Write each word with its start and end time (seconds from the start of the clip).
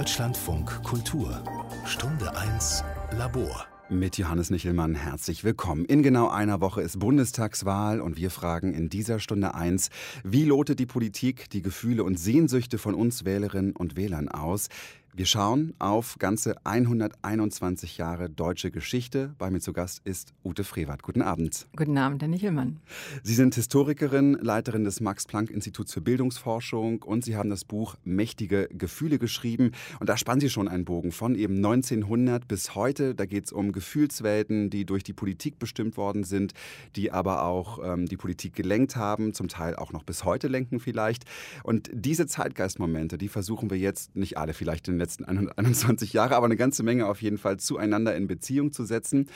Deutschlandfunk 0.00 0.82
Kultur 0.82 1.44
Stunde 1.84 2.34
1 2.34 2.82
Labor 3.18 3.66
mit 3.90 4.16
Johannes 4.16 4.50
Nichelmann 4.50 4.94
herzlich 4.94 5.42
willkommen. 5.42 5.84
In 5.84 6.04
genau 6.04 6.28
einer 6.28 6.60
Woche 6.60 6.80
ist 6.80 7.00
Bundestagswahl 7.00 8.00
und 8.00 8.16
wir 8.16 8.30
fragen 8.30 8.72
in 8.72 8.88
dieser 8.88 9.18
Stunde 9.18 9.54
eins, 9.54 9.90
wie 10.22 10.44
lotet 10.44 10.78
die 10.78 10.86
Politik 10.86 11.50
die 11.50 11.60
Gefühle 11.60 12.04
und 12.04 12.16
Sehnsüchte 12.16 12.78
von 12.78 12.94
uns 12.94 13.24
Wählerinnen 13.24 13.74
und 13.74 13.96
Wählern 13.96 14.28
aus? 14.28 14.68
Wir 15.12 15.26
schauen 15.26 15.74
auf 15.80 16.18
ganze 16.20 16.54
121 16.64 17.98
Jahre 17.98 18.30
deutsche 18.30 18.70
Geschichte. 18.70 19.34
Bei 19.38 19.50
mir 19.50 19.58
zu 19.58 19.72
Gast 19.72 20.00
ist 20.04 20.32
Ute 20.44 20.62
Frevert. 20.62 21.02
Guten 21.02 21.20
Abend. 21.20 21.66
Guten 21.74 21.98
Abend, 21.98 22.22
Herr 22.22 22.28
Nichelmann. 22.28 22.78
Sie 23.24 23.34
sind 23.34 23.56
Historikerin, 23.56 24.34
Leiterin 24.34 24.84
des 24.84 25.00
Max-Planck-Instituts 25.00 25.92
für 25.92 26.00
Bildungsforschung 26.00 27.02
und 27.02 27.24
Sie 27.24 27.34
haben 27.34 27.50
das 27.50 27.64
Buch 27.64 27.96
Mächtige 28.04 28.68
Gefühle 28.72 29.18
geschrieben. 29.18 29.72
Und 29.98 30.08
da 30.08 30.16
spannen 30.16 30.40
Sie 30.40 30.48
schon 30.48 30.68
einen 30.68 30.84
Bogen 30.84 31.10
von 31.10 31.34
eben 31.34 31.56
1900 31.56 32.46
bis 32.46 32.76
heute. 32.76 33.16
Da 33.16 33.26
geht 33.26 33.46
es 33.46 33.52
um 33.52 33.72
Gefühlswelten, 33.72 34.70
die 34.70 34.86
durch 34.86 35.02
die 35.02 35.12
Politik 35.12 35.58
bestimmt 35.58 35.96
worden 35.96 36.22
sind, 36.22 36.54
die 36.94 37.10
aber 37.10 37.42
auch 37.42 37.80
ähm, 37.82 38.06
die 38.06 38.16
Politik 38.16 38.54
gelenkt 38.54 38.94
haben, 38.94 39.34
zum 39.34 39.48
Teil 39.48 39.74
auch 39.74 39.92
noch 39.92 40.04
bis 40.04 40.24
heute 40.24 40.46
lenken 40.46 40.78
vielleicht. 40.78 41.24
Und 41.64 41.90
diese 41.92 42.28
Zeitgeistmomente, 42.28 43.18
die 43.18 43.28
versuchen 43.28 43.70
wir 43.70 43.78
jetzt, 43.78 44.14
nicht 44.14 44.38
alle 44.38 44.54
vielleicht 44.54 44.86
in 44.86 45.00
letzten 45.00 45.09
121 45.18 46.12
Jahre, 46.12 46.36
aber 46.36 46.46
eine 46.46 46.56
ganze 46.56 46.82
Menge 46.82 47.06
auf 47.06 47.22
jeden 47.22 47.38
Fall 47.38 47.58
zueinander 47.58 48.14
in 48.14 48.26
Beziehung 48.26 48.72
zu 48.72 48.84
setzen. 48.84 49.26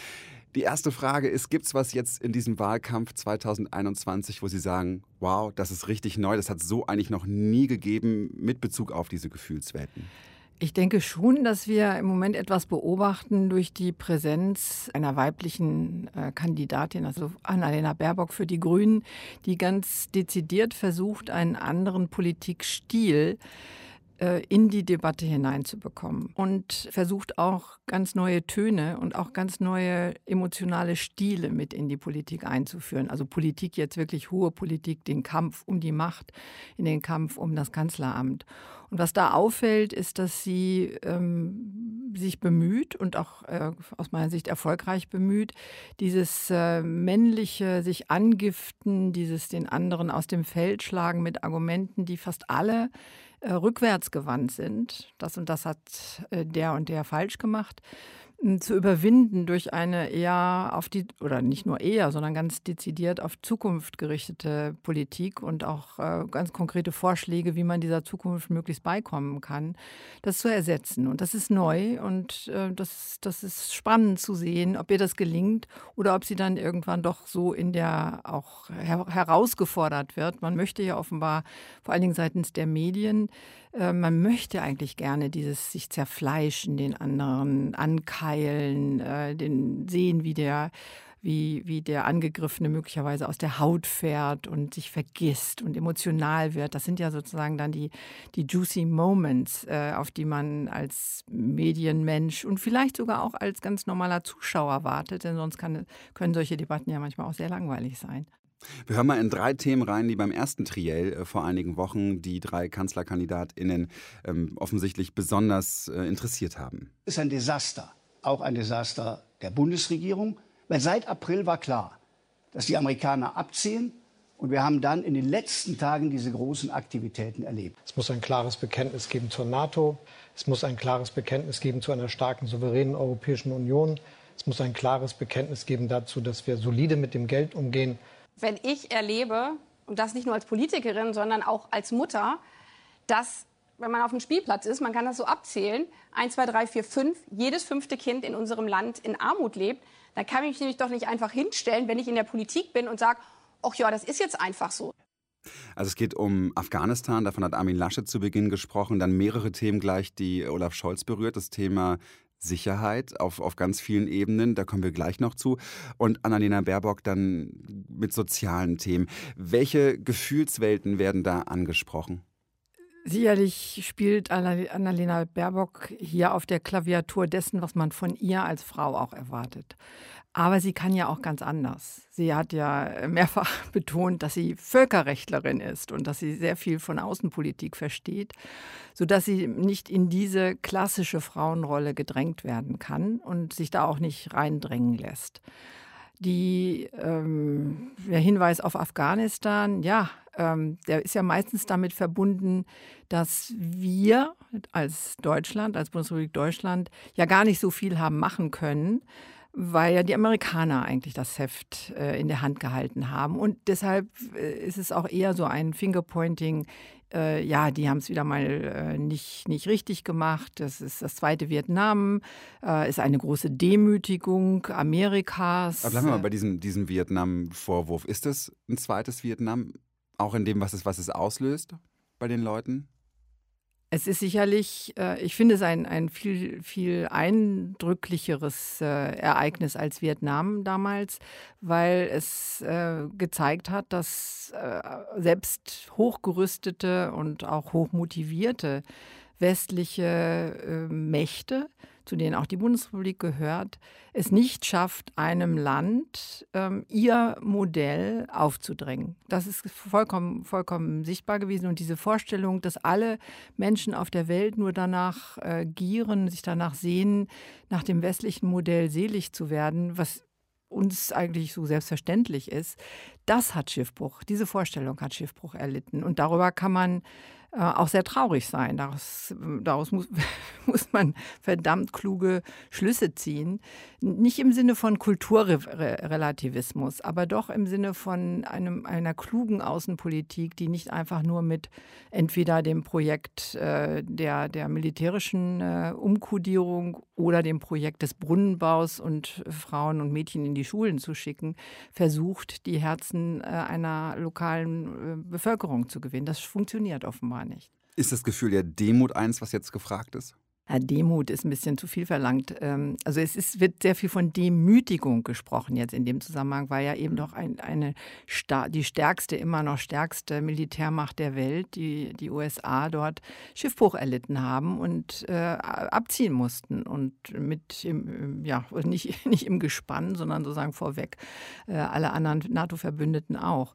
Die 0.54 0.60
erste 0.60 0.92
Frage 0.92 1.28
ist, 1.28 1.50
gibt 1.50 1.66
es 1.66 1.74
was 1.74 1.94
jetzt 1.94 2.22
in 2.22 2.30
diesem 2.30 2.60
Wahlkampf 2.60 3.12
2021, 3.14 4.40
wo 4.40 4.46
Sie 4.46 4.60
sagen, 4.60 5.02
wow, 5.18 5.52
das 5.52 5.72
ist 5.72 5.88
richtig 5.88 6.16
neu, 6.16 6.36
das 6.36 6.48
hat 6.48 6.58
es 6.60 6.68
so 6.68 6.86
eigentlich 6.86 7.10
noch 7.10 7.26
nie 7.26 7.66
gegeben 7.66 8.30
mit 8.36 8.60
Bezug 8.60 8.92
auf 8.92 9.08
diese 9.08 9.28
Gefühlswelten? 9.28 10.04
Ich 10.60 10.72
denke 10.72 11.00
schon, 11.00 11.42
dass 11.42 11.66
wir 11.66 11.98
im 11.98 12.06
Moment 12.06 12.36
etwas 12.36 12.66
beobachten 12.66 13.50
durch 13.50 13.72
die 13.72 13.90
Präsenz 13.90 14.88
einer 14.94 15.16
weiblichen 15.16 16.08
äh, 16.14 16.30
Kandidatin, 16.30 17.04
also 17.04 17.32
Annalena 17.42 17.92
Baerbock 17.92 18.32
für 18.32 18.46
die 18.46 18.60
Grünen, 18.60 19.02
die 19.46 19.58
ganz 19.58 20.08
dezidiert 20.12 20.72
versucht, 20.72 21.30
einen 21.30 21.56
anderen 21.56 22.08
Politikstil 22.08 23.38
äh, 23.40 23.44
in 24.48 24.68
die 24.68 24.84
Debatte 24.84 25.26
hineinzubekommen 25.26 26.30
und 26.34 26.88
versucht 26.90 27.38
auch 27.38 27.78
ganz 27.86 28.14
neue 28.14 28.46
Töne 28.46 28.98
und 28.98 29.16
auch 29.16 29.32
ganz 29.32 29.60
neue 29.60 30.14
emotionale 30.26 30.96
Stile 30.96 31.50
mit 31.50 31.74
in 31.74 31.88
die 31.88 31.96
Politik 31.96 32.44
einzuführen. 32.46 33.10
Also 33.10 33.24
Politik 33.24 33.76
jetzt 33.76 33.96
wirklich 33.96 34.30
hohe 34.30 34.50
Politik, 34.50 35.04
den 35.04 35.22
Kampf 35.22 35.62
um 35.66 35.80
die 35.80 35.92
Macht, 35.92 36.32
in 36.76 36.84
den 36.84 37.02
Kampf 37.02 37.36
um 37.36 37.54
das 37.56 37.72
Kanzleramt. 37.72 38.46
Und 38.90 38.98
was 38.98 39.12
da 39.12 39.32
auffällt, 39.32 39.92
ist, 39.92 40.20
dass 40.20 40.44
sie 40.44 40.96
ähm, 41.02 42.12
sich 42.16 42.38
bemüht 42.38 42.94
und 42.94 43.16
auch 43.16 43.42
äh, 43.44 43.72
aus 43.96 44.12
meiner 44.12 44.30
Sicht 44.30 44.46
erfolgreich 44.46 45.08
bemüht, 45.08 45.52
dieses 45.98 46.48
äh, 46.50 46.80
männliche 46.82 47.82
sich 47.82 48.10
angiften, 48.10 49.12
dieses 49.12 49.48
den 49.48 49.68
anderen 49.68 50.10
aus 50.10 50.28
dem 50.28 50.44
Feld 50.44 50.82
schlagen 50.82 51.22
mit 51.22 51.42
Argumenten, 51.42 52.04
die 52.04 52.16
fast 52.16 52.48
alle 52.48 52.84
äh, 52.84 52.88
rückwärtsgewandt 53.50 54.52
sind, 54.52 55.12
das 55.18 55.36
und 55.36 55.48
das 55.48 55.66
hat 55.66 55.78
äh, 56.30 56.44
der 56.44 56.72
und 56.72 56.88
der 56.88 57.04
falsch 57.04 57.38
gemacht, 57.38 57.82
zu 58.60 58.74
überwinden 58.74 59.46
durch 59.46 59.72
eine 59.72 60.10
eher 60.10 60.70
auf 60.74 60.88
die, 60.88 61.06
oder 61.20 61.40
nicht 61.40 61.64
nur 61.64 61.80
eher, 61.80 62.12
sondern 62.12 62.34
ganz 62.34 62.62
dezidiert 62.62 63.20
auf 63.20 63.40
Zukunft 63.40 63.96
gerichtete 63.96 64.76
Politik 64.82 65.42
und 65.42 65.64
auch 65.64 65.98
äh, 65.98 66.24
ganz 66.30 66.52
konkrete 66.52 66.92
Vorschläge, 66.92 67.56
wie 67.56 67.64
man 67.64 67.80
dieser 67.80 68.04
Zukunft 68.04 68.50
möglichst 68.50 68.82
beikommen 68.82 69.40
kann, 69.40 69.76
das 70.22 70.38
zu 70.38 70.48
ersetzen. 70.48 71.06
Und 71.06 71.20
das 71.20 71.34
ist 71.34 71.50
neu 71.50 72.00
und 72.02 72.48
äh, 72.48 72.72
das, 72.72 73.16
das 73.20 73.42
ist 73.42 73.74
spannend 73.74 74.20
zu 74.20 74.34
sehen, 74.34 74.76
ob 74.76 74.90
ihr 74.90 74.98
das 74.98 75.16
gelingt 75.16 75.66
oder 75.96 76.14
ob 76.14 76.24
sie 76.24 76.36
dann 76.36 76.56
irgendwann 76.56 77.02
doch 77.02 77.26
so 77.26 77.54
in 77.54 77.72
der 77.72 78.20
auch 78.24 78.68
her 78.68 79.06
herausgefordert 79.08 80.16
wird. 80.16 80.42
Man 80.42 80.54
möchte 80.54 80.82
ja 80.82 80.98
offenbar 80.98 81.44
vor 81.82 81.94
allen 81.94 82.02
Dingen 82.02 82.14
seitens 82.14 82.52
der 82.52 82.66
Medien 82.66 83.28
äh, 83.78 83.92
man 83.92 84.22
möchte 84.22 84.62
eigentlich 84.62 84.96
gerne 84.96 85.30
dieses 85.30 85.72
sich 85.72 85.90
zerfleischen, 85.90 86.76
den 86.76 86.94
anderen 86.96 87.74
ankeilen, 87.74 89.00
äh, 89.00 89.34
den 89.34 89.88
sehen, 89.88 90.24
wie 90.24 90.34
der 90.34 90.70
wie, 91.24 91.62
wie 91.64 91.80
der 91.80 92.04
Angegriffene 92.04 92.68
möglicherweise 92.68 93.26
aus 93.26 93.38
der 93.38 93.58
Haut 93.58 93.86
fährt 93.86 94.46
und 94.46 94.74
sich 94.74 94.90
vergisst 94.90 95.62
und 95.62 95.74
emotional 95.74 96.52
wird. 96.52 96.74
Das 96.74 96.84
sind 96.84 97.00
ja 97.00 97.10
sozusagen 97.10 97.56
dann 97.56 97.72
die, 97.72 97.90
die 98.34 98.44
juicy 98.46 98.84
Moments, 98.84 99.64
äh, 99.64 99.94
auf 99.96 100.10
die 100.10 100.26
man 100.26 100.68
als 100.68 101.24
Medienmensch 101.30 102.44
und 102.44 102.60
vielleicht 102.60 102.98
sogar 102.98 103.22
auch 103.22 103.32
als 103.32 103.62
ganz 103.62 103.86
normaler 103.86 104.22
Zuschauer 104.22 104.84
wartet, 104.84 105.24
denn 105.24 105.36
sonst 105.36 105.56
kann, 105.56 105.86
können 106.12 106.34
solche 106.34 106.58
Debatten 106.58 106.90
ja 106.90 107.00
manchmal 107.00 107.26
auch 107.26 107.32
sehr 107.32 107.48
langweilig 107.48 107.98
sein. 107.98 108.26
Wir 108.86 108.96
hören 108.96 109.06
mal 109.06 109.20
in 109.20 109.30
drei 109.30 109.54
Themen 109.54 109.82
rein, 109.82 110.08
die 110.08 110.16
beim 110.16 110.30
ersten 110.30 110.64
Triell 110.64 111.12
äh, 111.12 111.24
vor 111.24 111.44
einigen 111.44 111.76
Wochen 111.76 112.22
die 112.22 112.40
drei 112.40 112.68
KanzlerkandidatInnen 112.68 113.88
ähm, 114.24 114.52
offensichtlich 114.56 115.14
besonders 115.14 115.88
äh, 115.88 116.02
interessiert 116.02 116.58
haben. 116.58 116.90
Es 117.06 117.14
ist 117.14 117.18
ein 117.18 117.30
Desaster, 117.30 117.92
auch 118.22 118.40
ein 118.40 118.54
Desaster 118.54 119.24
der 119.42 119.50
Bundesregierung, 119.50 120.38
weil 120.68 120.80
seit 120.80 121.08
April 121.08 121.46
war 121.46 121.58
klar, 121.58 121.98
dass 122.52 122.66
die 122.66 122.76
Amerikaner 122.76 123.36
abziehen 123.36 123.92
und 124.44 124.50
wir 124.50 124.62
haben 124.62 124.80
dann 124.80 125.04
in 125.04 125.14
den 125.14 125.28
letzten 125.28 125.78
Tagen 125.78 126.10
diese 126.10 126.30
großen 126.30 126.70
Aktivitäten 126.70 127.44
erlebt. 127.44 127.78
Es 127.86 127.96
muss 127.96 128.10
ein 128.10 128.20
klares 128.20 128.56
Bekenntnis 128.56 129.08
geben 129.08 129.30
zur 129.30 129.44
NATO. 129.44 129.98
Es 130.36 130.46
muss 130.46 130.64
ein 130.64 130.76
klares 130.76 131.10
Bekenntnis 131.10 131.60
geben 131.60 131.80
zu 131.80 131.92
einer 131.92 132.08
starken, 132.08 132.46
souveränen 132.46 132.94
Europäischen 132.94 133.52
Union. 133.52 133.98
Es 134.36 134.46
muss 134.46 134.60
ein 134.60 134.72
klares 134.72 135.14
Bekenntnis 135.14 135.66
geben 135.66 135.88
dazu, 135.88 136.20
dass 136.20 136.46
wir 136.46 136.56
solide 136.56 136.96
mit 136.96 137.14
dem 137.14 137.26
Geld 137.26 137.54
umgehen, 137.54 137.98
wenn 138.36 138.58
ich 138.62 138.90
erlebe, 138.90 139.52
und 139.86 139.98
das 139.98 140.14
nicht 140.14 140.26
nur 140.26 140.34
als 140.34 140.44
Politikerin, 140.46 141.14
sondern 141.14 141.42
auch 141.42 141.68
als 141.70 141.92
Mutter, 141.92 142.38
dass 143.06 143.46
wenn 143.78 143.90
man 143.90 144.02
auf 144.02 144.10
dem 144.10 144.20
Spielplatz 144.20 144.66
ist, 144.66 144.80
man 144.80 144.92
kann 144.92 145.04
das 145.04 145.16
so 145.16 145.24
abzählen, 145.24 145.86
1, 146.14 146.34
2, 146.34 146.46
3, 146.46 146.66
4, 146.66 146.84
5, 146.84 147.18
jedes 147.30 147.64
fünfte 147.64 147.96
Kind 147.96 148.24
in 148.24 148.34
unserem 148.34 148.66
Land 148.66 148.98
in 149.00 149.20
Armut 149.20 149.56
lebt, 149.56 149.82
dann 150.14 150.26
kann 150.26 150.44
ich 150.44 150.50
mich 150.50 150.60
nämlich 150.60 150.76
doch 150.76 150.88
nicht 150.88 151.08
einfach 151.08 151.32
hinstellen, 151.32 151.88
wenn 151.88 151.98
ich 151.98 152.06
in 152.06 152.14
der 152.14 152.24
Politik 152.24 152.72
bin 152.72 152.86
und 152.86 153.00
sage, 153.00 153.18
ach 153.62 153.74
ja, 153.74 153.90
das 153.90 154.04
ist 154.04 154.20
jetzt 154.20 154.40
einfach 154.40 154.70
so. 154.70 154.92
Also 155.74 155.88
es 155.88 155.96
geht 155.96 156.14
um 156.14 156.52
Afghanistan, 156.54 157.24
davon 157.24 157.44
hat 157.44 157.52
Armin 157.54 157.76
Laschet 157.76 158.08
zu 158.08 158.20
Beginn 158.20 158.48
gesprochen, 158.48 158.98
dann 158.98 159.12
mehrere 159.12 159.52
Themen 159.52 159.80
gleich, 159.80 160.14
die 160.14 160.46
Olaf 160.46 160.72
Scholz 160.74 161.04
berührt, 161.04 161.36
das 161.36 161.50
Thema 161.50 161.98
Sicherheit 162.44 163.20
auf, 163.20 163.40
auf 163.40 163.56
ganz 163.56 163.80
vielen 163.80 164.08
Ebenen, 164.08 164.54
da 164.54 164.64
kommen 164.64 164.82
wir 164.82 164.92
gleich 164.92 165.20
noch 165.20 165.34
zu. 165.34 165.58
Und 165.96 166.24
Annalena 166.24 166.60
Baerbock 166.60 167.02
dann 167.02 167.50
mit 167.88 168.12
sozialen 168.12 168.78
Themen. 168.78 169.08
Welche 169.36 169.98
Gefühlswelten 169.98 170.98
werden 170.98 171.22
da 171.22 171.40
angesprochen? 171.42 172.22
Sicherlich 173.06 173.84
spielt 173.86 174.30
Annalena 174.30 175.26
Baerbock 175.26 175.92
hier 175.98 176.32
auf 176.32 176.46
der 176.46 176.58
Klaviatur 176.58 177.26
dessen, 177.26 177.60
was 177.60 177.74
man 177.74 177.92
von 177.92 178.14
ihr 178.14 178.42
als 178.42 178.62
Frau 178.62 178.96
auch 178.96 179.12
erwartet. 179.12 179.76
Aber 180.36 180.60
sie 180.60 180.72
kann 180.72 180.92
ja 180.92 181.06
auch 181.06 181.22
ganz 181.22 181.42
anders. 181.42 182.02
Sie 182.10 182.34
hat 182.34 182.52
ja 182.52 183.06
mehrfach 183.06 183.64
betont, 183.72 184.22
dass 184.24 184.34
sie 184.34 184.56
Völkerrechtlerin 184.56 185.60
ist 185.60 185.92
und 185.92 186.08
dass 186.08 186.18
sie 186.18 186.34
sehr 186.34 186.56
viel 186.56 186.80
von 186.80 186.98
Außenpolitik 186.98 187.76
versteht, 187.76 188.32
sodass 188.94 189.24
sie 189.24 189.46
nicht 189.46 189.88
in 189.88 190.10
diese 190.10 190.56
klassische 190.56 191.20
Frauenrolle 191.20 191.94
gedrängt 191.94 192.42
werden 192.42 192.80
kann 192.80 193.20
und 193.20 193.52
sich 193.52 193.70
da 193.70 193.84
auch 193.84 194.00
nicht 194.00 194.34
reindrängen 194.34 194.98
lässt. 194.98 195.40
Die, 196.18 196.88
ähm, 197.00 197.92
der 197.98 198.20
Hinweis 198.20 198.60
auf 198.60 198.74
Afghanistan, 198.74 199.84
ja, 199.84 200.10
ähm, 200.36 200.78
der 200.88 201.04
ist 201.04 201.14
ja 201.14 201.22
meistens 201.22 201.64
damit 201.66 201.92
verbunden, 201.92 202.64
dass 203.08 203.52
wir 203.56 204.34
als 204.72 205.16
Deutschland, 205.22 205.76
als 205.76 205.90
Bundesrepublik 205.90 206.32
Deutschland, 206.32 206.90
ja 207.14 207.24
gar 207.24 207.44
nicht 207.44 207.60
so 207.60 207.70
viel 207.70 208.00
haben 208.00 208.18
machen 208.18 208.50
können 208.50 209.02
weil 209.54 209.94
ja 209.94 210.02
die 210.02 210.14
Amerikaner 210.14 210.84
eigentlich 210.84 211.14
das 211.14 211.38
Heft 211.38 211.92
äh, 211.96 212.18
in 212.18 212.28
der 212.28 212.42
Hand 212.42 212.58
gehalten 212.58 213.10
haben. 213.10 213.36
Und 213.38 213.56
deshalb 213.68 214.08
äh, 214.34 214.52
ist 214.66 214.78
es 214.78 214.90
auch 214.90 215.08
eher 215.08 215.34
so 215.34 215.44
ein 215.44 215.72
Fingerpointing. 215.72 216.66
Äh, 217.12 217.44
ja, 217.44 217.70
die 217.70 217.88
haben 217.88 217.98
es 217.98 218.08
wieder 218.08 218.24
mal 218.24 218.42
äh, 218.44 218.98
nicht, 218.98 219.46
nicht 219.46 219.68
richtig 219.68 220.02
gemacht. 220.02 220.52
Das 220.56 220.80
ist 220.80 221.02
das 221.02 221.14
zweite 221.14 221.48
Vietnam, 221.48 222.20
äh, 222.64 222.88
ist 222.88 222.98
eine 222.98 223.18
große 223.18 223.50
Demütigung 223.50 224.66
Amerikas. 224.66 225.84
Aber 225.84 225.92
bleiben 225.92 226.06
wir 226.08 226.12
mal 226.12 226.18
bei 226.18 226.30
diesem, 226.30 226.58
diesem 226.58 226.88
Vietnam-Vorwurf. 226.88 228.04
Ist 228.04 228.26
das 228.26 228.50
ein 228.68 228.76
zweites 228.76 229.22
Vietnam, 229.22 229.72
auch 230.18 230.34
in 230.34 230.44
dem, 230.44 230.60
was 230.60 230.72
es, 230.72 230.84
was 230.84 230.98
es 230.98 231.10
auslöst 231.10 231.76
bei 232.18 232.26
den 232.26 232.40
Leuten? 232.40 232.88
Es 233.94 234.08
ist 234.08 234.18
sicherlich, 234.18 234.92
äh, 234.98 235.22
ich 235.22 235.36
finde 235.36 235.54
es 235.54 235.62
ein, 235.62 235.86
ein 235.86 236.08
viel, 236.08 236.60
viel 236.64 237.06
eindrücklicheres 237.12 238.80
äh, 238.80 238.86
Ereignis 238.86 239.76
als 239.76 240.02
Vietnam 240.02 240.64
damals, 240.64 241.20
weil 241.60 242.08
es 242.12 242.60
äh, 242.62 243.04
gezeigt 243.16 243.70
hat, 243.70 243.86
dass 243.92 244.52
selbst 245.16 245.90
hochgerüstete 245.96 247.12
und 247.12 247.44
auch 247.44 247.72
hochmotivierte 247.72 248.82
westliche 249.38 250.02
äh, 250.02 250.92
Mächte, 250.92 251.68
zu 252.04 252.16
denen 252.16 252.34
auch 252.34 252.46
die 252.46 252.56
Bundesrepublik 252.56 253.18
gehört, 253.18 253.78
es 254.12 254.30
nicht 254.30 254.64
schafft, 254.64 255.12
einem 255.16 255.56
Land 255.56 256.46
ähm, 256.52 256.84
ihr 256.88 257.36
Modell 257.40 258.26
aufzudrängen. 258.32 259.16
Das 259.28 259.46
ist 259.46 259.68
vollkommen, 259.70 260.44
vollkommen 260.44 261.04
sichtbar 261.04 261.38
gewesen. 261.38 261.66
Und 261.66 261.78
diese 261.78 261.96
Vorstellung, 261.96 262.60
dass 262.60 262.76
alle 262.76 263.18
Menschen 263.56 263.94
auf 263.94 264.10
der 264.10 264.28
Welt 264.28 264.58
nur 264.58 264.72
danach 264.72 265.38
äh, 265.38 265.66
gieren, 265.66 266.28
sich 266.28 266.42
danach 266.42 266.74
sehen, 266.74 267.28
nach 267.70 267.82
dem 267.82 268.02
westlichen 268.02 268.48
Modell 268.48 268.90
selig 268.90 269.32
zu 269.32 269.50
werden, 269.50 269.96
was 269.96 270.24
uns 270.68 271.12
eigentlich 271.12 271.52
so 271.52 271.66
selbstverständlich 271.66 272.50
ist, 272.50 272.78
das 273.26 273.54
hat 273.54 273.70
Schiffbruch, 273.70 274.22
diese 274.24 274.46
Vorstellung 274.46 275.00
hat 275.00 275.14
Schiffbruch 275.14 275.54
erlitten. 275.54 276.02
Und 276.02 276.18
darüber 276.18 276.52
kann 276.52 276.72
man 276.72 277.02
äh, 277.56 277.60
auch 277.60 277.88
sehr 277.88 278.02
traurig 278.02 278.48
sein. 278.48 278.76
Daraus, 278.76 279.34
daraus 279.60 279.92
muss, 279.92 280.08
muss, 280.66 280.92
man 280.92 281.14
verdammt 281.40 281.92
kluge 281.92 282.42
Schlüsse 282.70 283.14
ziehen. 283.14 283.60
Nicht 284.00 284.40
im 284.40 284.52
Sinne 284.52 284.74
von 284.74 284.98
Kulturrelativismus, 284.98 287.00
aber 287.00 287.26
doch 287.26 287.50
im 287.50 287.66
Sinne 287.66 287.94
von 287.94 288.44
einem, 288.44 288.86
einer 288.86 289.14
klugen 289.14 289.62
Außenpolitik, 289.62 290.56
die 290.56 290.68
nicht 290.68 290.92
einfach 290.92 291.22
nur 291.22 291.42
mit 291.42 291.70
entweder 292.10 292.62
dem 292.62 292.82
Projekt 292.82 293.54
äh, 293.54 294.02
der, 294.04 294.48
der 294.48 294.68
militärischen 294.68 295.60
äh, 295.60 295.92
Umkodierung 295.96 297.04
oder 297.14 297.44
dem 297.44 297.60
Projekt 297.60 298.02
des 298.02 298.14
Brunnenbaus 298.14 298.98
und 298.98 299.44
Frauen 299.48 300.00
und 300.00 300.12
Mädchen 300.12 300.44
in 300.44 300.54
die 300.54 300.64
Schulen 300.64 300.98
zu 300.98 301.14
schicken, 301.14 301.54
versucht, 301.92 302.66
die 302.66 302.78
Herzen 302.78 303.40
äh, 303.40 303.44
einer 303.44 304.16
lokalen 304.18 304.86
äh, 304.86 305.16
Bevölkerung 305.16 305.88
zu 305.88 306.00
gewinnen. 306.00 306.26
Das 306.26 306.40
funktioniert 306.40 307.04
offenbar 307.04 307.43
gar 307.44 307.54
nicht. 307.54 307.70
Ist 307.96 308.12
das 308.12 308.24
Gefühl 308.24 308.50
der 308.50 308.64
Demut 308.64 309.14
eins, 309.14 309.40
was 309.40 309.52
jetzt 309.52 309.72
gefragt 309.72 310.14
ist? 310.14 310.34
Ja, 310.66 310.78
Demut 310.78 311.28
ist 311.28 311.44
ein 311.44 311.50
bisschen 311.50 311.76
zu 311.76 311.86
viel 311.86 312.06
verlangt. 312.06 312.54
Ähm, 312.62 312.96
also 313.04 313.20
es 313.20 313.36
ist, 313.36 313.60
wird 313.60 313.82
sehr 313.82 313.94
viel 313.94 314.08
von 314.08 314.32
Demütigung 314.32 315.22
gesprochen 315.22 315.76
jetzt 315.76 315.92
in 315.92 316.06
dem 316.06 316.22
Zusammenhang, 316.22 316.70
weil 316.70 316.86
ja 316.86 316.94
eben 316.94 317.16
doch 317.16 317.34
ein, 317.34 317.60
eine 317.60 317.92
die 318.70 318.82
stärkste, 318.82 319.36
immer 319.36 319.62
noch 319.62 319.76
stärkste 319.76 320.40
Militärmacht 320.40 321.18
der 321.18 321.36
Welt, 321.36 321.74
die, 321.74 322.14
die 322.14 322.30
USA 322.30 322.88
dort 322.88 323.20
Schiffbruch 323.54 323.94
erlitten 323.94 324.40
haben 324.40 324.80
und 324.80 325.28
äh, 325.28 325.34
abziehen 325.34 326.32
mussten 326.32 326.82
und 326.82 327.12
mit 327.38 327.84
im, 327.84 328.42
ja 328.42 328.64
nicht, 328.84 329.26
nicht 329.26 329.46
im 329.46 329.58
Gespann, 329.58 330.14
sondern 330.14 330.44
sozusagen 330.44 330.72
vorweg 330.72 331.18
äh, 331.66 331.74
alle 331.74 332.10
anderen 332.12 332.40
NATO-Verbündeten 332.50 333.36
auch. 333.36 333.74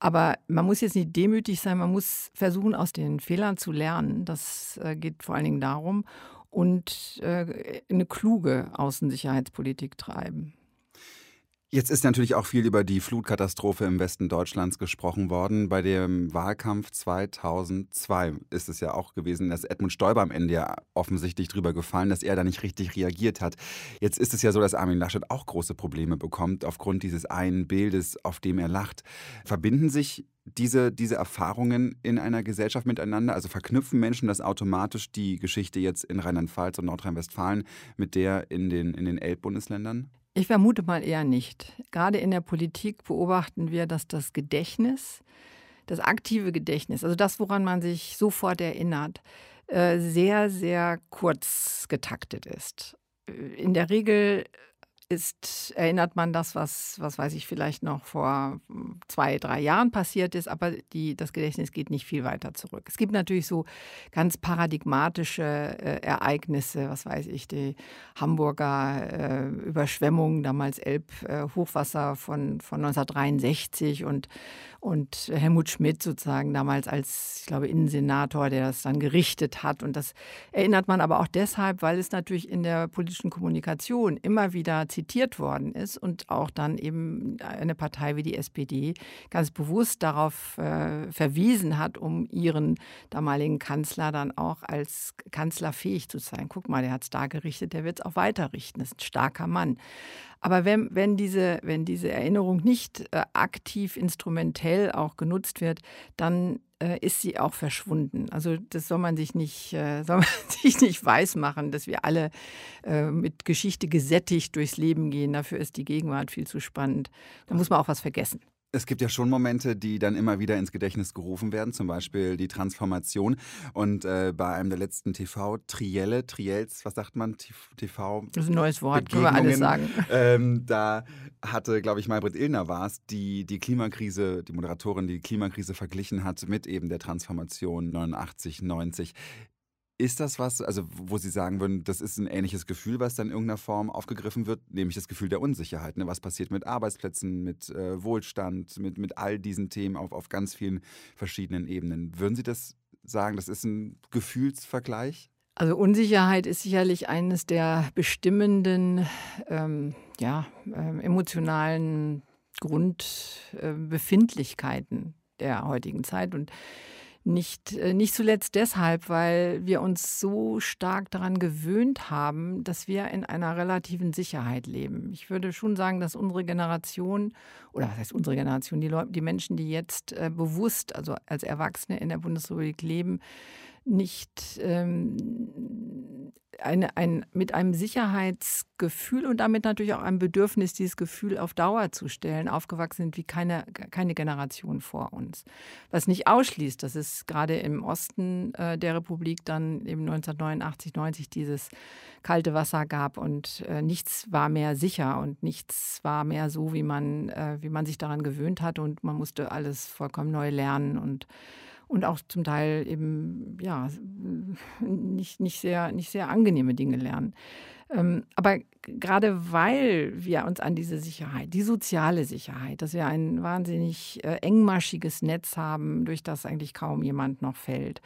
Aber 0.00 0.36
man 0.46 0.64
muss 0.64 0.80
jetzt 0.80 0.94
nicht 0.94 1.14
demütig 1.16 1.60
sein, 1.60 1.78
man 1.78 1.90
muss 1.90 2.30
versuchen, 2.34 2.74
aus 2.74 2.92
den 2.92 3.20
Fehlern 3.20 3.56
zu 3.56 3.72
lernen. 3.72 4.24
Das 4.24 4.78
äh, 4.82 4.96
geht 4.96 5.22
vor 5.22 5.34
allen 5.34 5.44
Dingen 5.44 5.60
darum. 5.60 6.04
Und 6.50 7.18
äh, 7.22 7.82
eine 7.90 8.06
kluge 8.06 8.70
Außensicherheitspolitik 8.74 9.98
treiben. 9.98 10.54
Jetzt 11.70 11.90
ist 11.90 12.02
natürlich 12.02 12.34
auch 12.34 12.46
viel 12.46 12.64
über 12.64 12.82
die 12.82 12.98
Flutkatastrophe 12.98 13.84
im 13.84 13.98
Westen 13.98 14.30
Deutschlands 14.30 14.78
gesprochen 14.78 15.28
worden. 15.28 15.68
Bei 15.68 15.82
dem 15.82 16.32
Wahlkampf 16.32 16.90
2002 16.90 18.36
ist 18.48 18.70
es 18.70 18.80
ja 18.80 18.94
auch 18.94 19.12
gewesen, 19.12 19.50
dass 19.50 19.64
Edmund 19.64 19.92
Stoiber 19.92 20.22
am 20.22 20.30
Ende 20.30 20.54
ja 20.54 20.76
offensichtlich 20.94 21.48
drüber 21.48 21.74
gefallen, 21.74 22.08
dass 22.08 22.22
er 22.22 22.36
da 22.36 22.42
nicht 22.42 22.62
richtig 22.62 22.96
reagiert 22.96 23.42
hat. 23.42 23.56
Jetzt 24.00 24.18
ist 24.18 24.32
es 24.32 24.40
ja 24.40 24.50
so, 24.50 24.60
dass 24.60 24.72
Armin 24.72 24.96
Laschet 24.96 25.30
auch 25.30 25.44
große 25.44 25.74
Probleme 25.74 26.16
bekommt 26.16 26.64
aufgrund 26.64 27.02
dieses 27.02 27.26
einen 27.26 27.68
Bildes, 27.68 28.16
auf 28.24 28.40
dem 28.40 28.58
er 28.58 28.68
lacht. 28.68 29.02
Verbinden 29.44 29.90
sich 29.90 30.24
diese, 30.46 30.90
diese 30.90 31.16
Erfahrungen 31.16 31.96
in 32.02 32.18
einer 32.18 32.42
Gesellschaft 32.42 32.86
miteinander? 32.86 33.34
Also 33.34 33.48
verknüpfen 33.48 34.00
Menschen 34.00 34.26
das 34.26 34.40
automatisch 34.40 35.12
die 35.12 35.38
Geschichte 35.38 35.80
jetzt 35.80 36.04
in 36.04 36.18
Rheinland-Pfalz 36.18 36.78
und 36.78 36.86
Nordrhein-Westfalen 36.86 37.64
mit 37.98 38.14
der 38.14 38.50
in 38.50 38.70
den, 38.70 38.94
in 38.94 39.04
den 39.04 39.18
Elbbundesländern? 39.18 40.08
Ich 40.38 40.46
vermute 40.46 40.84
mal 40.84 41.02
eher 41.02 41.24
nicht. 41.24 41.72
Gerade 41.90 42.18
in 42.18 42.30
der 42.30 42.40
Politik 42.40 43.02
beobachten 43.02 43.72
wir, 43.72 43.88
dass 43.88 44.06
das 44.06 44.32
Gedächtnis, 44.32 45.24
das 45.86 45.98
aktive 45.98 46.52
Gedächtnis, 46.52 47.02
also 47.02 47.16
das, 47.16 47.40
woran 47.40 47.64
man 47.64 47.82
sich 47.82 48.16
sofort 48.16 48.60
erinnert, 48.60 49.20
äh, 49.66 49.98
sehr, 49.98 50.48
sehr 50.48 51.00
kurz 51.10 51.86
getaktet 51.88 52.46
ist. 52.46 52.96
Äh, 53.28 53.32
in 53.32 53.74
der 53.74 53.90
Regel 53.90 54.44
ist, 55.10 55.72
erinnert 55.74 56.16
man 56.16 56.34
das, 56.34 56.54
was, 56.54 56.96
was 57.00 57.16
weiß 57.16 57.32
ich, 57.32 57.46
vielleicht 57.46 57.82
noch 57.82 58.04
vor 58.04 58.60
hm, 58.68 59.00
zwei, 59.08 59.38
drei 59.38 59.58
Jahren 59.58 59.90
passiert 59.90 60.34
ist, 60.34 60.48
aber 60.48 60.72
die, 60.92 61.16
das 61.16 61.32
Gedächtnis 61.32 61.72
geht 61.72 61.88
nicht 61.88 62.04
viel 62.04 62.24
weiter 62.24 62.52
zurück. 62.52 62.84
Es 62.88 62.98
gibt 62.98 63.12
natürlich 63.12 63.46
so 63.46 63.64
ganz 64.12 64.36
paradigmatische 64.36 65.42
äh, 65.42 66.02
Ereignisse, 66.02 66.90
was 66.90 67.06
weiß 67.06 67.26
ich, 67.28 67.48
die 67.48 67.74
Hamburger 68.16 69.08
äh, 69.10 69.48
Überschwemmung, 69.48 70.42
damals 70.42 70.78
Elbhochwasser 70.78 72.12
äh, 72.12 72.16
von, 72.16 72.60
von 72.60 72.84
1963 72.84 74.04
und, 74.04 74.28
und 74.78 75.30
Helmut 75.32 75.70
Schmidt 75.70 76.02
sozusagen 76.02 76.52
damals 76.52 76.86
als, 76.86 77.38
ich 77.40 77.46
glaube, 77.46 77.66
Innensenator, 77.66 78.50
der 78.50 78.66
das 78.66 78.82
dann 78.82 79.00
gerichtet 79.00 79.62
hat. 79.62 79.82
Und 79.82 79.96
das 79.96 80.12
erinnert 80.52 80.86
man 80.86 81.00
aber 81.00 81.20
auch 81.20 81.28
deshalb, 81.28 81.80
weil 81.80 81.98
es 81.98 82.12
natürlich 82.12 82.50
in 82.50 82.62
der 82.62 82.88
politischen 82.88 83.30
Kommunikation 83.30 84.18
immer 84.18 84.52
wieder 84.52 84.86
zitiert 84.98 85.38
worden 85.38 85.74
ist 85.74 85.96
und 85.96 86.28
auch 86.28 86.50
dann 86.50 86.76
eben 86.76 87.36
eine 87.40 87.76
Partei 87.76 88.16
wie 88.16 88.24
die 88.24 88.36
SPD 88.36 88.94
ganz 89.30 89.52
bewusst 89.52 90.02
darauf 90.02 90.58
äh, 90.58 91.12
verwiesen 91.12 91.78
hat, 91.78 91.98
um 91.98 92.26
ihren 92.32 92.74
damaligen 93.08 93.60
Kanzler 93.60 94.10
dann 94.10 94.36
auch 94.36 94.64
als 94.64 95.14
Kanzler 95.30 95.72
fähig 95.72 96.08
zu 96.08 96.18
sein. 96.18 96.48
Guck 96.48 96.68
mal, 96.68 96.82
der 96.82 96.90
hat 96.90 97.04
es 97.04 97.10
da 97.10 97.28
gerichtet, 97.28 97.74
der 97.74 97.84
wird 97.84 98.00
es 98.00 98.06
auch 98.06 98.16
weiter 98.16 98.52
richten. 98.52 98.80
Das 98.80 98.88
ist 98.88 98.96
ein 98.96 99.04
starker 99.04 99.46
Mann. 99.46 99.78
Aber 100.40 100.64
wenn, 100.64 100.88
wenn, 100.92 101.16
diese, 101.16 101.60
wenn 101.62 101.84
diese 101.84 102.10
Erinnerung 102.10 102.56
nicht 102.56 103.06
äh, 103.12 103.22
aktiv 103.34 103.96
instrumentell 103.96 104.90
auch 104.90 105.16
genutzt 105.16 105.60
wird, 105.60 105.80
dann 106.16 106.58
äh, 106.82 106.98
ist 107.04 107.20
sie 107.20 107.38
auch 107.38 107.54
verschwunden. 107.54 108.30
Also 108.30 108.56
das 108.70 108.88
soll 108.88 108.98
man 108.98 109.16
sich 109.16 109.34
nicht, 109.34 109.72
äh, 109.72 110.02
soll 110.06 110.18
man 110.18 110.26
sich 110.62 110.80
nicht 110.80 111.04
weismachen, 111.04 111.70
dass 111.70 111.86
wir 111.86 112.04
alle 112.04 112.30
äh, 112.84 113.10
mit 113.10 113.44
Geschichte 113.44 113.88
gesättigt 113.88 114.56
durchs 114.56 114.76
Leben 114.76 115.10
gehen. 115.10 115.32
Dafür 115.32 115.58
ist 115.58 115.76
die 115.76 115.84
Gegenwart 115.84 116.30
viel 116.30 116.46
zu 116.46 116.60
spannend. 116.60 117.10
Da 117.46 117.54
muss 117.54 117.70
man 117.70 117.80
auch 117.80 117.88
was 117.88 118.00
vergessen. 118.00 118.40
Es 118.70 118.84
gibt 118.84 119.00
ja 119.00 119.08
schon 119.08 119.30
Momente, 119.30 119.76
die 119.76 119.98
dann 119.98 120.14
immer 120.14 120.40
wieder 120.40 120.58
ins 120.58 120.72
Gedächtnis 120.72 121.14
gerufen 121.14 121.52
werden, 121.52 121.72
zum 121.72 121.86
Beispiel 121.86 122.36
die 122.36 122.48
Transformation. 122.48 123.36
Und 123.72 124.04
äh, 124.04 124.34
bei 124.36 124.54
einem 124.54 124.68
der 124.68 124.78
letzten 124.78 125.14
TV, 125.14 125.56
Trielle, 125.66 126.26
Triels, 126.26 126.84
was 126.84 126.94
sagt 126.94 127.16
man? 127.16 127.36
TV. 127.76 128.26
Das 128.32 128.44
ist 128.44 128.50
ein 128.50 128.54
neues 128.54 128.82
Wort, 128.82 129.10
können 129.10 129.22
wir 129.22 129.32
alles 129.32 129.58
sagen. 129.58 129.88
Ähm, 130.10 130.66
da 130.66 131.04
hatte, 131.40 131.80
glaube 131.80 132.00
ich, 132.00 132.08
Maybrit 132.08 132.36
Illner 132.36 132.68
war 132.68 132.86
es, 132.86 133.04
die 133.06 133.46
die 133.46 133.58
Klimakrise, 133.58 134.42
die 134.42 134.52
Moderatorin, 134.52 135.06
die 135.06 135.20
Klimakrise 135.20 135.72
verglichen 135.72 136.24
hat 136.24 136.46
mit 136.46 136.66
eben 136.66 136.90
der 136.90 136.98
Transformation 136.98 137.90
89, 137.90 138.60
90. 138.60 139.14
Ist 140.00 140.20
das 140.20 140.38
was, 140.38 140.62
also 140.62 140.84
wo 140.90 141.18
Sie 141.18 141.28
sagen 141.28 141.58
würden, 141.58 141.82
das 141.82 142.00
ist 142.00 142.18
ein 142.18 142.28
ähnliches 142.28 142.66
Gefühl, 142.66 143.00
was 143.00 143.16
dann 143.16 143.26
in 143.26 143.32
irgendeiner 143.32 143.58
Form 143.58 143.90
aufgegriffen 143.90 144.46
wird, 144.46 144.60
nämlich 144.72 144.94
das 144.94 145.08
Gefühl 145.08 145.28
der 145.28 145.40
Unsicherheit. 145.40 145.96
Ne? 145.96 146.06
Was 146.06 146.20
passiert 146.20 146.52
mit 146.52 146.68
Arbeitsplätzen, 146.68 147.42
mit 147.42 147.68
äh, 147.70 148.00
Wohlstand, 148.02 148.78
mit, 148.78 148.96
mit 148.96 149.18
all 149.18 149.40
diesen 149.40 149.70
Themen 149.70 149.96
auf, 149.96 150.12
auf 150.12 150.28
ganz 150.28 150.54
vielen 150.54 150.82
verschiedenen 151.16 151.66
Ebenen. 151.66 152.16
Würden 152.16 152.36
Sie 152.36 152.44
das 152.44 152.76
sagen, 153.02 153.34
das 153.34 153.48
ist 153.48 153.64
ein 153.64 153.98
Gefühlsvergleich? 154.12 155.32
Also 155.56 155.76
Unsicherheit 155.76 156.46
ist 156.46 156.62
sicherlich 156.62 157.08
eines 157.08 157.44
der 157.44 157.90
bestimmenden, 157.96 159.04
ähm, 159.48 159.96
ja, 160.20 160.46
äh, 160.66 161.00
emotionalen 161.00 162.22
Grundbefindlichkeiten 162.60 165.06
äh, 165.06 165.12
der 165.40 165.66
heutigen 165.66 166.04
Zeit. 166.04 166.36
Und 166.36 166.52
nicht, 167.28 167.74
äh, 167.74 167.94
nicht 167.94 168.14
zuletzt 168.14 168.54
deshalb, 168.54 169.08
weil 169.08 169.64
wir 169.66 169.82
uns 169.82 170.18
so 170.18 170.60
stark 170.60 171.10
daran 171.10 171.38
gewöhnt 171.38 172.10
haben, 172.10 172.64
dass 172.64 172.88
wir 172.88 173.08
in 173.08 173.24
einer 173.24 173.56
relativen 173.56 174.12
Sicherheit 174.12 174.66
leben. 174.66 175.10
Ich 175.12 175.30
würde 175.30 175.52
schon 175.52 175.76
sagen, 175.76 176.00
dass 176.00 176.16
unsere 176.16 176.44
Generation, 176.44 177.34
oder 177.72 177.86
was 177.86 177.98
heißt 177.98 178.12
unsere 178.12 178.34
Generation, 178.34 178.80
die, 178.80 178.88
Leute, 178.88 179.12
die 179.12 179.20
Menschen, 179.20 179.56
die 179.56 179.70
jetzt 179.70 180.12
äh, 180.12 180.30
bewusst, 180.34 180.96
also 180.96 181.14
als 181.26 181.42
Erwachsene 181.42 181.98
in 182.00 182.08
der 182.08 182.18
Bundesrepublik 182.18 182.82
leben, 182.82 183.20
nicht 183.84 184.58
ähm, 184.62 185.16
eine, 186.62 186.96
ein, 186.96 187.24
mit 187.32 187.54
einem 187.54 187.74
Sicherheitsgefühl 187.74 189.26
und 189.26 189.38
damit 189.38 189.64
natürlich 189.64 189.94
auch 189.94 190.02
einem 190.02 190.18
Bedürfnis, 190.18 190.72
dieses 190.72 190.96
Gefühl 190.96 191.38
auf 191.38 191.54
Dauer 191.54 191.92
zu 191.92 192.08
stellen, 192.08 192.48
aufgewachsen 192.48 193.04
sind 193.04 193.16
wie 193.16 193.24
keine, 193.24 193.64
keine 193.72 194.14
Generation 194.14 194.80
vor 194.80 195.12
uns. 195.12 195.44
Was 195.90 196.06
nicht 196.06 196.26
ausschließt, 196.26 196.82
dass 196.82 196.94
es 196.94 197.26
gerade 197.26 197.58
im 197.58 197.82
Osten 197.82 198.54
äh, 198.54 198.78
der 198.78 198.94
Republik 198.96 199.44
dann 199.44 199.80
eben 199.86 200.02
1989, 200.02 200.94
90 200.94 201.30
dieses 201.30 201.68
kalte 202.22 202.54
Wasser 202.54 202.86
gab 202.86 203.18
und 203.18 203.64
äh, 203.68 203.82
nichts 203.82 204.26
war 204.30 204.48
mehr 204.48 204.76
sicher 204.76 205.18
und 205.20 205.42
nichts 205.42 206.00
war 206.02 206.24
mehr 206.24 206.50
so, 206.50 206.72
wie 206.72 206.82
man, 206.82 207.28
äh, 207.28 207.58
wie 207.60 207.70
man 207.70 207.86
sich 207.86 207.98
daran 207.98 208.22
gewöhnt 208.22 208.60
hatte 208.60 208.82
und 208.82 209.04
man 209.04 209.16
musste 209.16 209.52
alles 209.52 209.86
vollkommen 209.86 210.30
neu 210.30 210.50
lernen 210.50 210.98
und 210.98 211.26
und 211.88 212.04
auch 212.04 212.20
zum 212.28 212.44
Teil 212.44 212.86
eben 212.86 213.56
ja 213.60 213.88
nicht, 214.80 215.40
nicht, 215.40 215.60
sehr, 215.60 215.90
nicht 215.92 216.10
sehr 216.10 216.28
angenehme 216.28 216.74
Dinge 216.74 216.96
lernen. 216.96 217.34
Ähm, 217.90 218.24
aber 218.36 218.58
gerade 218.82 219.52
weil 219.52 220.12
wir 220.14 220.44
uns 220.44 220.60
an 220.60 220.74
diese 220.74 220.98
Sicherheit, 220.98 221.54
die 221.54 221.62
soziale 221.62 222.24
Sicherheit, 222.24 222.82
dass 222.82 222.92
wir 222.92 223.06
ein 223.06 223.42
wahnsinnig 223.42 224.22
äh, 224.24 224.36
engmaschiges 224.42 225.22
Netz 225.22 225.56
haben, 225.56 226.04
durch 226.04 226.22
das 226.22 226.44
eigentlich 226.44 226.74
kaum 226.74 227.02
jemand 227.02 227.40
noch 227.40 227.56
fällt, 227.56 228.02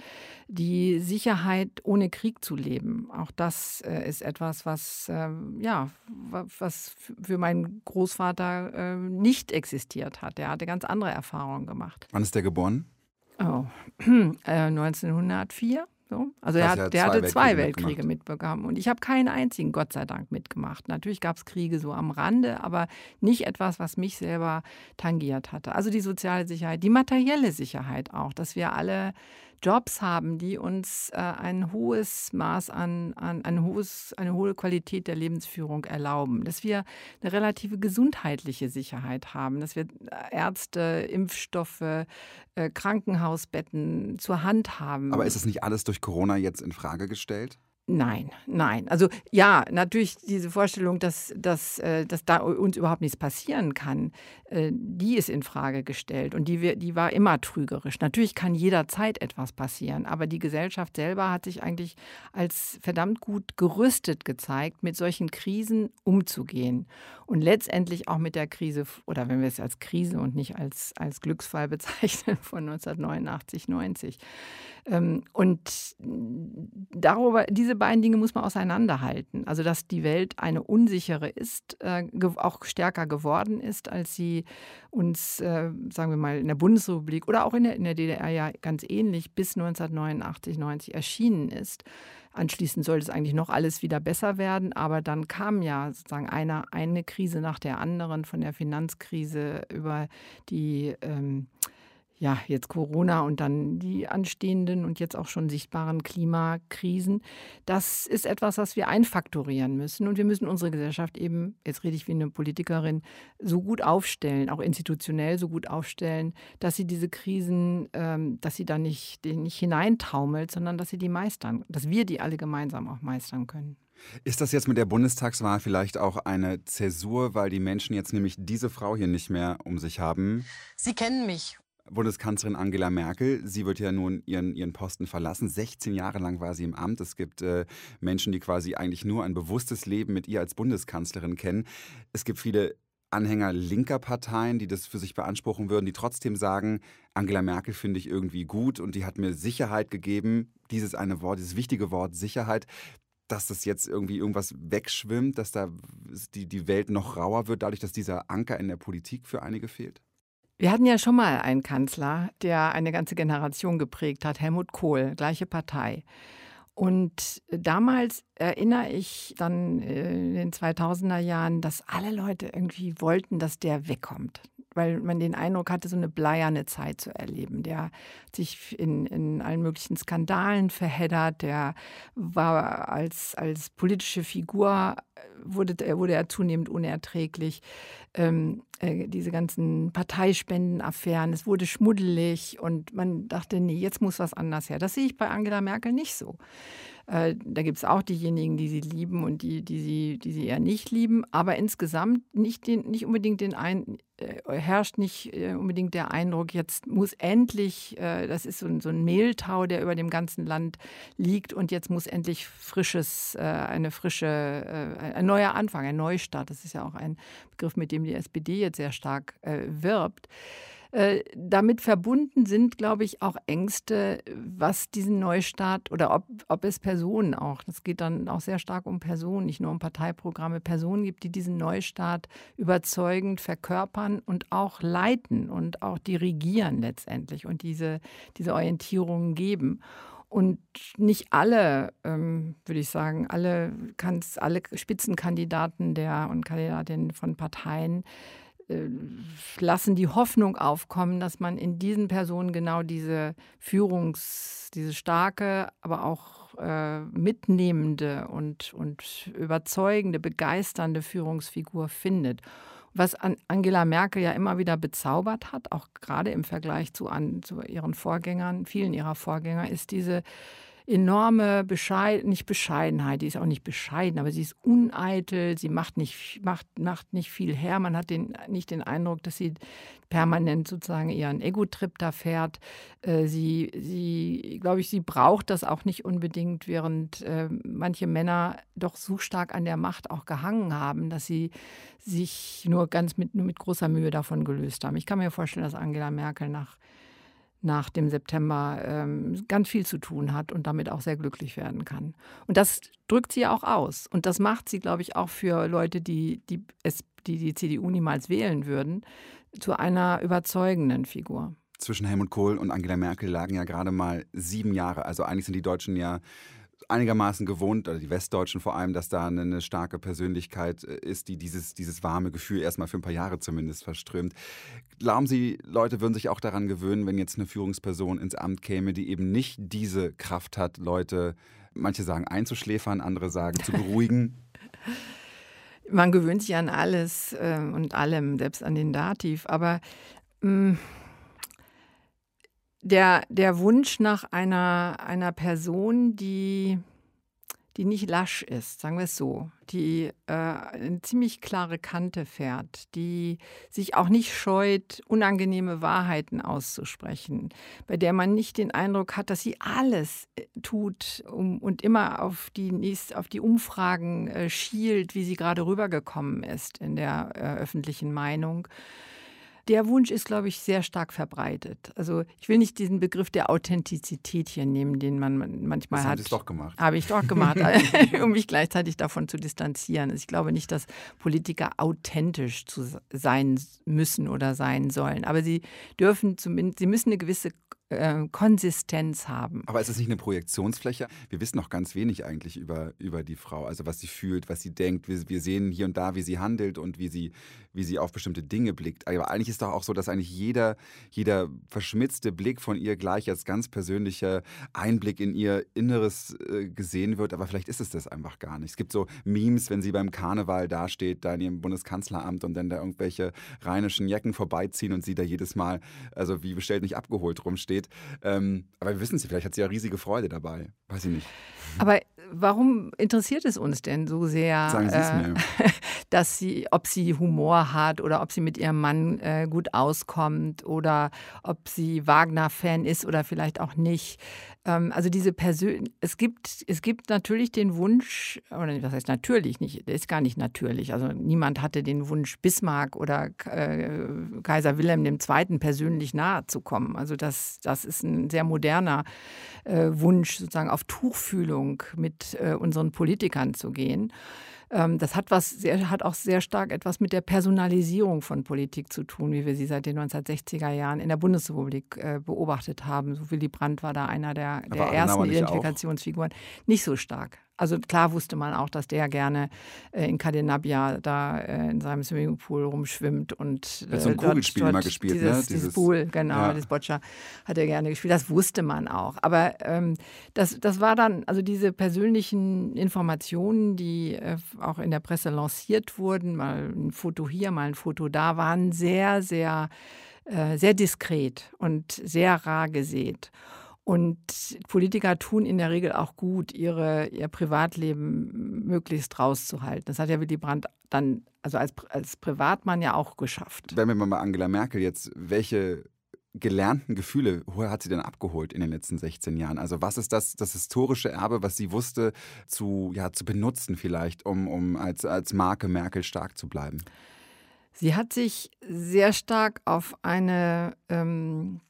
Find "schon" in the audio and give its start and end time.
105.27-105.49, 160.97-161.17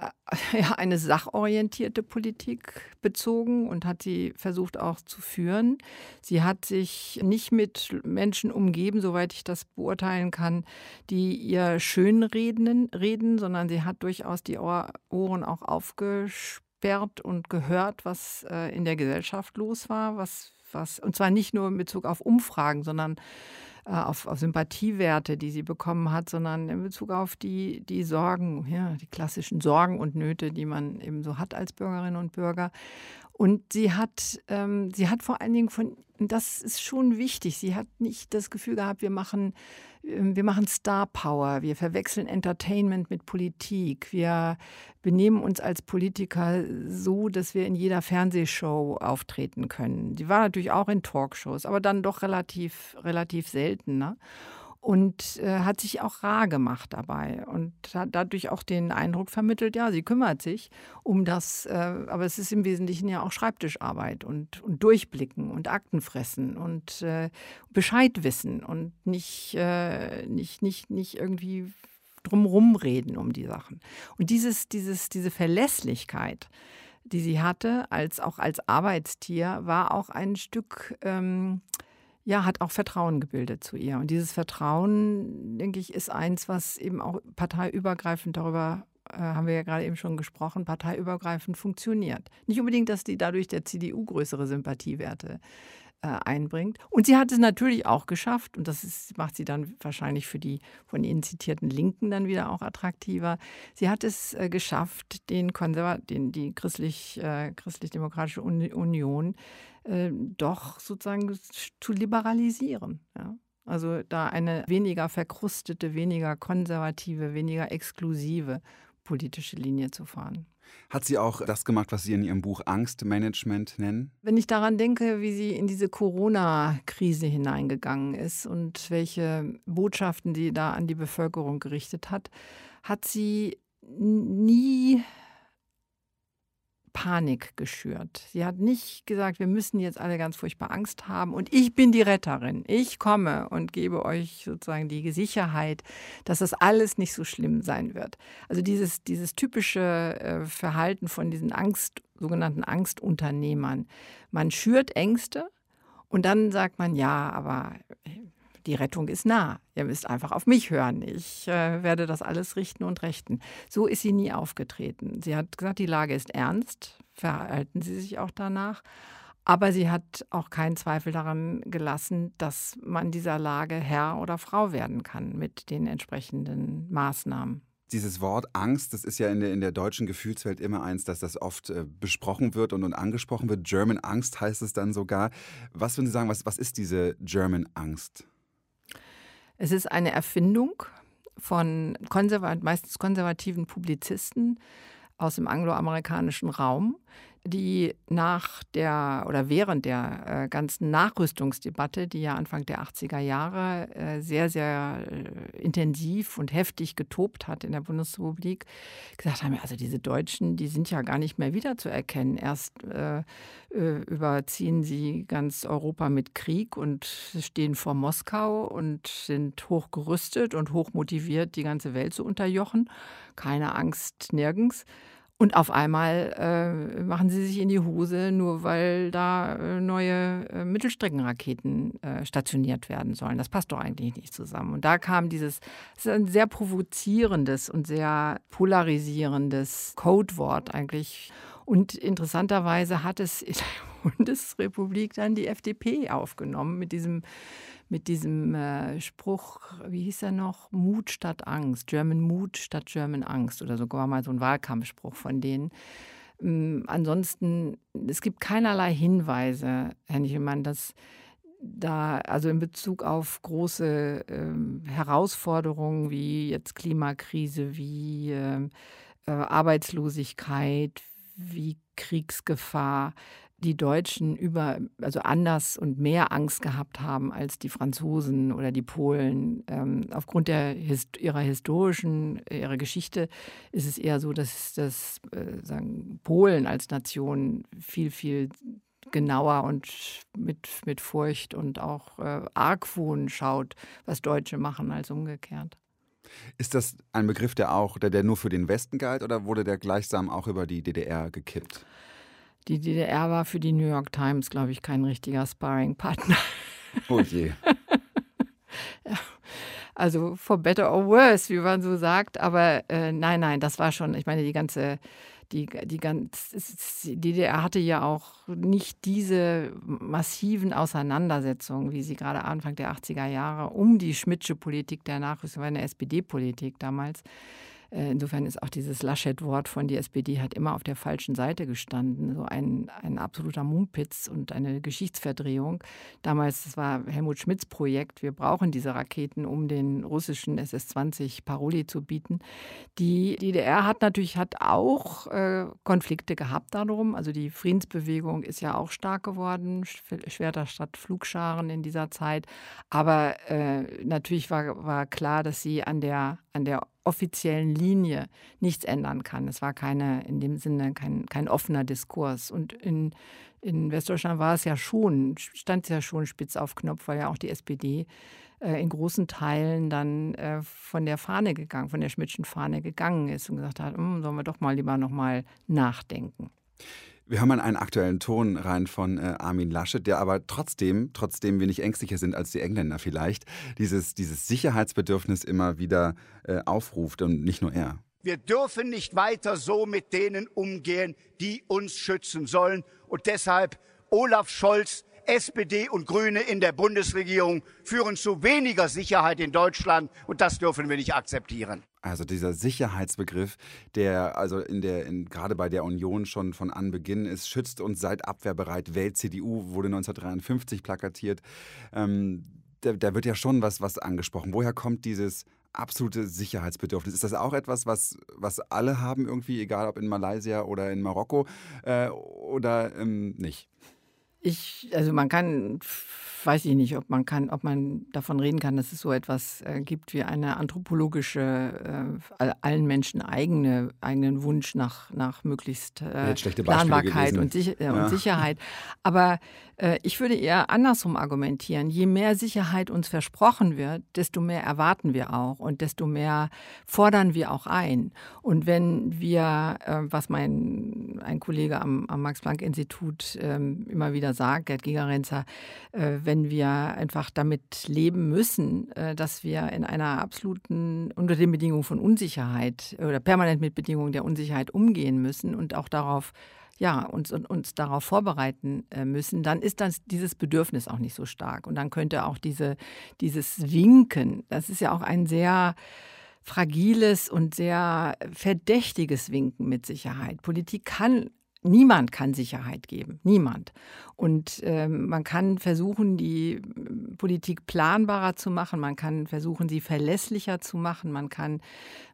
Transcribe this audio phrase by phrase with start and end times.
[0.52, 5.78] ja, eine sachorientierte Politik bezogen und hat sie versucht auch zu führen.
[6.22, 10.64] Sie hat sich nicht mit Menschen umgeben, soweit ich das beurteilen kann,
[11.10, 18.46] die ihr schön reden, sondern sie hat durchaus die Ohren auch aufgesperrt und gehört, was
[18.48, 22.20] äh, in der Gesellschaft los war, was, was, und zwar nicht nur in Bezug auf
[22.20, 23.16] Umfragen, sondern
[23.90, 28.94] auf, auf, Sympathiewerte, die sie bekommen hat, sondern in Bezug auf die, die Sorgen, ja,
[29.00, 32.70] die klassischen Sorgen und Nöte, die man eben so hat als Bürgerinnen und Bürger.
[33.40, 37.56] Und sie hat, ähm, sie hat vor allen Dingen von das ist schon wichtig.
[37.56, 39.54] Sie hat nicht das Gefühl gehabt, wir machen,
[40.04, 44.58] ähm, wir machen Star Power, wir verwechseln Entertainment mit Politik, wir
[45.00, 50.18] benehmen uns als Politiker so, dass wir in jeder Fernsehshow auftreten können.
[50.18, 53.96] Sie war natürlich auch in Talkshows, aber dann doch relativ, relativ selten.
[53.96, 54.18] Ne?
[54.80, 59.76] Und äh, hat sich auch rar gemacht dabei und hat dadurch auch den Eindruck vermittelt,
[59.76, 60.70] ja, sie kümmert sich
[61.02, 65.68] um das, äh, aber es ist im Wesentlichen ja auch Schreibtischarbeit und, und Durchblicken und
[65.68, 67.28] Akten fressen und äh,
[67.70, 71.72] Bescheid wissen und nicht, äh, nicht, nicht, nicht irgendwie
[72.22, 73.80] drumherum reden um die Sachen.
[74.18, 76.48] Und dieses, dieses, diese Verlässlichkeit,
[77.04, 81.60] die sie hatte, als auch als Arbeitstier, war auch ein Stück ähm,
[82.24, 83.98] ja, hat auch Vertrauen gebildet zu ihr.
[83.98, 89.54] Und dieses Vertrauen, denke ich, ist eins, was eben auch parteiübergreifend darüber äh, haben wir
[89.54, 92.28] ja gerade eben schon gesprochen, parteiübergreifend funktioniert.
[92.46, 95.40] Nicht unbedingt, dass die dadurch der CDU größere Sympathiewerte
[96.02, 96.78] äh, einbringt.
[96.88, 100.38] Und sie hat es natürlich auch geschafft, und das ist, macht sie dann wahrscheinlich für
[100.38, 103.38] die von Ihnen zitierten Linken dann wieder auch attraktiver.
[103.74, 109.34] Sie hat es äh, geschafft, den Konserva den, die christlich, äh, christlich-demokratische Union
[109.84, 111.38] äh, doch sozusagen
[111.80, 113.00] zu liberalisieren.
[113.16, 113.36] Ja?
[113.64, 118.62] Also da eine weniger verkrustete, weniger konservative, weniger exklusive
[119.04, 120.46] politische Linie zu fahren.
[120.88, 124.10] Hat sie auch das gemacht, was Sie in Ihrem Buch Angstmanagement nennen?
[124.22, 130.52] Wenn ich daran denke, wie sie in diese Corona-Krise hineingegangen ist und welche Botschaften sie
[130.52, 132.30] da an die Bevölkerung gerichtet hat,
[132.82, 135.02] hat sie nie
[136.92, 138.22] Panik geschürt.
[138.32, 141.92] Sie hat nicht gesagt, wir müssen jetzt alle ganz furchtbar Angst haben und ich bin
[141.92, 142.64] die Retterin.
[142.66, 145.82] Ich komme und gebe euch sozusagen die Sicherheit,
[146.24, 148.18] dass das alles nicht so schlimm sein wird.
[148.48, 153.86] Also dieses, dieses typische äh, Verhalten von diesen Angst, sogenannten Angstunternehmern.
[154.30, 155.48] Man schürt Ängste
[156.08, 157.74] und dann sagt man, ja, aber
[158.66, 159.60] die Rettung ist nah.
[159.74, 161.02] Ihr müsst einfach auf mich hören.
[161.02, 163.40] Ich äh, werde das alles richten und rechten.
[163.68, 165.20] So ist sie nie aufgetreten.
[165.22, 166.98] Sie hat gesagt, die Lage ist ernst.
[167.14, 168.82] Verhalten Sie sich auch danach.
[169.44, 174.72] Aber sie hat auch keinen Zweifel daran gelassen, dass man dieser Lage Herr oder Frau
[174.72, 179.60] werden kann mit den entsprechenden Maßnahmen dieses Wort Angst, das ist ja in der, in
[179.60, 183.64] der deutschen Gefühlswelt immer eins, dass das oft äh, besprochen wird und, und angesprochen wird.
[183.64, 185.30] German Angst heißt es dann sogar.
[185.72, 188.26] Was würden Sie sagen, was, was ist diese German Angst?
[189.62, 190.82] Es ist eine Erfindung
[191.36, 194.58] von konservat meistens konservativen Publizisten
[195.18, 196.96] aus dem angloamerikanischen Raum,
[197.44, 203.94] die nach der oder während der äh, ganzen Nachrüstungsdebatte, die ja Anfang der 80er Jahre
[203.94, 208.66] äh, sehr, sehr äh, intensiv und heftig getobt hat in der Bundesrepublik,
[209.16, 212.36] gesagt haben, also diese Deutschen, die sind ja gar nicht mehr wiederzuerkennen.
[212.36, 213.22] Erst äh,
[213.70, 220.72] äh, überziehen sie ganz Europa mit Krieg und stehen vor Moskau und sind hochgerüstet und
[220.72, 222.90] hochmotiviert, die ganze Welt zu unterjochen.
[223.34, 224.84] Keine Angst nirgends.
[225.40, 230.46] Und auf einmal äh, machen sie sich in die Hose, nur weil da äh, neue
[230.50, 233.38] äh, Mittelstreckenraketen äh, stationiert werden sollen.
[233.38, 234.74] Das passt doch eigentlich nicht zusammen.
[234.74, 235.60] Und da kam dieses,
[235.94, 241.32] das ist ein sehr provozierendes und sehr polarisierendes Codewort eigentlich.
[241.64, 247.22] Und interessanterweise hat es in der Bundesrepublik dann die FDP aufgenommen mit diesem
[247.90, 250.70] mit diesem äh, Spruch, wie hieß er noch?
[250.70, 255.40] Mut statt Angst, German Mut statt German Angst oder sogar mal so ein Wahlkampfspruch von
[255.40, 255.70] denen.
[256.40, 257.76] Ähm, ansonsten,
[258.08, 260.94] es gibt keinerlei Hinweise, Herr Nichelmann, dass
[261.62, 268.70] da, also in Bezug auf große äh, Herausforderungen wie jetzt Klimakrise, wie ähm,
[269.26, 271.02] äh, Arbeitslosigkeit,
[271.36, 273.14] wie Kriegsgefahr,
[273.60, 278.82] die Deutschen über, also anders und mehr Angst gehabt haben als die Franzosen oder die
[278.82, 279.62] Polen.
[279.66, 283.28] Ähm, aufgrund der, ihrer historischen, ihrer Geschichte
[283.72, 288.48] ist es eher so, dass, dass äh, sagen, Polen als Nation viel, viel
[289.10, 289.88] genauer und
[290.36, 293.74] mit, mit Furcht und auch äh, Argwohn schaut,
[294.06, 295.76] was Deutsche machen, als umgekehrt.
[296.58, 299.64] Ist das ein Begriff, der auch, der, der nur für den Westen galt oder wurde
[299.64, 301.84] der gleichsam auch über die DDR gekippt?
[302.68, 306.36] Die DDR war für die New York Times, glaube ich, kein richtiger Sparring-Partner.
[307.08, 307.52] Oh je.
[309.06, 309.14] ja.
[310.00, 312.40] Also for better or worse, wie man so sagt.
[312.40, 314.98] Aber äh, nein, nein, das war schon, ich meine, die ganze,
[315.52, 322.44] die, die, ganz, die DDR hatte ja auch nicht diese massiven Auseinandersetzungen, wie sie gerade
[322.44, 327.22] Anfang der 80er Jahre um die Schmidtsche Politik der Nachrüstung, war eine SPD-Politik damals
[327.90, 332.34] insofern ist auch dieses Laschet-Wort von die SPD hat immer auf der falschen Seite gestanden.
[332.34, 335.82] So ein, ein absoluter Mumpitz und eine Geschichtsverdrehung.
[336.22, 341.86] Damals, das war Helmut Schmidts Projekt, wir brauchen diese Raketen, um den russischen SS-20 Paroli
[341.86, 342.38] zu bieten.
[342.98, 347.14] Die DDR hat natürlich hat auch äh, Konflikte gehabt darum.
[347.14, 349.84] Also die Friedensbewegung ist ja auch stark geworden,
[350.28, 352.46] Schwerter statt Flugscharen in dieser Zeit.
[352.88, 358.26] Aber äh, natürlich war, war klar, dass sie an der, an der offiziellen Linie
[358.60, 359.48] nichts ändern kann.
[359.48, 362.50] Es war keine, in dem Sinne kein, kein offener Diskurs.
[362.50, 363.14] Und in,
[363.60, 367.28] in Westdeutschland war es ja schon, stand es ja schon spitz auf Knopf, weil ja
[367.28, 368.06] auch die SPD
[368.60, 373.28] äh, in großen Teilen dann äh, von der Fahne gegangen, von der Schmidtschen Fahne gegangen
[373.28, 376.50] ist und gesagt hat, hm, sollen wir doch mal lieber nochmal nachdenken.
[377.30, 381.60] Wir hören mal einen aktuellen Ton rein von äh, Armin Laschet, der aber trotzdem, trotzdem
[381.60, 383.44] wir nicht ängstlicher sind als die Engländer vielleicht,
[383.78, 388.00] dieses, dieses Sicherheitsbedürfnis immer wieder äh, aufruft und nicht nur er.
[388.24, 392.82] Wir dürfen nicht weiter so mit denen umgehen, die uns schützen sollen.
[393.06, 393.78] Und deshalb
[394.10, 400.10] Olaf Scholz, SPD und Grüne in der Bundesregierung führen zu weniger Sicherheit in Deutschland.
[400.26, 401.84] Und das dürfen wir nicht akzeptieren.
[402.02, 403.56] Also dieser Sicherheitsbegriff,
[403.94, 408.00] der also in der, in, gerade bei der Union schon von Anbeginn ist, schützt uns
[408.00, 408.94] seid abwehrbereit.
[408.94, 411.40] Welt CDU wurde 1953 plakatiert.
[411.92, 412.46] Ähm,
[412.80, 414.54] da, da, wird ja schon was, was angesprochen.
[414.54, 417.12] Woher kommt dieses absolute Sicherheitsbedürfnis?
[417.12, 421.02] Ist das auch etwas, was, was alle haben irgendwie, egal ob in Malaysia oder in
[421.02, 421.46] Marokko
[421.82, 423.68] äh, oder ähm, nicht?
[424.40, 425.80] Ich, also man kann
[426.44, 429.62] weiß ich nicht, ob man kann, ob man davon reden kann, dass es so etwas
[429.62, 436.34] äh, gibt wie eine anthropologische, äh, allen Menschen eigene, eigenen Wunsch nach, nach möglichst äh,
[436.62, 437.92] Planbarkeit und, Sich äh, ja.
[437.92, 438.58] und, Sicherheit.
[439.02, 439.38] Aber
[439.76, 441.90] äh, ich würde eher andersrum argumentieren.
[441.90, 446.50] Je mehr Sicherheit uns versprochen wird, desto mehr erwarten wir auch und desto mehr
[446.86, 448.12] fordern wir auch ein.
[448.42, 454.66] Und wenn wir, äh, was mein ein Kollege am, am Max-Planck-Institut ähm, immer wieder sagt,
[454.66, 455.44] Gerd Gigerenzer,
[455.92, 461.84] wenn wir einfach damit leben müssen, äh, dass wir in einer absoluten, unter den Bedingungen
[461.84, 466.32] von Unsicherheit oder permanent mit Bedingungen der Unsicherheit umgehen müssen und auch darauf
[466.78, 471.26] ja, uns, uns darauf vorbereiten äh, müssen, dann ist das, dieses Bedürfnis auch nicht so
[471.26, 471.66] stark.
[471.66, 472.78] Und dann könnte auch diese,
[473.20, 475.74] dieses Winken, das ist ja auch ein sehr
[476.42, 480.40] fragiles und sehr verdächtiges Winken mit Sicherheit.
[480.40, 481.28] Politik kann
[481.62, 483.20] Niemand kann Sicherheit geben.
[483.22, 483.72] Niemand.
[484.16, 486.60] Und ähm, man kann versuchen, die äh,
[487.18, 491.60] Politik planbarer zu machen, man kann versuchen, sie verlässlicher zu machen, man kann,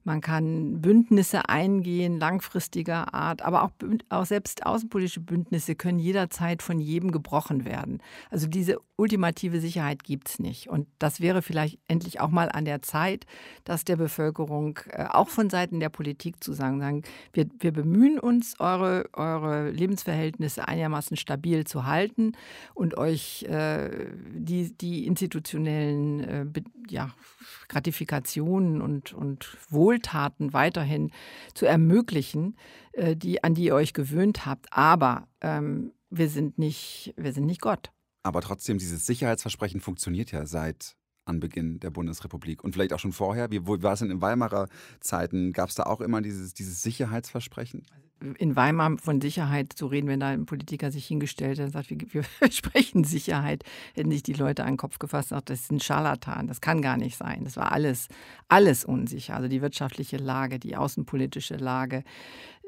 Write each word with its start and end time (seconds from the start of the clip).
man 0.06 0.20
kann 0.20 0.80
Bündnisse 0.80 1.48
eingehen, 1.48 2.20
langfristiger 2.20 3.12
Art, 3.12 3.42
aber 3.42 3.64
auch, 3.64 3.72
auch 4.08 4.24
selbst 4.24 4.64
außenpolitische 4.64 5.18
Bündnisse 5.18 5.74
können 5.74 5.98
jederzeit 5.98 6.62
von 6.62 6.78
jedem 6.78 7.10
gebrochen 7.10 7.64
werden. 7.64 8.00
Also 8.30 8.46
diese 8.46 8.78
ultimative 8.94 9.60
Sicherheit 9.60 10.04
gibt 10.04 10.28
es 10.28 10.38
nicht. 10.38 10.68
Und 10.68 10.86
das 11.00 11.20
wäre 11.20 11.42
vielleicht 11.42 11.80
endlich 11.88 12.20
auch 12.20 12.30
mal 12.30 12.48
an 12.48 12.64
der 12.64 12.82
Zeit, 12.82 13.26
dass 13.64 13.84
der 13.84 13.96
Bevölkerung 13.96 14.78
äh, 14.90 15.06
auch 15.06 15.28
von 15.28 15.50
Seiten 15.50 15.80
der 15.80 15.88
Politik 15.88 16.42
zu 16.42 16.52
sagen, 16.52 16.78
sagen 16.78 17.02
wir, 17.32 17.48
wir 17.58 17.72
bemühen 17.72 18.20
uns, 18.20 18.60
eure, 18.60 19.06
eure 19.12 19.70
Lebensverhältnisse 19.70 20.68
einigermaßen 20.68 21.16
stabil 21.16 21.64
zu 21.64 21.84
halten 21.84 22.32
und 22.74 22.96
euch 22.96 23.42
äh, 23.48 23.90
die, 24.32 24.72
die 24.78 25.04
institutionellen 25.08 26.20
äh, 26.20 26.46
ja, 26.88 27.10
Gratifikationen 27.68 28.80
und, 28.80 29.12
und 29.12 29.56
Wohltaten 29.68 30.52
weiterhin 30.52 31.10
zu 31.54 31.66
ermöglichen, 31.66 32.56
äh, 32.92 33.16
die, 33.16 33.42
an 33.44 33.54
die 33.54 33.64
ihr 33.64 33.74
euch 33.74 33.92
gewöhnt 33.92 34.46
habt. 34.46 34.66
Aber 34.72 35.28
ähm, 35.40 35.92
wir, 36.10 36.28
sind 36.28 36.58
nicht, 36.58 37.14
wir 37.16 37.32
sind 37.32 37.46
nicht 37.46 37.60
Gott. 37.60 37.92
Aber 38.22 38.40
trotzdem, 38.40 38.78
dieses 38.78 39.06
Sicherheitsversprechen 39.06 39.80
funktioniert 39.80 40.32
ja 40.32 40.46
seit 40.46 40.96
Anbeginn 41.26 41.80
der 41.80 41.90
Bundesrepublik 41.90 42.62
und 42.62 42.72
vielleicht 42.72 42.92
auch 42.92 42.98
schon 42.98 43.12
vorher. 43.12 43.50
Wie 43.50 43.66
war 43.66 43.92
es 43.92 43.98
denn 43.98 44.10
in 44.10 44.20
Weimarer 44.20 44.68
Zeiten? 45.00 45.52
Gab 45.52 45.68
es 45.68 45.74
da 45.74 45.84
auch 45.84 46.00
immer 46.00 46.22
dieses, 46.22 46.54
dieses 46.54 46.82
Sicherheitsversprechen? 46.82 47.84
In 48.38 48.56
Weimar 48.56 48.96
von 48.98 49.20
Sicherheit 49.20 49.72
zu 49.74 49.86
reden, 49.86 50.08
wenn 50.08 50.20
da 50.20 50.28
ein 50.28 50.46
Politiker 50.46 50.90
sich 50.90 51.06
hingestellt 51.06 51.58
hat 51.58 51.66
und 51.66 51.72
sagt, 51.72 51.90
wir, 51.90 51.98
wir 52.12 52.24
sprechen 52.50 53.04
Sicherheit, 53.04 53.64
hätten 53.94 54.10
sich 54.10 54.22
die 54.22 54.32
Leute 54.32 54.62
an 54.62 54.72
den 54.72 54.76
Kopf 54.78 54.98
gefasst 54.98 55.32
und 55.32 55.36
gesagt, 55.36 55.50
das 55.50 55.60
ist 55.60 55.72
ein 55.72 55.80
Scharlatan, 55.80 56.46
das 56.46 56.60
kann 56.60 56.80
gar 56.80 56.96
nicht 56.96 57.16
sein. 57.16 57.44
Das 57.44 57.56
war 57.56 57.72
alles, 57.72 58.08
alles 58.48 58.84
unsicher. 58.84 59.34
Also 59.34 59.48
die 59.48 59.60
wirtschaftliche 59.60 60.16
Lage, 60.16 60.58
die 60.58 60.76
außenpolitische 60.76 61.56
Lage. 61.56 62.04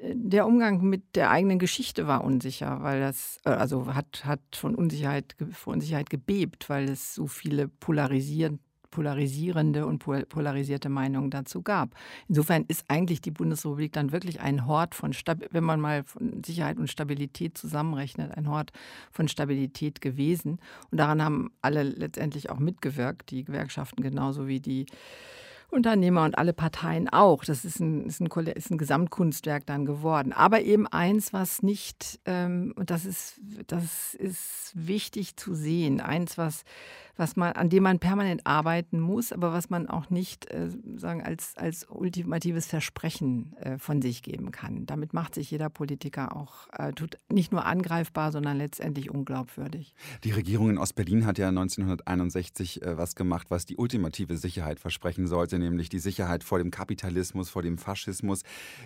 Der 0.01 0.47
Umgang 0.47 0.83
mit 0.83 1.17
der 1.17 1.31
eigenen 1.31 1.59
Geschichte 1.59 2.07
war 2.07 2.23
unsicher, 2.23 2.83
weil 2.83 3.01
das, 3.01 3.39
äh, 3.45 3.51
also 3.51 3.95
hat, 3.95 4.25
hat 4.25 4.41
von 4.53 4.75
Unsicherheit, 4.75 5.35
von 5.53 5.75
Unsicherheit 5.75 6.09
gebebt, 6.09 6.69
weil 6.69 6.89
es 6.89 7.15
so 7.15 7.27
viele 7.27 7.67
polarisierende 7.69 8.61
polarisierende 8.91 9.87
und 9.87 9.99
polarisierte 9.99 10.89
Meinungen 10.89 11.31
dazu 11.31 11.63
gab. 11.63 11.95
Insofern 12.29 12.65
ist 12.69 12.85
eigentlich 12.89 13.21
die 13.21 13.31
Bundesrepublik 13.31 13.93
dann 13.93 14.13
wirklich 14.13 14.41
ein 14.41 14.67
Hort 14.67 14.95
von, 14.95 15.13
wenn 15.51 15.65
man 15.65 15.81
mal 15.81 16.05
von 16.05 16.43
Sicherheit 16.45 16.79
und 16.79 16.91
Stabilität 16.91 17.57
zusammenrechnet, 17.59 18.37
ein 18.37 18.49
Hort 18.49 18.73
von 19.11 19.29
Stabilität 19.29 20.01
gewesen. 20.01 20.59
Und 20.91 20.99
daran 20.99 21.23
haben 21.23 21.51
alle 21.63 21.83
letztendlich 21.83 22.51
auch 22.51 22.59
mitgewirkt, 22.59 23.31
die 23.31 23.45
Gewerkschaften 23.45 24.03
genauso 24.03 24.47
wie 24.47 24.61
die 24.61 24.87
Unternehmer 25.71 26.25
und 26.25 26.39
alle 26.39 26.55
Parteien 26.55 27.11
auch. 27.11 27.45
Das 27.45 27.65
ist 27.65 27.79
ein, 27.79 28.07
ist 28.07 28.23
ein, 28.23 28.47
ist 28.47 28.71
ein 28.71 28.79
Gesamtkunstwerk 28.79 29.67
dann 29.67 29.85
geworden. 29.85 30.33
Aber 30.33 30.63
eben 30.63 30.87
eins, 30.87 31.35
was 31.35 31.63
nicht, 31.63 32.21
ähm, 32.25 32.73
und 32.77 32.91
das 32.91 33.05
ist, 33.05 33.39
das 33.67 34.15
ist 34.15 34.73
wichtig 34.75 35.37
zu 35.37 35.55
sehen, 35.55 36.01
eins, 36.01 36.39
was 36.39 36.65
was 37.19 37.37
man, 37.37 37.53
an 37.53 37.69
dem 37.69 37.83
man 37.83 37.99
permanent 37.99 38.47
arbeiten 38.47 39.01
muss, 39.01 39.33
aber 39.33 39.53
was 39.53 39.69
man 39.69 39.89
auch 39.89 40.09
nicht 40.09 40.51
äh, 40.51 40.71
sagen, 40.97 41.23
als, 41.23 41.57
als 41.57 41.87
ultimatives 41.91 42.67
Versprechen 42.67 43.55
äh, 43.61 43.77
von 43.79 44.01
sich 44.01 44.23
geben 44.23 44.53
kann. 44.53 44.87
Damit 44.87 45.13
macht 45.13 45.35
sich 45.35 45.51
jeder 45.51 45.69
Politiker 45.69 46.35
auch 46.35 46.69
äh, 46.73 46.93
tut 46.93 47.19
nicht 47.31 47.53
nur 47.53 47.67
angreifbar, 47.67 48.33
sondern 48.33 48.57
letztendlich 48.57 49.11
unglaubwürdig. 49.11 49.95
Die 50.25 50.31
Regierung 50.31 50.71
in 50.71 50.79
Ostberlin 50.79 51.27
hat 51.27 51.39
ja 51.39 51.49
1961 51.49 52.83
äh, 52.83 52.97
was 52.97 53.15
gemacht, 53.15 53.51
was 53.51 53.67
die 53.67 53.77
ultimative 53.77 54.37
Sicherheit 54.37 54.81
versprechen 54.81 55.27
sollte, 55.27 55.59
nämlich 55.59 55.89
die 55.89 55.99
Sicherheit 55.99 56.45
vor 56.45 56.59
dem 56.59 56.71
Kapitalismus, 56.71 57.51
vor 57.51 57.63
dem 57.63 57.79
Faschismus. 57.79 58.43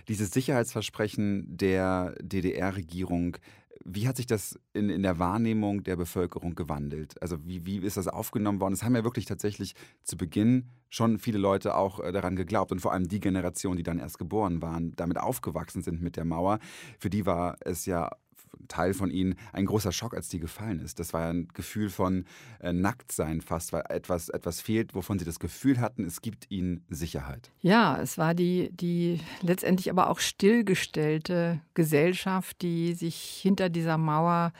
Dieses 0.08 0.30
Sicherheitsversprechen 0.30 1.56
der 1.56 2.14
DDR-Regierung 2.20 3.36
wie 3.84 4.08
hat 4.08 4.16
sich 4.16 4.26
das 4.26 4.58
in, 4.72 4.90
in 4.90 5.02
der 5.02 5.18
Wahrnehmung 5.18 5.82
der 5.82 5.96
Bevölkerung 5.96 6.54
gewandelt? 6.54 7.20
Also 7.20 7.44
wie, 7.44 7.66
wie 7.66 7.78
ist 7.78 7.96
das 7.96 8.08
aufgenommen 8.08 8.60
worden? 8.60 8.74
Es 8.74 8.82
haben 8.82 8.94
ja 8.94 9.04
wirklich 9.04 9.24
tatsächlich 9.24 9.74
zu 10.02 10.16
Beginn 10.16 10.68
schon 10.90 11.18
viele 11.18 11.38
Leute 11.38 11.74
auch 11.74 12.00
äh, 12.00 12.12
daran 12.12 12.36
geglaubt 12.36 12.72
und 12.72 12.80
vor 12.80 12.92
allem 12.92 13.08
die 13.08 13.20
Generation, 13.20 13.76
die 13.76 13.82
dann 13.82 13.98
erst 13.98 14.18
geboren 14.18 14.62
waren, 14.62 14.94
damit 14.96 15.18
aufgewachsen 15.18 15.82
sind 15.82 16.02
mit 16.02 16.16
der 16.16 16.24
Mauer. 16.24 16.58
Für 16.98 17.10
die 17.10 17.26
war 17.26 17.56
es 17.60 17.86
ja 17.86 18.10
Teil 18.68 18.94
von 18.94 19.10
ihnen 19.10 19.34
ein 19.52 19.66
großer 19.66 19.92
Schock, 19.92 20.14
als 20.14 20.28
die 20.28 20.38
gefallen 20.38 20.80
ist. 20.80 20.98
Das 20.98 21.12
war 21.12 21.28
ein 21.28 21.48
Gefühl 21.54 21.90
von 21.90 22.24
äh, 22.60 22.72
Nacktsein 22.72 23.40
fast, 23.40 23.72
weil 23.72 23.84
etwas, 23.88 24.28
etwas 24.28 24.60
fehlt, 24.60 24.94
wovon 24.94 25.18
sie 25.18 25.24
das 25.24 25.38
Gefühl 25.38 25.80
hatten, 25.80 26.04
es 26.04 26.20
gibt 26.22 26.50
ihnen 26.50 26.84
Sicherheit. 26.88 27.50
Ja, 27.60 28.00
es 28.00 28.18
war 28.18 28.34
die, 28.34 28.70
die 28.72 29.20
letztendlich 29.40 29.90
aber 29.90 30.10
auch 30.10 30.18
stillgestellte 30.18 31.60
Gesellschaft, 31.74 32.62
die 32.62 32.94
sich 32.94 33.16
hinter 33.16 33.68
dieser 33.68 33.98
Mauer 33.98 34.52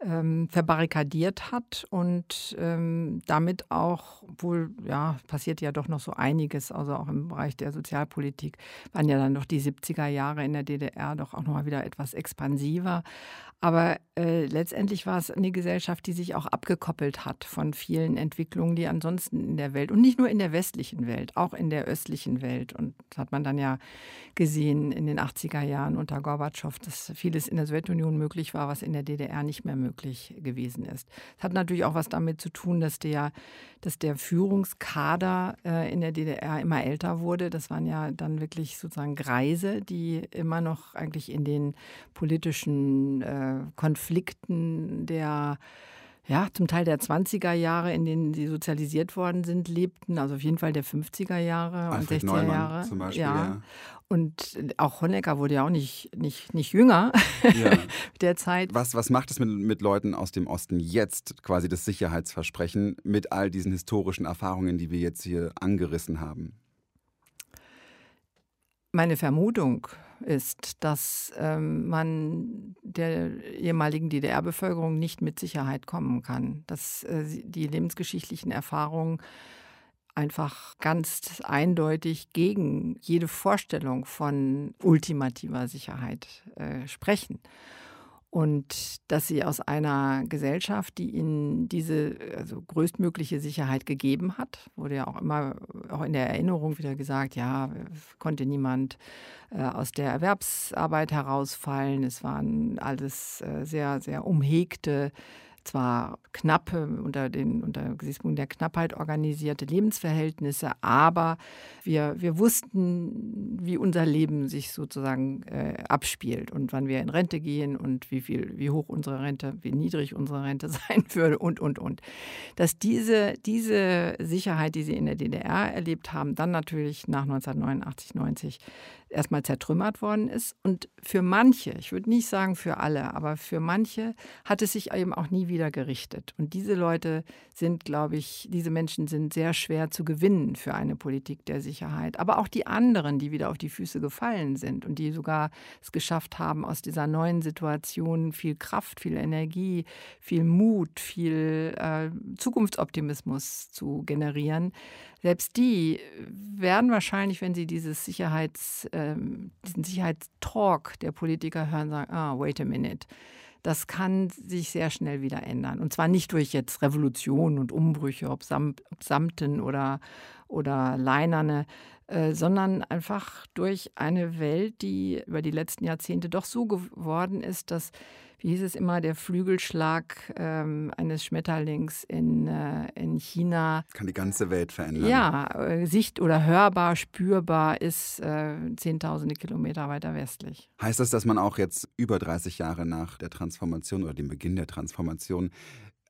ähm, 0.00 0.48
verbarrikadiert 0.48 1.50
hat 1.50 1.86
und 1.90 2.56
ähm, 2.58 3.20
damit 3.26 3.70
auch 3.70 4.22
wohl, 4.38 4.70
ja, 4.86 5.16
passiert 5.26 5.60
ja 5.60 5.72
doch 5.72 5.88
noch 5.88 6.00
so 6.00 6.12
einiges, 6.12 6.70
also 6.70 6.94
auch 6.94 7.08
im 7.08 7.28
Bereich 7.28 7.56
der 7.56 7.72
Sozialpolitik, 7.72 8.58
waren 8.92 9.08
ja 9.08 9.18
dann 9.18 9.34
doch 9.34 9.44
die 9.44 9.60
70er 9.60 10.06
Jahre 10.06 10.44
in 10.44 10.52
der 10.52 10.62
DDR 10.62 11.16
doch 11.16 11.34
auch 11.34 11.42
nochmal 11.42 11.66
wieder 11.66 11.84
etwas 11.84 12.14
expansiver. 12.14 13.02
Aber 13.60 13.98
äh, 14.16 14.46
letztendlich 14.46 15.04
war 15.04 15.18
es 15.18 15.32
eine 15.32 15.50
Gesellschaft, 15.50 16.06
die 16.06 16.12
sich 16.12 16.36
auch 16.36 16.46
abgekoppelt 16.46 17.24
hat 17.24 17.42
von 17.42 17.74
vielen 17.74 18.16
Entwicklungen, 18.16 18.76
die 18.76 18.86
ansonsten 18.86 19.40
in 19.40 19.56
der 19.56 19.74
Welt 19.74 19.90
und 19.90 20.00
nicht 20.00 20.16
nur 20.16 20.28
in 20.28 20.38
der 20.38 20.52
westlichen 20.52 21.08
Welt, 21.08 21.36
auch 21.36 21.54
in 21.54 21.68
der 21.68 21.86
östlichen 21.86 22.40
Welt. 22.40 22.72
Und 22.72 22.94
das 23.10 23.18
hat 23.18 23.32
man 23.32 23.42
dann 23.42 23.58
ja 23.58 23.78
gesehen 24.36 24.92
in 24.92 25.06
den 25.06 25.18
80er 25.18 25.62
Jahren 25.62 25.96
unter 25.96 26.20
Gorbatschow, 26.20 26.78
dass 26.78 27.10
vieles 27.16 27.48
in 27.48 27.56
der 27.56 27.66
Sowjetunion 27.66 28.16
möglich 28.16 28.54
war, 28.54 28.68
was 28.68 28.82
in 28.82 28.92
der 28.92 29.02
DDR 29.02 29.42
nicht 29.42 29.64
mehr 29.64 29.74
möglich 29.74 29.87
gewesen 29.92 30.84
ist. 30.84 31.08
Es 31.36 31.44
hat 31.44 31.52
natürlich 31.52 31.84
auch 31.84 31.94
was 31.94 32.08
damit 32.08 32.40
zu 32.40 32.50
tun, 32.50 32.80
dass 32.80 32.98
der, 32.98 33.32
dass 33.80 33.98
der 33.98 34.16
Führungskader 34.16 35.56
äh, 35.64 35.92
in 35.92 36.00
der 36.00 36.12
DDR 36.12 36.60
immer 36.60 36.84
älter 36.84 37.20
wurde. 37.20 37.50
Das 37.50 37.70
waren 37.70 37.86
ja 37.86 38.10
dann 38.10 38.40
wirklich 38.40 38.78
sozusagen 38.78 39.14
Greise, 39.14 39.80
die 39.82 40.22
immer 40.30 40.60
noch 40.60 40.94
eigentlich 40.94 41.30
in 41.32 41.44
den 41.44 41.74
politischen 42.14 43.22
äh, 43.22 43.60
Konflikten 43.76 45.06
der 45.06 45.58
ja, 46.28 46.46
zum 46.52 46.66
Teil 46.66 46.84
der 46.84 46.98
20er 46.98 47.52
Jahre, 47.52 47.92
in 47.94 48.04
denen 48.04 48.34
sie 48.34 48.46
sozialisiert 48.46 49.16
worden 49.16 49.44
sind, 49.44 49.66
lebten, 49.66 50.18
also 50.18 50.34
auf 50.34 50.42
jeden 50.42 50.58
Fall 50.58 50.74
der 50.74 50.84
50er 50.84 51.38
Jahre 51.38 51.88
Alfred 51.88 52.22
und 52.22 52.30
60er 52.30 52.32
Neumann 52.32 52.48
Jahre. 52.48 52.88
Zum 52.88 52.98
Beispiel, 52.98 53.22
ja. 53.22 53.34
ja. 53.34 53.62
Und 54.08 54.58
auch 54.76 55.00
Honecker 55.00 55.38
wurde 55.38 55.54
ja 55.54 55.64
auch 55.64 55.70
nicht, 55.70 56.10
nicht, 56.16 56.52
nicht 56.54 56.72
jünger 56.72 57.12
ja. 57.42 57.72
der 58.20 58.36
Zeit. 58.36 58.74
Was, 58.74 58.94
was 58.94 59.08
macht 59.08 59.30
es 59.30 59.38
mit, 59.38 59.48
mit 59.48 59.80
Leuten 59.80 60.14
aus 60.14 60.30
dem 60.30 60.46
Osten 60.46 60.80
jetzt, 60.80 61.42
quasi 61.42 61.68
das 61.68 61.86
Sicherheitsversprechen, 61.86 62.96
mit 63.04 63.32
all 63.32 63.50
diesen 63.50 63.72
historischen 63.72 64.26
Erfahrungen, 64.26 64.76
die 64.76 64.90
wir 64.90 64.98
jetzt 64.98 65.22
hier 65.22 65.52
angerissen 65.60 66.20
haben? 66.20 66.52
Meine 68.92 69.16
Vermutung 69.16 69.88
ist, 70.20 70.82
dass 70.84 71.32
ähm, 71.36 71.88
man 71.88 72.76
der 72.82 73.44
ehemaligen 73.44 74.10
DDR-Bevölkerung 74.10 74.98
nicht 74.98 75.22
mit 75.22 75.38
Sicherheit 75.38 75.86
kommen 75.86 76.22
kann, 76.22 76.64
dass 76.66 77.04
äh, 77.04 77.24
die 77.44 77.66
lebensgeschichtlichen 77.66 78.50
Erfahrungen 78.50 79.20
einfach 80.14 80.76
ganz 80.78 81.40
eindeutig 81.44 82.32
gegen 82.32 82.98
jede 83.00 83.28
Vorstellung 83.28 84.04
von 84.04 84.74
ultimativer 84.82 85.68
Sicherheit 85.68 86.26
äh, 86.56 86.88
sprechen 86.88 87.40
und 88.30 88.96
dass 89.10 89.26
sie 89.26 89.42
aus 89.42 89.60
einer 89.60 90.24
Gesellschaft, 90.28 90.98
die 90.98 91.16
ihnen 91.16 91.68
diese 91.68 92.16
also 92.36 92.60
größtmögliche 92.60 93.40
Sicherheit 93.40 93.86
gegeben 93.86 94.36
hat, 94.36 94.70
wurde 94.76 94.96
ja 94.96 95.06
auch 95.06 95.20
immer 95.20 95.56
auch 95.88 96.02
in 96.02 96.12
der 96.12 96.28
Erinnerung 96.28 96.76
wieder 96.76 96.94
gesagt, 96.94 97.36
ja, 97.36 97.70
konnte 98.18 98.44
niemand 98.44 98.98
äh, 99.50 99.62
aus 99.62 99.92
der 99.92 100.10
Erwerbsarbeit 100.10 101.10
herausfallen. 101.10 102.04
Es 102.04 102.22
waren 102.22 102.78
alles 102.78 103.40
äh, 103.40 103.64
sehr, 103.64 104.00
sehr 104.02 104.26
umhegte 104.26 105.10
zwar 105.64 106.18
knapp 106.32 106.72
unter, 106.72 107.28
den, 107.28 107.62
unter 107.62 107.94
Gesichtspunkten 107.94 108.36
der 108.36 108.46
Knappheit 108.46 108.94
organisierte 108.94 109.64
Lebensverhältnisse, 109.64 110.72
aber 110.80 111.36
wir, 111.82 112.16
wir 112.18 112.38
wussten, 112.38 113.58
wie 113.60 113.76
unser 113.76 114.06
Leben 114.06 114.48
sich 114.48 114.72
sozusagen 114.72 115.42
äh, 115.44 115.82
abspielt 115.88 116.50
und 116.50 116.72
wann 116.72 116.86
wir 116.86 117.00
in 117.00 117.08
Rente 117.08 117.40
gehen 117.40 117.76
und 117.76 118.10
wie 118.10 118.20
viel, 118.20 118.56
wie 118.56 118.70
hoch 118.70 118.88
unsere 118.88 119.20
Rente, 119.20 119.54
wie 119.62 119.72
niedrig 119.72 120.14
unsere 120.14 120.42
Rente 120.42 120.68
sein 120.88 121.04
würde 121.10 121.38
und, 121.38 121.60
und, 121.60 121.78
und. 121.78 122.00
Dass 122.56 122.78
diese, 122.78 123.34
diese 123.44 124.16
Sicherheit, 124.18 124.74
die 124.74 124.82
sie 124.82 124.94
in 124.94 125.06
der 125.06 125.16
DDR 125.16 125.72
erlebt 125.74 126.12
haben, 126.12 126.34
dann 126.34 126.50
natürlich 126.50 127.08
nach 127.08 127.22
1989, 127.22 128.14
90 128.14 128.58
erstmal 129.10 129.42
zertrümmert 129.42 130.02
worden 130.02 130.28
ist. 130.28 130.56
Und 130.62 130.88
für 131.02 131.22
manche, 131.22 131.72
ich 131.78 131.92
würde 131.92 132.10
nicht 132.10 132.28
sagen 132.28 132.56
für 132.56 132.78
alle, 132.78 133.14
aber 133.14 133.36
für 133.36 133.60
manche 133.60 134.14
hat 134.44 134.62
es 134.62 134.72
sich 134.72 134.92
eben 134.92 135.14
auch 135.14 135.30
nie 135.30 135.48
wieder 135.48 135.70
gerichtet. 135.70 136.34
Und 136.38 136.54
diese 136.54 136.74
Leute 136.74 137.24
sind, 137.54 137.84
glaube 137.84 138.16
ich, 138.16 138.48
diese 138.50 138.70
Menschen 138.70 139.08
sind 139.08 139.32
sehr 139.32 139.54
schwer 139.54 139.90
zu 139.90 140.04
gewinnen 140.04 140.56
für 140.56 140.74
eine 140.74 140.96
Politik 140.96 141.44
der 141.46 141.60
Sicherheit. 141.60 142.18
Aber 142.18 142.38
auch 142.38 142.48
die 142.48 142.66
anderen, 142.66 143.18
die 143.18 143.32
wieder 143.32 143.50
auf 143.50 143.58
die 143.58 143.68
Füße 143.68 144.00
gefallen 144.00 144.56
sind 144.56 144.84
und 144.84 144.98
die 144.98 145.12
sogar 145.12 145.50
es 145.82 145.92
geschafft 145.92 146.38
haben, 146.38 146.64
aus 146.64 146.82
dieser 146.82 147.06
neuen 147.06 147.42
Situation 147.42 148.32
viel 148.32 148.56
Kraft, 148.56 149.00
viel 149.00 149.16
Energie, 149.16 149.84
viel 150.20 150.44
Mut, 150.44 151.00
viel 151.00 151.74
äh, 151.78 152.10
Zukunftsoptimismus 152.36 153.70
zu 153.70 154.02
generieren, 154.06 154.72
selbst 155.22 155.56
die 155.56 155.98
werden 156.28 156.90
wahrscheinlich, 156.90 157.40
wenn 157.40 157.54
sie 157.54 157.66
dieses 157.66 158.04
Sicherheits, 158.04 158.88
ähm, 158.92 159.50
diesen 159.66 159.84
Sicherheitstalk 159.84 160.98
der 161.00 161.12
Politiker 161.12 161.70
hören, 161.70 161.90
sagen, 161.90 162.12
ah, 162.12 162.38
wait 162.38 162.60
a 162.60 162.64
minute. 162.64 163.06
Das 163.62 163.88
kann 163.88 164.30
sich 164.30 164.70
sehr 164.70 164.90
schnell 164.90 165.20
wieder 165.20 165.42
ändern. 165.42 165.80
Und 165.80 165.92
zwar 165.92 166.06
nicht 166.06 166.32
durch 166.32 166.52
jetzt 166.52 166.80
Revolutionen 166.80 167.58
und 167.58 167.72
Umbrüche, 167.72 168.30
ob, 168.30 168.44
Samt, 168.44 168.82
ob 168.92 169.02
Samten 169.02 169.60
oder, 169.60 170.00
oder 170.46 170.96
Leinerne, 170.96 171.66
äh, 172.06 172.32
sondern 172.32 172.84
einfach 172.84 173.46
durch 173.54 173.90
eine 173.96 174.38
Welt, 174.38 174.80
die 174.80 175.22
über 175.26 175.42
die 175.42 175.50
letzten 175.50 175.84
Jahrzehnte 175.84 176.28
doch 176.28 176.44
so 176.44 176.66
geworden 176.66 177.42
ist, 177.42 177.72
dass 177.72 177.90
wie 178.38 178.50
hieß 178.50 178.62
es 178.62 178.74
immer, 178.74 179.00
der 179.00 179.14
Flügelschlag 179.14 180.32
ähm, 180.36 180.92
eines 180.96 181.24
Schmetterlings 181.24 182.04
in, 182.04 182.46
äh, 182.46 182.88
in 182.94 183.18
China. 183.18 183.84
Kann 183.92 184.06
die 184.06 184.12
ganze 184.12 184.50
Welt 184.50 184.70
verändern. 184.70 185.08
Ja, 185.08 185.46
äh, 185.54 185.86
sicht- 185.86 186.20
oder 186.20 186.44
hörbar, 186.44 186.94
spürbar 186.94 187.80
ist 187.80 188.20
äh, 188.20 188.56
zehntausende 188.76 189.34
Kilometer 189.34 189.88
weiter 189.88 190.14
westlich. 190.14 190.70
Heißt 190.80 191.00
das, 191.00 191.10
dass 191.10 191.24
man 191.24 191.38
auch 191.38 191.58
jetzt 191.58 191.88
über 191.96 192.18
30 192.18 192.58
Jahre 192.58 192.86
nach 192.86 193.18
der 193.18 193.30
Transformation 193.30 194.04
oder 194.04 194.14
dem 194.14 194.28
Beginn 194.28 194.54
der 194.54 194.66
Transformation 194.66 195.50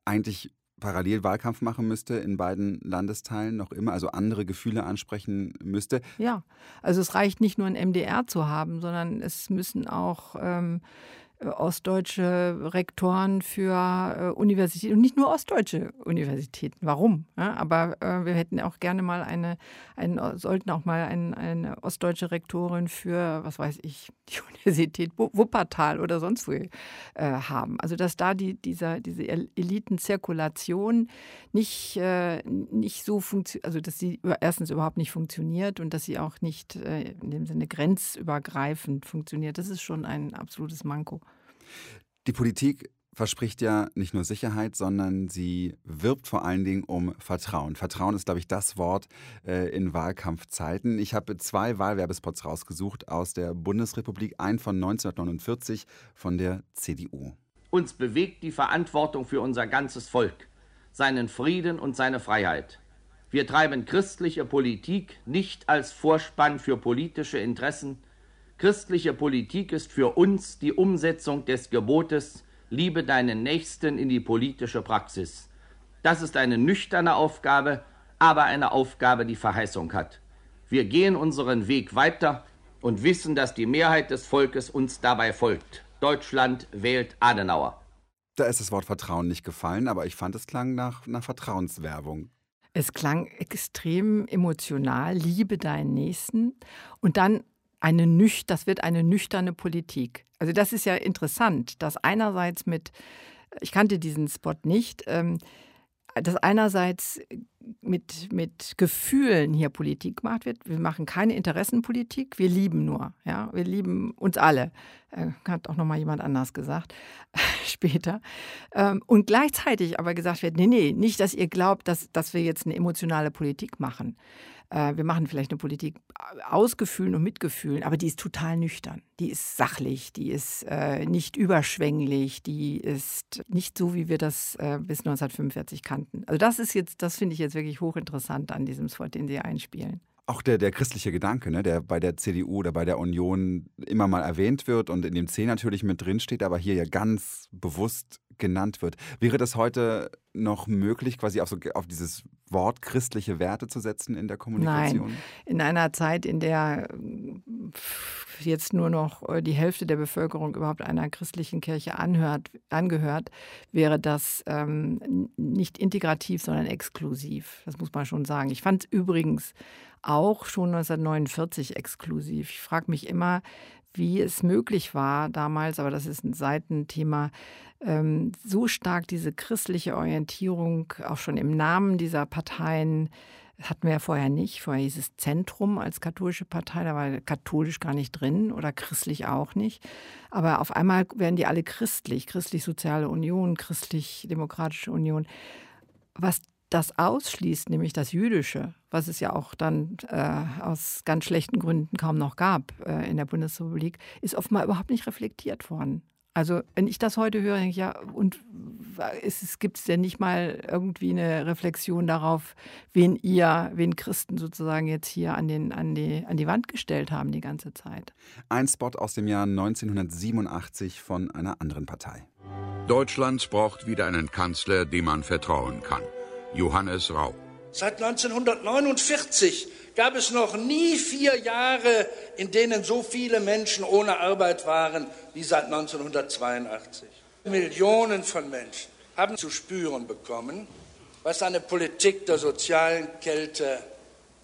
eigentlich 0.04 0.52
parallel 0.80 1.24
Wahlkampf 1.24 1.60
machen 1.60 1.88
müsste 1.88 2.14
in 2.14 2.36
beiden 2.36 2.80
Landesteilen 2.82 3.56
noch 3.56 3.72
immer, 3.72 3.92
also 3.92 4.08
andere 4.08 4.44
Gefühle 4.44 4.84
ansprechen 4.84 5.54
müsste? 5.62 6.00
Ja, 6.18 6.44
also 6.82 7.00
es 7.00 7.14
reicht 7.14 7.40
nicht 7.40 7.58
nur 7.58 7.66
ein 7.66 7.74
MDR 7.74 8.26
zu 8.26 8.46
haben, 8.46 8.80
sondern 8.80 9.20
es 9.20 9.50
müssen 9.50 9.88
auch 9.88 10.36
ähm, 10.40 10.80
äh, 10.80 11.27
ostdeutsche 11.40 12.58
Rektoren 12.74 13.42
für 13.42 13.72
äh, 13.72 14.30
Universitäten 14.30 14.94
und 14.94 15.00
nicht 15.00 15.16
nur 15.16 15.28
ostdeutsche 15.28 15.92
Universitäten. 16.04 16.76
Warum? 16.80 17.26
Ja, 17.36 17.54
aber 17.54 17.96
äh, 18.00 18.24
wir 18.24 18.34
hätten 18.34 18.58
auch 18.60 18.80
gerne 18.80 19.02
mal 19.02 19.22
eine, 19.22 19.56
einen, 19.94 20.38
sollten 20.38 20.70
auch 20.70 20.84
mal 20.84 21.04
ein, 21.04 21.34
eine 21.34 21.82
ostdeutsche 21.82 22.30
Rektorin 22.32 22.88
für, 22.88 23.44
was 23.44 23.58
weiß 23.58 23.78
ich, 23.82 24.08
die 24.28 24.40
Universität 24.52 25.12
Wuppertal 25.16 26.00
oder 26.00 26.18
sonst 26.18 26.48
wo 26.48 26.52
äh, 26.52 26.68
haben. 27.14 27.78
Also 27.80 27.94
dass 27.94 28.16
da 28.16 28.34
die, 28.34 28.54
dieser, 28.54 29.00
diese 29.00 29.28
Elitenzirkulation 29.28 31.08
nicht, 31.52 31.96
äh, 31.98 32.42
nicht 32.44 33.04
so 33.04 33.20
funktioniert, 33.20 33.64
also 33.64 33.80
dass 33.80 33.98
sie 33.98 34.20
erstens 34.40 34.70
überhaupt 34.70 34.96
nicht 34.96 35.12
funktioniert 35.12 35.78
und 35.78 35.94
dass 35.94 36.04
sie 36.04 36.18
auch 36.18 36.40
nicht 36.40 36.76
äh, 36.76 37.12
in 37.22 37.30
dem 37.30 37.46
Sinne 37.46 37.68
grenzübergreifend 37.68 39.06
funktioniert, 39.06 39.58
das 39.58 39.68
ist 39.68 39.82
schon 39.82 40.04
ein 40.04 40.34
absolutes 40.34 40.82
Manko. 40.82 41.20
Die 42.26 42.32
Politik 42.32 42.90
verspricht 43.18 43.60
ja 43.62 43.88
nicht 43.96 44.14
nur 44.14 44.22
Sicherheit, 44.22 44.76
sondern 44.76 45.28
sie 45.28 45.74
wirbt 45.82 46.28
vor 46.28 46.44
allen 46.44 46.64
Dingen 46.64 46.84
um 46.84 47.14
Vertrauen. 47.18 47.74
Vertrauen 47.74 48.14
ist, 48.14 48.26
glaube 48.26 48.38
ich, 48.38 48.46
das 48.46 48.78
Wort 48.78 49.08
äh, 49.44 49.68
in 49.70 49.92
Wahlkampfzeiten. 49.92 51.00
Ich 51.00 51.14
habe 51.14 51.36
zwei 51.36 51.78
Wahlwerbespots 51.78 52.44
rausgesucht 52.44 53.08
aus 53.08 53.32
der 53.32 53.54
Bundesrepublik, 53.54 54.36
einen 54.38 54.60
von 54.60 54.76
1949 54.76 55.86
von 56.14 56.38
der 56.38 56.62
CDU. 56.74 57.32
Uns 57.70 57.92
bewegt 57.92 58.44
die 58.44 58.52
Verantwortung 58.52 59.26
für 59.26 59.40
unser 59.40 59.66
ganzes 59.66 60.08
Volk, 60.08 60.48
seinen 60.92 61.28
Frieden 61.28 61.80
und 61.80 61.96
seine 61.96 62.20
Freiheit. 62.20 62.78
Wir 63.30 63.48
treiben 63.48 63.84
christliche 63.84 64.44
Politik 64.44 65.18
nicht 65.26 65.68
als 65.68 65.90
Vorspann 65.92 66.60
für 66.60 66.76
politische 66.76 67.38
Interessen, 67.38 67.98
Christliche 68.58 69.14
Politik 69.14 69.70
ist 69.70 69.92
für 69.92 70.16
uns 70.16 70.58
die 70.58 70.72
Umsetzung 70.72 71.44
des 71.44 71.70
Gebotes 71.70 72.42
Liebe 72.70 73.04
deinen 73.04 73.44
Nächsten 73.44 73.98
in 73.98 74.08
die 74.08 74.18
politische 74.18 74.82
Praxis. 74.82 75.48
Das 76.02 76.22
ist 76.22 76.36
eine 76.36 76.58
nüchterne 76.58 77.14
Aufgabe, 77.14 77.84
aber 78.18 78.42
eine 78.42 78.72
Aufgabe, 78.72 79.24
die 79.24 79.36
Verheißung 79.36 79.92
hat. 79.92 80.20
Wir 80.68 80.86
gehen 80.86 81.14
unseren 81.14 81.68
Weg 81.68 81.94
weiter 81.94 82.44
und 82.80 83.04
wissen, 83.04 83.36
dass 83.36 83.54
die 83.54 83.64
Mehrheit 83.64 84.10
des 84.10 84.26
Volkes 84.26 84.70
uns 84.70 85.00
dabei 85.00 85.32
folgt. 85.32 85.84
Deutschland 86.00 86.66
wählt 86.72 87.16
Adenauer. 87.20 87.80
Da 88.34 88.46
ist 88.46 88.58
das 88.58 88.72
Wort 88.72 88.86
Vertrauen 88.86 89.28
nicht 89.28 89.44
gefallen, 89.44 89.86
aber 89.86 90.04
ich 90.04 90.16
fand, 90.16 90.34
es 90.34 90.48
klang 90.48 90.74
nach, 90.74 91.06
nach 91.06 91.22
Vertrauenswerbung. 91.22 92.30
Es 92.72 92.92
klang 92.92 93.26
extrem 93.38 94.26
emotional, 94.26 95.14
liebe 95.16 95.58
deinen 95.58 95.94
Nächsten. 95.94 96.54
Und 97.00 97.16
dann 97.16 97.44
eine 97.80 98.06
nüch 98.06 98.46
das 98.46 98.66
wird 98.66 98.82
eine 98.82 99.02
nüchterne 99.02 99.52
Politik. 99.52 100.26
Also 100.38 100.52
das 100.52 100.72
ist 100.72 100.84
ja 100.84 100.94
interessant, 100.94 101.82
dass 101.82 101.96
einerseits 101.96 102.66
mit, 102.66 102.92
ich 103.60 103.72
kannte 103.72 103.98
diesen 103.98 104.28
Spot 104.28 104.54
nicht, 104.64 105.04
ähm, 105.06 105.38
dass 106.14 106.36
einerseits 106.36 107.20
mit, 107.80 108.32
mit 108.32 108.74
Gefühlen 108.76 109.52
hier 109.52 109.68
Politik 109.68 110.22
gemacht 110.22 110.46
wird. 110.46 110.58
Wir 110.64 110.78
machen 110.78 111.06
keine 111.06 111.34
Interessenpolitik, 111.36 112.38
wir 112.38 112.48
lieben 112.48 112.84
nur. 112.84 113.12
Ja? 113.24 113.50
Wir 113.52 113.64
lieben 113.64 114.12
uns 114.12 114.36
alle. 114.36 114.72
Äh, 115.10 115.28
hat 115.46 115.68
auch 115.68 115.76
noch 115.76 115.84
mal 115.84 115.98
jemand 115.98 116.20
anders 116.20 116.52
gesagt 116.52 116.94
später. 117.64 118.20
Ähm, 118.74 119.02
und 119.06 119.26
gleichzeitig 119.26 119.98
aber 119.98 120.14
gesagt 120.14 120.42
wird, 120.42 120.56
nee, 120.56 120.66
nee, 120.66 120.92
nicht, 120.92 121.20
dass 121.20 121.34
ihr 121.34 121.48
glaubt, 121.48 121.88
dass, 121.88 122.10
dass 122.12 122.34
wir 122.34 122.42
jetzt 122.42 122.66
eine 122.66 122.76
emotionale 122.76 123.30
Politik 123.30 123.80
machen. 123.80 124.16
Äh, 124.70 124.96
wir 124.96 125.04
machen 125.04 125.26
vielleicht 125.26 125.50
eine 125.50 125.58
Politik 125.58 125.96
aus 126.48 126.76
Gefühlen 126.76 127.14
und 127.14 127.22
mit 127.22 127.40
Gefühlen, 127.40 127.82
aber 127.82 127.96
die 127.96 128.06
ist 128.06 128.18
total 128.18 128.56
nüchtern. 128.56 129.02
Die 129.20 129.30
ist 129.30 129.56
sachlich, 129.56 130.12
die 130.12 130.30
ist 130.30 130.64
äh, 130.64 131.06
nicht 131.06 131.36
überschwänglich, 131.36 132.42
die 132.42 132.78
ist 132.78 133.42
nicht 133.48 133.78
so, 133.78 133.94
wie 133.94 134.08
wir 134.08 134.18
das 134.18 134.54
äh, 134.56 134.78
bis 134.80 135.00
1945 135.00 135.82
kannten. 135.82 136.24
Also 136.26 136.38
das 136.38 136.58
ist 136.58 136.74
jetzt, 136.74 137.02
das 137.02 137.16
finde 137.16 137.34
ich 137.34 137.38
jetzt 137.38 137.54
wirklich 137.54 137.80
hochinteressant 137.80 138.52
an 138.52 138.66
diesem 138.66 138.88
Spot, 138.88 139.08
den 139.08 139.28
Sie 139.28 139.38
einspielen 139.38 140.00
auch 140.28 140.42
der, 140.42 140.58
der 140.58 140.70
christliche 140.70 141.10
Gedanke, 141.10 141.50
ne, 141.50 141.62
der 141.62 141.80
bei 141.80 141.98
der 142.00 142.18
CDU 142.18 142.58
oder 142.58 142.70
bei 142.70 142.84
der 142.84 142.98
Union 142.98 143.70
immer 143.86 144.08
mal 144.08 144.20
erwähnt 144.20 144.66
wird 144.66 144.90
und 144.90 145.06
in 145.06 145.14
dem 145.14 145.26
C 145.26 145.46
natürlich 145.46 145.82
mit 145.82 146.02
drin 146.02 146.20
steht, 146.20 146.42
aber 146.42 146.58
hier 146.58 146.74
ja 146.74 146.84
ganz 146.84 147.48
bewusst 147.50 148.20
genannt 148.38 148.82
wird. 148.82 148.96
Wäre 149.20 149.38
das 149.38 149.56
heute 149.56 150.10
noch 150.32 150.66
möglich, 150.66 151.18
quasi 151.18 151.40
auf, 151.40 151.48
so, 151.48 151.56
auf 151.74 151.86
dieses 151.86 152.22
Wort 152.50 152.82
christliche 152.82 153.38
Werte 153.38 153.66
zu 153.66 153.80
setzen 153.80 154.16
in 154.16 154.28
der 154.28 154.36
Kommunikation? 154.36 155.08
Nein. 155.08 155.18
In 155.46 155.60
einer 155.60 155.92
Zeit, 155.92 156.24
in 156.24 156.40
der 156.40 156.88
jetzt 158.40 158.72
nur 158.72 158.90
noch 158.90 159.28
äh, 159.28 159.42
die 159.42 159.52
Hälfte 159.52 159.86
der 159.86 159.96
Bevölkerung 159.96 160.54
überhaupt 160.54 160.82
einer 160.82 161.10
christlichen 161.10 161.60
Kirche 161.60 161.98
anhört, 161.98 162.50
angehört, 162.70 163.30
wäre 163.72 163.98
das 163.98 164.42
ähm, 164.46 165.28
nicht 165.36 165.78
integrativ, 165.78 166.42
sondern 166.42 166.66
exklusiv. 166.66 167.62
Das 167.64 167.78
muss 167.78 167.92
man 167.92 168.06
schon 168.06 168.24
sagen. 168.24 168.50
Ich 168.50 168.62
fand 168.62 168.84
es 168.84 168.90
übrigens 168.92 169.54
auch 170.02 170.46
schon 170.46 170.68
1949 170.68 171.76
exklusiv. 171.76 172.50
Ich 172.50 172.60
frage 172.60 172.90
mich 172.90 173.08
immer, 173.08 173.42
wie 173.98 174.20
es 174.20 174.42
möglich 174.42 174.94
war 174.94 175.28
damals, 175.28 175.78
aber 175.78 175.90
das 175.90 176.06
ist 176.06 176.24
ein 176.24 176.32
Seitenthema, 176.32 177.30
ähm, 177.80 178.32
so 178.44 178.66
stark 178.66 179.06
diese 179.06 179.32
christliche 179.32 179.96
Orientierung 179.96 180.92
auch 181.06 181.18
schon 181.18 181.36
im 181.36 181.56
Namen 181.56 181.98
dieser 181.98 182.26
Parteien 182.26 183.10
hatten 183.60 183.84
wir 183.84 183.94
ja 183.94 183.98
vorher 183.98 184.28
nicht. 184.28 184.62
Vorher 184.62 184.82
hieß 184.82 184.96
es 184.98 185.16
Zentrum 185.16 185.78
als 185.78 186.00
katholische 186.00 186.44
Partei, 186.44 186.84
da 186.84 186.94
war 186.94 187.20
katholisch 187.20 187.80
gar 187.80 187.94
nicht 187.94 188.12
drin 188.12 188.52
oder 188.52 188.72
christlich 188.72 189.26
auch 189.26 189.54
nicht. 189.54 189.86
Aber 190.30 190.60
auf 190.60 190.74
einmal 190.74 191.06
werden 191.14 191.36
die 191.36 191.46
alle 191.46 191.62
christlich, 191.62 192.26
christlich-soziale 192.26 193.08
Union, 193.08 193.56
christlich-demokratische 193.56 194.92
Union. 194.92 195.26
Was 196.14 196.40
das 196.70 196.98
ausschließt, 196.98 197.70
nämlich 197.70 197.92
das 197.92 198.12
Jüdische, 198.12 198.74
was 198.90 199.08
es 199.08 199.20
ja 199.20 199.32
auch 199.32 199.54
dann 199.54 199.96
äh, 200.08 200.62
aus 200.62 201.02
ganz 201.04 201.24
schlechten 201.24 201.58
Gründen 201.58 201.96
kaum 201.96 202.18
noch 202.18 202.36
gab 202.36 202.72
äh, 202.86 203.08
in 203.08 203.16
der 203.16 203.24
Bundesrepublik, 203.24 203.98
ist 204.20 204.34
offenbar 204.34 204.64
überhaupt 204.64 204.90
nicht 204.90 205.06
reflektiert 205.06 205.70
worden. 205.70 206.02
Also 206.34 206.60
wenn 206.76 206.86
ich 206.86 206.98
das 206.98 207.16
heute 207.16 207.42
höre, 207.42 207.56
denke 207.56 207.70
ich, 207.70 207.76
ja, 207.76 207.98
und 208.12 208.38
gibt 209.58 209.78
es 209.78 209.84
denn 209.84 210.00
nicht 210.00 210.20
mal 210.20 210.60
irgendwie 210.70 211.10
eine 211.10 211.46
Reflexion 211.46 212.06
darauf, 212.06 212.54
wen 212.92 213.16
ihr, 213.16 213.72
wen 213.74 213.96
Christen 213.96 214.38
sozusagen 214.38 214.86
jetzt 214.86 215.08
hier 215.08 215.34
an, 215.34 215.48
den, 215.48 215.72
an, 215.72 215.96
die, 215.96 216.24
an 216.28 216.36
die 216.36 216.46
Wand 216.46 216.68
gestellt 216.68 217.10
haben 217.10 217.32
die 217.32 217.40
ganze 217.40 217.74
Zeit? 217.74 218.14
Ein 218.48 218.68
Spot 218.68 218.90
aus 218.90 219.14
dem 219.14 219.26
Jahr 219.26 219.44
1987 219.44 221.02
von 221.02 221.30
einer 221.32 221.60
anderen 221.60 221.86
Partei. 221.86 222.24
Deutschland 222.86 223.50
braucht 223.50 223.88
wieder 223.88 224.06
einen 224.06 224.30
Kanzler, 224.30 224.84
dem 224.84 225.06
man 225.06 225.24
vertrauen 225.24 225.82
kann. 225.82 226.02
Johannes 226.54 227.10
Rau. 227.10 227.34
Seit 227.72 228.02
1949 228.02 229.68
gab 229.94 230.14
es 230.14 230.30
noch 230.30 230.56
nie 230.56 230.96
vier 230.96 231.36
Jahre, 231.36 232.06
in 232.36 232.50
denen 232.50 232.84
so 232.84 233.02
viele 233.02 233.40
Menschen 233.40 233.84
ohne 233.84 234.20
Arbeit 234.20 234.66
waren 234.66 235.06
wie 235.34 235.42
seit 235.42 235.64
1982. 235.64 237.08
Millionen 237.44 238.22
von 238.22 238.48
Menschen 238.48 238.90
haben 239.16 239.36
zu 239.36 239.50
spüren 239.50 240.06
bekommen, 240.06 240.68
was 241.22 241.42
eine 241.42 241.60
Politik 241.60 242.26
der 242.26 242.38
sozialen 242.38 243.08
Kälte 243.20 243.80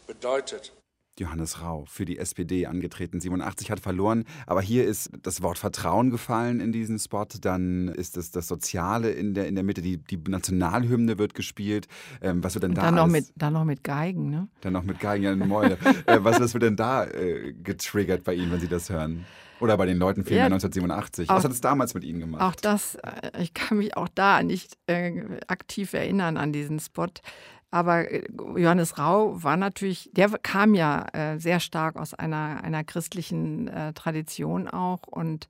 bedeutet. 0.07 0.73
Johannes 1.21 1.61
Rau 1.63 1.85
für 1.87 2.05
die 2.05 2.19
SPD 2.19 2.67
angetreten. 2.67 3.21
87 3.21 3.71
hat 3.71 3.81
verloren, 3.81 4.25
aber 4.47 4.61
hier 4.63 4.85
ist 4.85 5.11
das 5.23 5.43
Wort 5.43 5.59
Vertrauen 5.59 6.11
gefallen 6.11 6.61
in 6.61 6.73
diesem 6.73 6.99
Spot. 6.99 7.27
Dann 7.41 7.89
ist 7.89 8.17
es 8.17 8.31
das 8.31 8.49
Soziale 8.49 9.11
in 9.11 9.35
der, 9.35 9.47
in 9.47 9.55
der 9.55 9.65
Mitte. 9.65 9.81
Die, 9.83 9.99
die 9.99 10.17
Nationalhymne 10.17 11.19
wird 11.19 11.35
gespielt. 11.35 11.87
Ähm, 12.21 12.43
was 12.43 12.55
wird 12.55 12.65
denn 12.65 12.75
da 12.75 12.83
dann 12.83 12.95
noch, 12.97 13.07
mit, 13.07 13.27
dann 13.37 13.53
noch 13.53 13.65
mit 13.65 13.85
Geigen, 13.85 14.31
ne? 14.31 14.49
Dann 14.61 14.73
noch 14.73 14.85
mit 14.85 15.01
Geigen, 15.01 15.25
ja, 15.25 15.35
Mäule. 15.37 15.79
äh, 16.07 16.19
was, 16.23 16.41
was 16.41 16.53
wird 16.55 16.65
denn 16.65 16.77
da 16.77 17.05
äh, 17.07 17.53
getriggert 17.53 18.25
bei 18.25 18.35
Ihnen, 18.35 18.51
wenn 18.53 18.61
Sie 18.61 18.69
das 18.69 18.91
hören? 18.91 19.25
Oder 19.61 19.77
bei 19.77 19.87
den 19.87 19.99
Leuten 19.99 20.25
Filmen 20.25 20.39
Ja, 20.39 20.45
1987. 20.47 21.31
auch- 21.31 21.37
Was 21.37 21.45
hat 21.45 21.53
es 21.53 21.61
damals 21.61 21.95
mit 21.95 22.03
Ihnen 22.05 22.21
gemacht? 22.21 22.43
Auch 22.43 22.55
das, 22.57 22.97
äh, 22.97 23.41
ich 23.41 23.55
kann 23.55 23.79
mich 23.79 23.97
auch 23.97 24.09
da 24.15 24.43
nicht 24.43 24.77
äh, 24.89 25.23
aktiv 25.47 25.93
erinnern 25.95 26.37
an 26.37 26.53
diesen 26.53 26.81
Spot. 26.81 27.07
Aber 27.75 28.09
äh, 28.09 28.23
Johannes 28.57 28.99
Rau 28.99 29.43
war 29.43 29.57
natürlich, 29.57 30.09
der 30.13 30.29
kam 30.39 30.75
ja 30.75 31.07
äh, 31.13 31.39
sehr 31.41 31.59
stark 31.59 31.97
aus 31.97 32.15
einer, 32.15 32.63
einer 32.63 32.85
christlichen 32.85 33.67
äh, 33.67 33.93
Tradition 33.95 34.69
auch 34.69 35.09
und 35.09 35.49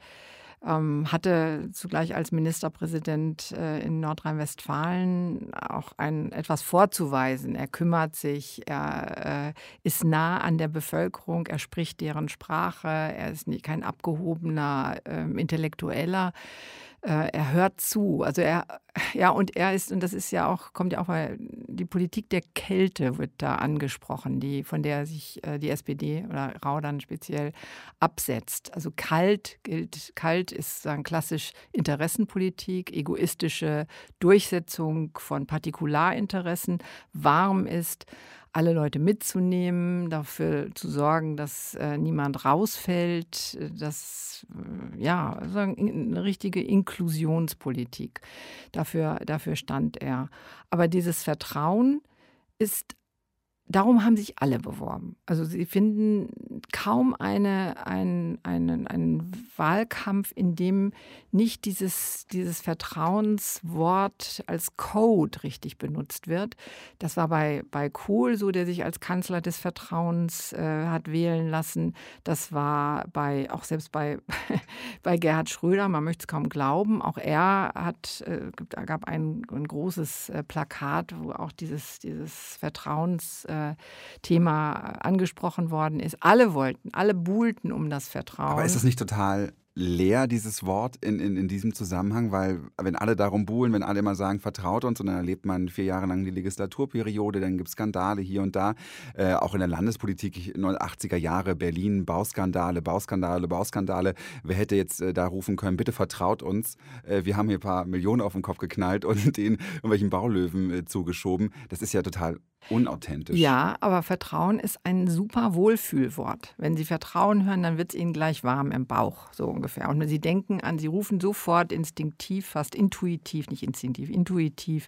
ähm, 0.66 1.12
hatte 1.12 1.68
zugleich 1.72 2.14
als 2.14 2.32
Ministerpräsident 2.32 3.52
äh, 3.52 3.80
in 3.80 4.00
Nordrhein-Westfalen 4.00 5.52
auch 5.52 5.92
ein, 5.98 6.32
etwas 6.32 6.62
vorzuweisen. 6.62 7.54
Er 7.56 7.66
kümmert 7.66 8.16
sich, 8.16 8.62
er 8.66 9.48
äh, 9.50 9.52
ist 9.82 10.02
nah 10.02 10.38
an 10.38 10.56
der 10.56 10.68
Bevölkerung, 10.68 11.46
er 11.46 11.58
spricht 11.58 12.00
deren 12.00 12.30
Sprache, 12.30 12.88
er 12.88 13.32
ist 13.32 13.46
nicht, 13.46 13.64
kein 13.64 13.82
abgehobener 13.82 14.96
ähm, 15.04 15.36
Intellektueller 15.36 16.32
er 17.04 17.52
hört 17.52 17.80
zu. 17.80 18.22
Also 18.22 18.42
er, 18.42 18.66
ja, 19.12 19.30
und 19.30 19.56
er 19.56 19.74
ist, 19.74 19.92
und 19.92 20.00
das 20.00 20.12
ist 20.12 20.30
ja 20.30 20.46
auch, 20.52 20.72
kommt 20.72 20.92
ja 20.92 21.00
auch 21.00 21.08
mal, 21.08 21.36
die 21.38 21.84
Politik 21.84 22.30
der 22.30 22.40
Kälte 22.54 23.18
wird 23.18 23.32
da 23.38 23.56
angesprochen, 23.56 24.40
die, 24.40 24.64
von 24.64 24.82
der 24.82 25.06
sich 25.06 25.44
äh, 25.44 25.58
die 25.58 25.70
SPD 25.70 26.24
oder 26.28 26.54
Rau 26.64 26.80
dann 26.80 27.00
speziell 27.00 27.52
absetzt. 28.00 28.72
Also 28.74 28.90
kalt 28.94 29.58
gilt, 29.62 30.12
kalt 30.14 30.52
ist 30.52 30.82
sagen, 30.82 31.02
klassisch 31.02 31.52
Interessenpolitik, 31.72 32.92
egoistische 32.96 33.86
Durchsetzung 34.18 35.10
von 35.18 35.46
Partikularinteressen. 35.46 36.78
Warm 37.12 37.66
ist, 37.66 38.06
alle 38.54 38.72
Leute 38.72 39.00
mitzunehmen, 39.00 40.10
dafür 40.10 40.68
zu 40.74 40.88
sorgen, 40.88 41.36
dass 41.36 41.74
äh, 41.74 41.98
niemand 41.98 42.44
rausfällt, 42.44 43.58
dass 43.80 44.46
äh, 44.96 45.02
ja 45.02 45.32
eine 45.32 46.22
richtige 46.22 46.62
Inklusionspolitik. 46.62 48.20
Dafür, 48.70 49.18
dafür 49.26 49.56
stand 49.56 50.00
er. 50.00 50.30
Aber 50.70 50.86
dieses 50.86 51.24
Vertrauen 51.24 52.00
ist 52.58 52.94
Darum 53.66 54.04
haben 54.04 54.16
sich 54.16 54.38
alle 54.38 54.58
beworben. 54.58 55.16
Also 55.24 55.42
sie 55.44 55.64
finden 55.64 56.60
kaum 56.70 57.16
eine, 57.18 57.86
ein, 57.86 58.38
einen, 58.42 58.86
einen 58.86 59.48
Wahlkampf, 59.56 60.32
in 60.34 60.54
dem 60.54 60.92
nicht 61.32 61.64
dieses, 61.64 62.26
dieses 62.26 62.60
Vertrauenswort 62.60 64.44
als 64.46 64.76
Code 64.76 65.42
richtig 65.44 65.78
benutzt 65.78 66.28
wird. 66.28 66.56
Das 66.98 67.16
war 67.16 67.28
bei, 67.28 67.62
bei 67.70 67.88
Kohl 67.88 68.36
so, 68.36 68.50
der 68.50 68.66
sich 68.66 68.84
als 68.84 69.00
Kanzler 69.00 69.40
des 69.40 69.56
Vertrauens 69.56 70.52
äh, 70.52 70.86
hat 70.86 71.10
wählen 71.10 71.48
lassen. 71.48 71.94
Das 72.22 72.52
war 72.52 73.08
bei, 73.14 73.50
auch 73.50 73.64
selbst 73.64 73.92
bei, 73.92 74.18
bei 75.02 75.16
Gerhard 75.16 75.48
Schröder, 75.48 75.88
man 75.88 76.04
möchte 76.04 76.24
es 76.24 76.28
kaum 76.28 76.50
glauben, 76.50 77.00
auch 77.00 77.16
er 77.16 77.72
hat, 77.74 78.22
äh, 78.26 78.50
gab 78.84 79.06
ein, 79.06 79.40
ein 79.50 79.66
großes 79.66 80.28
äh, 80.28 80.42
Plakat, 80.42 81.14
wo 81.18 81.32
auch 81.32 81.50
dieses, 81.50 81.98
dieses 81.98 82.56
Vertrauensthema 82.58 83.53
äh, 83.54 84.20
Thema 84.22 84.72
angesprochen 84.72 85.70
worden 85.70 86.00
ist. 86.00 86.16
Alle 86.20 86.54
wollten, 86.54 86.90
alle 86.92 87.14
buhlten 87.14 87.72
um 87.72 87.90
das 87.90 88.08
Vertrauen. 88.08 88.50
Aber 88.50 88.64
ist 88.64 88.76
das 88.76 88.84
nicht 88.84 88.98
total 88.98 89.52
leer, 89.76 90.28
dieses 90.28 90.64
Wort 90.64 90.96
in, 91.04 91.18
in, 91.18 91.36
in 91.36 91.48
diesem 91.48 91.74
Zusammenhang, 91.74 92.30
weil 92.30 92.60
wenn 92.80 92.94
alle 92.94 93.16
darum 93.16 93.44
buhlen, 93.44 93.72
wenn 93.72 93.82
alle 93.82 93.98
immer 93.98 94.14
sagen, 94.14 94.38
vertraut 94.38 94.84
uns 94.84 95.00
und 95.00 95.06
dann 95.06 95.16
erlebt 95.16 95.46
man 95.46 95.68
vier 95.68 95.84
Jahre 95.84 96.06
lang 96.06 96.24
die 96.24 96.30
Legislaturperiode, 96.30 97.40
dann 97.40 97.56
gibt 97.56 97.68
es 97.68 97.72
Skandale 97.72 98.22
hier 98.22 98.42
und 98.42 98.54
da, 98.54 98.74
äh, 99.14 99.34
auch 99.34 99.54
in 99.54 99.58
der 99.58 99.68
Landespolitik, 99.68 100.54
80er 100.56 101.16
Jahre, 101.16 101.56
Berlin, 101.56 102.04
Bauskandale, 102.04 102.82
Bauskandale, 102.82 103.48
Bauskandale. 103.48 104.14
Wer 104.44 104.56
hätte 104.56 104.76
jetzt 104.76 105.00
äh, 105.00 105.12
da 105.12 105.26
rufen 105.26 105.56
können, 105.56 105.76
bitte 105.76 105.92
vertraut 105.92 106.42
uns, 106.42 106.76
äh, 107.04 107.24
wir 107.24 107.36
haben 107.36 107.48
hier 107.48 107.58
ein 107.58 107.60
paar 107.60 107.84
Millionen 107.84 108.22
auf 108.22 108.32
den 108.34 108.42
Kopf 108.42 108.58
geknallt 108.58 109.04
und 109.04 109.36
den 109.36 109.58
irgendwelchen 109.76 110.10
Baulöwen 110.10 110.70
äh, 110.70 110.84
zugeschoben. 110.84 111.52
Das 111.68 111.82
ist 111.82 111.92
ja 111.92 112.02
total 112.02 112.38
unauthentisch. 112.70 113.38
Ja, 113.38 113.76
aber 113.80 114.02
Vertrauen 114.02 114.58
ist 114.58 114.78
ein 114.84 115.08
super 115.08 115.54
Wohlfühlwort. 115.54 116.54
Wenn 116.56 116.76
Sie 116.76 116.84
Vertrauen 116.84 117.44
hören, 117.46 117.62
dann 117.62 117.78
wird 117.78 117.92
es 117.92 118.00
Ihnen 118.00 118.12
gleich 118.12 118.44
warm 118.44 118.70
im 118.72 118.86
Bauch, 118.86 119.32
so 119.32 119.46
ungefähr. 119.46 119.88
Und 119.88 120.00
wenn 120.00 120.08
Sie 120.08 120.20
denken 120.20 120.60
an, 120.60 120.78
Sie 120.78 120.86
rufen 120.86 121.20
sofort 121.20 121.72
instinktiv, 121.72 122.46
fast 122.46 122.74
intuitiv, 122.74 123.48
nicht 123.48 123.62
instinktiv, 123.62 124.10
intuitiv, 124.10 124.86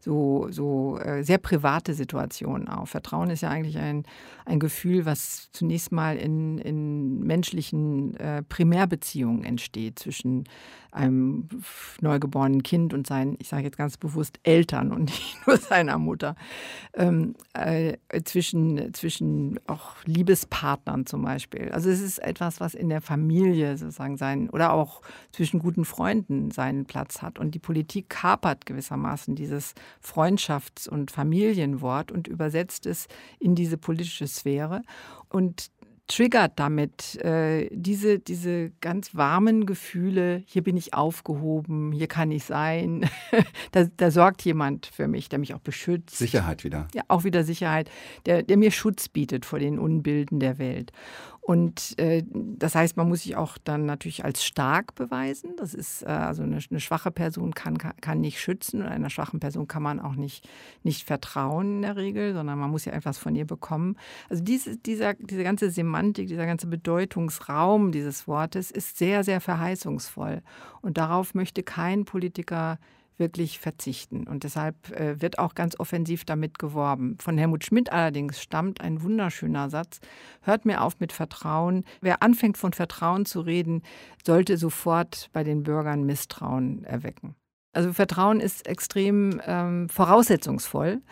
so, 0.00 0.48
so 0.50 0.98
äh, 0.98 1.22
sehr 1.22 1.38
private 1.38 1.94
Situationen 1.94 2.68
auf. 2.68 2.90
Vertrauen 2.90 3.30
ist 3.30 3.42
ja 3.42 3.50
eigentlich 3.50 3.78
ein, 3.78 4.04
ein 4.44 4.60
Gefühl, 4.60 5.06
was 5.06 5.50
zunächst 5.52 5.92
mal 5.92 6.16
in, 6.16 6.58
in 6.58 7.20
menschlichen 7.20 8.16
äh, 8.16 8.42
Primärbeziehungen 8.42 9.44
entsteht 9.44 9.98
zwischen 9.98 10.44
einem 10.90 11.48
neugeborenen 12.00 12.62
Kind 12.62 12.94
und 12.94 13.06
seinen, 13.06 13.36
ich 13.38 13.48
sage 13.48 13.64
jetzt 13.64 13.76
ganz 13.76 13.96
bewusst, 13.96 14.38
Eltern 14.42 14.92
und 14.92 15.04
nicht 15.04 15.36
nur 15.46 15.56
seiner 15.56 15.98
Mutter, 15.98 16.34
ähm, 17.08 17.34
äh, 17.54 17.96
zwischen, 18.24 18.92
zwischen 18.94 19.58
auch 19.66 19.96
Liebespartnern 20.04 21.06
zum 21.06 21.22
Beispiel. 21.22 21.70
Also 21.72 21.90
es 21.90 22.00
ist 22.00 22.18
etwas, 22.18 22.60
was 22.60 22.74
in 22.74 22.88
der 22.88 23.00
Familie 23.00 23.76
sozusagen 23.76 24.16
sein 24.16 24.50
oder 24.50 24.72
auch 24.72 25.02
zwischen 25.32 25.58
guten 25.58 25.84
Freunden 25.84 26.50
seinen 26.50 26.84
Platz 26.86 27.22
hat. 27.22 27.38
Und 27.38 27.54
die 27.54 27.58
Politik 27.58 28.08
kapert 28.08 28.66
gewissermaßen 28.66 29.34
dieses 29.34 29.74
Freundschafts- 30.04 30.88
und 30.88 31.10
Familienwort 31.10 32.12
und 32.12 32.28
übersetzt 32.28 32.86
es 32.86 33.08
in 33.38 33.54
diese 33.54 33.78
politische 33.78 34.26
Sphäre. 34.26 34.82
Und 35.28 35.70
triggert 36.08 36.58
damit 36.58 37.22
äh, 37.22 37.68
diese, 37.70 38.18
diese 38.18 38.70
ganz 38.80 39.14
warmen 39.14 39.66
Gefühle, 39.66 40.42
hier 40.46 40.62
bin 40.62 40.76
ich 40.76 40.94
aufgehoben, 40.94 41.92
hier 41.92 42.06
kann 42.06 42.30
ich 42.30 42.44
sein, 42.44 43.08
da, 43.72 43.84
da, 43.96 44.10
sorgt 44.10 44.42
jemand 44.42 44.86
für 44.86 45.06
mich, 45.06 45.28
der 45.28 45.38
mich 45.38 45.54
auch 45.54 45.60
beschützt. 45.60 46.16
Sicherheit 46.16 46.64
wieder. 46.64 46.88
Ja, 46.94 47.02
auch 47.08 47.24
wieder 47.24 47.44
Sicherheit, 47.44 47.90
der, 48.24 48.42
der 48.42 48.56
mir 48.56 48.70
Schutz 48.70 49.08
bietet 49.08 49.44
vor 49.44 49.58
den 49.58 49.78
Unbilden 49.78 50.40
der 50.40 50.58
Welt. 50.58 50.92
Und 51.48 51.98
äh, 51.98 52.24
das 52.30 52.74
heißt, 52.74 52.98
man 52.98 53.08
muss 53.08 53.22
sich 53.22 53.34
auch 53.34 53.56
dann 53.56 53.86
natürlich 53.86 54.22
als 54.22 54.44
stark 54.44 54.94
beweisen. 54.94 55.56
Das 55.56 55.72
ist 55.72 56.02
äh, 56.02 56.08
also 56.08 56.42
eine, 56.42 56.58
eine, 56.58 56.78
schwache 56.78 57.10
Person 57.10 57.54
kann, 57.54 57.78
kann 57.78 58.20
nicht 58.20 58.38
schützen 58.38 58.82
und 58.82 58.88
einer 58.88 59.08
schwachen 59.08 59.40
Person 59.40 59.66
kann 59.66 59.82
man 59.82 59.98
auch 59.98 60.14
nicht, 60.14 60.46
nicht 60.82 61.06
vertrauen 61.06 61.76
in 61.76 61.82
der 61.82 61.96
Regel, 61.96 62.34
sondern 62.34 62.58
man 62.58 62.70
muss 62.70 62.84
ja 62.84 62.92
etwas 62.92 63.16
von 63.16 63.34
ihr 63.34 63.46
bekommen. 63.46 63.96
Also 64.28 64.44
diese, 64.44 64.76
dieser, 64.76 65.14
diese 65.14 65.42
ganze 65.42 65.70
Semantik, 65.70 66.28
dieser 66.28 66.44
ganze 66.44 66.66
Bedeutungsraum 66.66 67.92
dieses 67.92 68.28
Wortes 68.28 68.70
ist 68.70 68.98
sehr, 68.98 69.24
sehr 69.24 69.40
verheißungsvoll. 69.40 70.42
Und 70.82 70.98
darauf 70.98 71.34
möchte 71.34 71.62
kein 71.62 72.04
Politiker 72.04 72.78
wirklich 73.18 73.58
verzichten. 73.58 74.26
Und 74.26 74.44
deshalb 74.44 74.90
äh, 74.90 75.20
wird 75.20 75.38
auch 75.38 75.54
ganz 75.54 75.78
offensiv 75.78 76.24
damit 76.24 76.58
geworben. 76.58 77.16
Von 77.20 77.38
Helmut 77.38 77.64
Schmidt 77.64 77.92
allerdings 77.92 78.40
stammt 78.40 78.80
ein 78.80 79.02
wunderschöner 79.02 79.70
Satz. 79.70 80.00
Hört 80.42 80.64
mir 80.64 80.82
auf 80.82 81.00
mit 81.00 81.12
Vertrauen. 81.12 81.84
Wer 82.00 82.22
anfängt 82.22 82.58
von 82.58 82.72
Vertrauen 82.72 83.26
zu 83.26 83.40
reden, 83.40 83.82
sollte 84.24 84.56
sofort 84.56 85.28
bei 85.32 85.44
den 85.44 85.62
Bürgern 85.62 86.04
Misstrauen 86.04 86.84
erwecken. 86.84 87.34
Also 87.72 87.92
Vertrauen 87.92 88.40
ist 88.40 88.66
extrem 88.66 89.40
ähm, 89.46 89.88
voraussetzungsvoll 89.88 91.02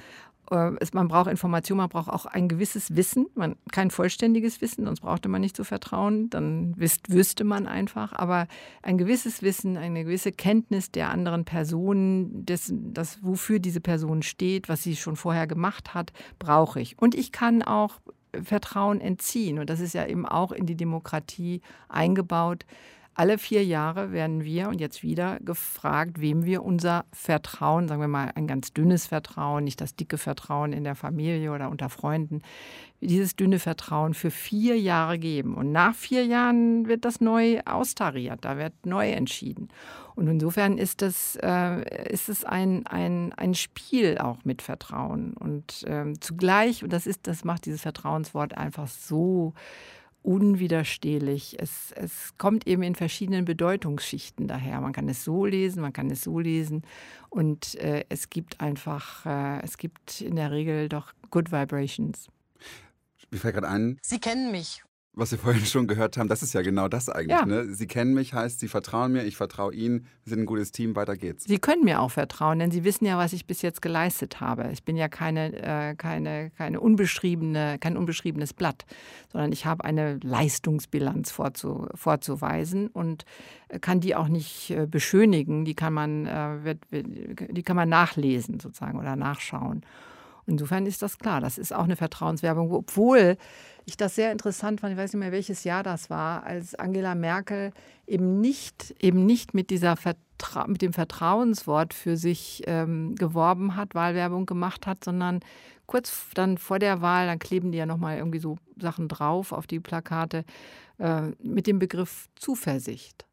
äh, 0.50 0.72
man 0.92 1.08
braucht 1.08 1.28
Information, 1.30 1.78
man 1.78 1.88
braucht 1.88 2.08
auch 2.08 2.26
ein 2.26 2.48
gewisses 2.48 2.96
Wissen, 2.96 3.26
man, 3.34 3.56
kein 3.72 3.90
vollständiges 3.90 4.60
Wissen, 4.60 4.84
sonst 4.84 5.00
brauchte 5.00 5.28
man 5.28 5.40
nicht 5.40 5.56
zu 5.56 5.64
vertrauen, 5.64 6.30
dann 6.30 6.74
wüs 6.76 6.98
wüsste 7.08 7.44
man 7.44 7.66
einfach, 7.66 8.12
aber 8.12 8.46
ein 8.82 8.98
gewisses 8.98 9.42
Wissen, 9.42 9.76
eine 9.76 10.04
gewisse 10.04 10.32
Kenntnis 10.32 10.90
der 10.90 11.10
anderen 11.10 11.44
Person, 11.44 12.44
dessen, 12.44 12.94
das, 12.94 13.18
wofür 13.22 13.58
diese 13.58 13.80
Person 13.80 14.22
steht, 14.22 14.68
was 14.68 14.82
sie 14.82 14.96
schon 14.96 15.16
vorher 15.16 15.46
gemacht 15.46 15.94
hat, 15.94 16.12
brauche 16.38 16.80
ich. 16.80 16.98
Und 16.98 17.14
ich 17.14 17.32
kann 17.32 17.62
auch 17.62 18.00
Vertrauen 18.42 19.00
entziehen 19.00 19.58
und 19.58 19.70
das 19.70 19.80
ist 19.80 19.94
ja 19.94 20.06
eben 20.06 20.26
auch 20.26 20.52
in 20.52 20.66
die 20.66 20.76
Demokratie 20.76 21.62
eingebaut 21.88 22.66
alle 23.16 23.38
vier 23.38 23.64
Jahre 23.64 24.12
werden 24.12 24.44
wir 24.44 24.68
und 24.68 24.78
jetzt 24.78 25.02
wieder 25.02 25.40
gefragt, 25.40 26.20
wem 26.20 26.44
wir 26.44 26.62
unser 26.62 27.06
Vertrauen, 27.12 27.88
sagen 27.88 28.02
wir 28.02 28.08
mal 28.08 28.30
ein 28.34 28.46
ganz 28.46 28.74
dünnes 28.74 29.06
Vertrauen, 29.06 29.64
nicht 29.64 29.80
das 29.80 29.96
dicke 29.96 30.18
Vertrauen 30.18 30.74
in 30.74 30.84
der 30.84 30.94
Familie 30.94 31.52
oder 31.52 31.70
unter 31.70 31.88
Freunden, 31.88 32.42
dieses 33.00 33.34
dünne 33.34 33.58
Vertrauen 33.58 34.12
für 34.12 34.30
vier 34.30 34.78
Jahre 34.78 35.18
geben. 35.18 35.54
Und 35.54 35.72
nach 35.72 35.94
vier 35.94 36.26
Jahren 36.26 36.88
wird 36.88 37.06
das 37.06 37.22
neu 37.22 37.60
austariert, 37.64 38.44
da 38.44 38.58
wird 38.58 38.74
neu 38.84 39.10
entschieden. 39.10 39.68
Und 40.14 40.28
insofern 40.28 40.76
ist 40.76 41.00
das, 41.00 41.38
äh, 41.42 42.10
ist 42.12 42.28
es 42.28 42.44
ein, 42.44 42.86
ein, 42.86 43.32
ein 43.32 43.54
Spiel 43.54 44.18
auch 44.18 44.44
mit 44.44 44.60
Vertrauen. 44.60 45.32
Und 45.32 45.84
ähm, 45.86 46.20
zugleich, 46.20 46.84
und 46.84 46.92
das 46.92 47.06
ist, 47.06 47.26
das 47.26 47.44
macht 47.44 47.64
dieses 47.64 47.80
Vertrauenswort 47.80 48.58
einfach 48.58 48.88
so 48.88 49.54
unwiderstehlich. 50.26 51.56
Es, 51.60 51.92
es 51.92 52.36
kommt 52.36 52.66
eben 52.66 52.82
in 52.82 52.96
verschiedenen 52.96 53.44
Bedeutungsschichten 53.44 54.48
daher. 54.48 54.80
Man 54.80 54.92
kann 54.92 55.08
es 55.08 55.22
so 55.22 55.46
lesen, 55.46 55.80
man 55.80 55.92
kann 55.92 56.10
es 56.10 56.22
so 56.22 56.40
lesen. 56.40 56.82
Und 57.30 57.76
äh, 57.76 58.04
es 58.08 58.28
gibt 58.28 58.60
einfach, 58.60 59.24
äh, 59.24 59.62
es 59.62 59.78
gibt 59.78 60.20
in 60.20 60.34
der 60.34 60.50
Regel 60.50 60.88
doch 60.88 61.12
Good 61.30 61.52
Vibrations. 61.52 62.26
Mir 63.30 63.38
fällt 63.38 63.54
gerade 63.54 63.68
ein. 63.68 63.98
Sie 64.02 64.18
kennen 64.18 64.50
mich 64.50 64.82
was 65.16 65.30
Sie 65.30 65.38
vorhin 65.38 65.64
schon 65.64 65.86
gehört 65.86 66.18
haben, 66.18 66.28
das 66.28 66.42
ist 66.42 66.52
ja 66.52 66.60
genau 66.60 66.88
das 66.88 67.08
eigentlich. 67.08 67.38
Ja. 67.38 67.46
Ne? 67.46 67.74
Sie 67.74 67.86
kennen 67.86 68.12
mich, 68.12 68.34
heißt, 68.34 68.60
Sie 68.60 68.68
vertrauen 68.68 69.12
mir, 69.12 69.24
ich 69.24 69.36
vertraue 69.36 69.74
Ihnen, 69.74 70.06
wir 70.24 70.30
sind 70.30 70.40
ein 70.40 70.46
gutes 70.46 70.72
Team, 70.72 70.94
weiter 70.94 71.16
geht's. 71.16 71.44
Sie 71.44 71.58
können 71.58 71.84
mir 71.84 72.00
auch 72.00 72.10
vertrauen, 72.10 72.58
denn 72.58 72.70
Sie 72.70 72.84
wissen 72.84 73.06
ja, 73.06 73.16
was 73.16 73.32
ich 73.32 73.46
bis 73.46 73.62
jetzt 73.62 73.80
geleistet 73.80 74.40
habe. 74.40 74.68
Ich 74.72 74.84
bin 74.84 74.94
ja 74.94 75.08
keine, 75.08 75.54
äh, 75.54 75.94
keine, 75.94 76.50
keine 76.50 76.80
unbeschriebene, 76.80 77.78
kein 77.80 77.96
unbeschriebenes 77.96 78.52
Blatt, 78.52 78.84
sondern 79.32 79.52
ich 79.52 79.64
habe 79.64 79.84
eine 79.84 80.18
Leistungsbilanz 80.22 81.30
vorzu, 81.30 81.88
vorzuweisen 81.94 82.88
und 82.88 83.24
kann 83.80 84.00
die 84.00 84.14
auch 84.14 84.28
nicht 84.28 84.70
äh, 84.70 84.86
beschönigen. 84.86 85.64
Die 85.64 85.74
kann 85.74 85.94
man, 85.94 86.26
äh, 86.26 86.62
wird, 86.62 86.78
die 86.90 87.62
kann 87.62 87.76
man 87.76 87.88
nachlesen 87.88 88.60
sozusagen 88.60 88.98
oder 88.98 89.16
nachschauen. 89.16 89.82
Insofern 90.46 90.86
ist 90.86 91.02
das 91.02 91.18
klar, 91.18 91.40
das 91.40 91.58
ist 91.58 91.74
auch 91.74 91.84
eine 91.84 91.96
Vertrauenswerbung, 91.96 92.72
obwohl 92.72 93.36
ich 93.84 93.96
das 93.96 94.14
sehr 94.14 94.32
interessant 94.32 94.80
fand, 94.80 94.92
ich 94.92 94.98
weiß 94.98 95.12
nicht 95.12 95.20
mehr, 95.20 95.32
welches 95.32 95.64
Jahr 95.64 95.82
das 95.82 96.10
war, 96.10 96.44
als 96.44 96.74
Angela 96.74 97.14
Merkel 97.14 97.72
eben 98.06 98.40
nicht, 98.40 98.94
eben 99.00 99.26
nicht 99.26 99.54
mit, 99.54 99.70
dieser 99.70 99.96
Vertra 99.96 100.66
mit 100.66 100.82
dem 100.82 100.92
Vertrauenswort 100.92 101.94
für 101.94 102.16
sich 102.16 102.62
ähm, 102.66 103.14
geworben 103.14 103.76
hat, 103.76 103.94
Wahlwerbung 103.94 104.46
gemacht 104.46 104.86
hat, 104.86 105.04
sondern 105.04 105.40
kurz 105.86 106.26
dann 106.34 106.58
vor 106.58 106.78
der 106.78 107.00
Wahl, 107.00 107.26
dann 107.26 107.38
kleben 107.38 107.70
die 107.70 107.78
ja 107.78 107.86
nochmal 107.86 108.18
irgendwie 108.18 108.40
so 108.40 108.56
Sachen 108.80 109.08
drauf 109.08 109.52
auf 109.52 109.66
die 109.66 109.80
Plakate, 109.80 110.44
äh, 110.98 111.22
mit 111.42 111.66
dem 111.66 111.78
Begriff 111.78 112.28
Zuversicht. 112.36 113.24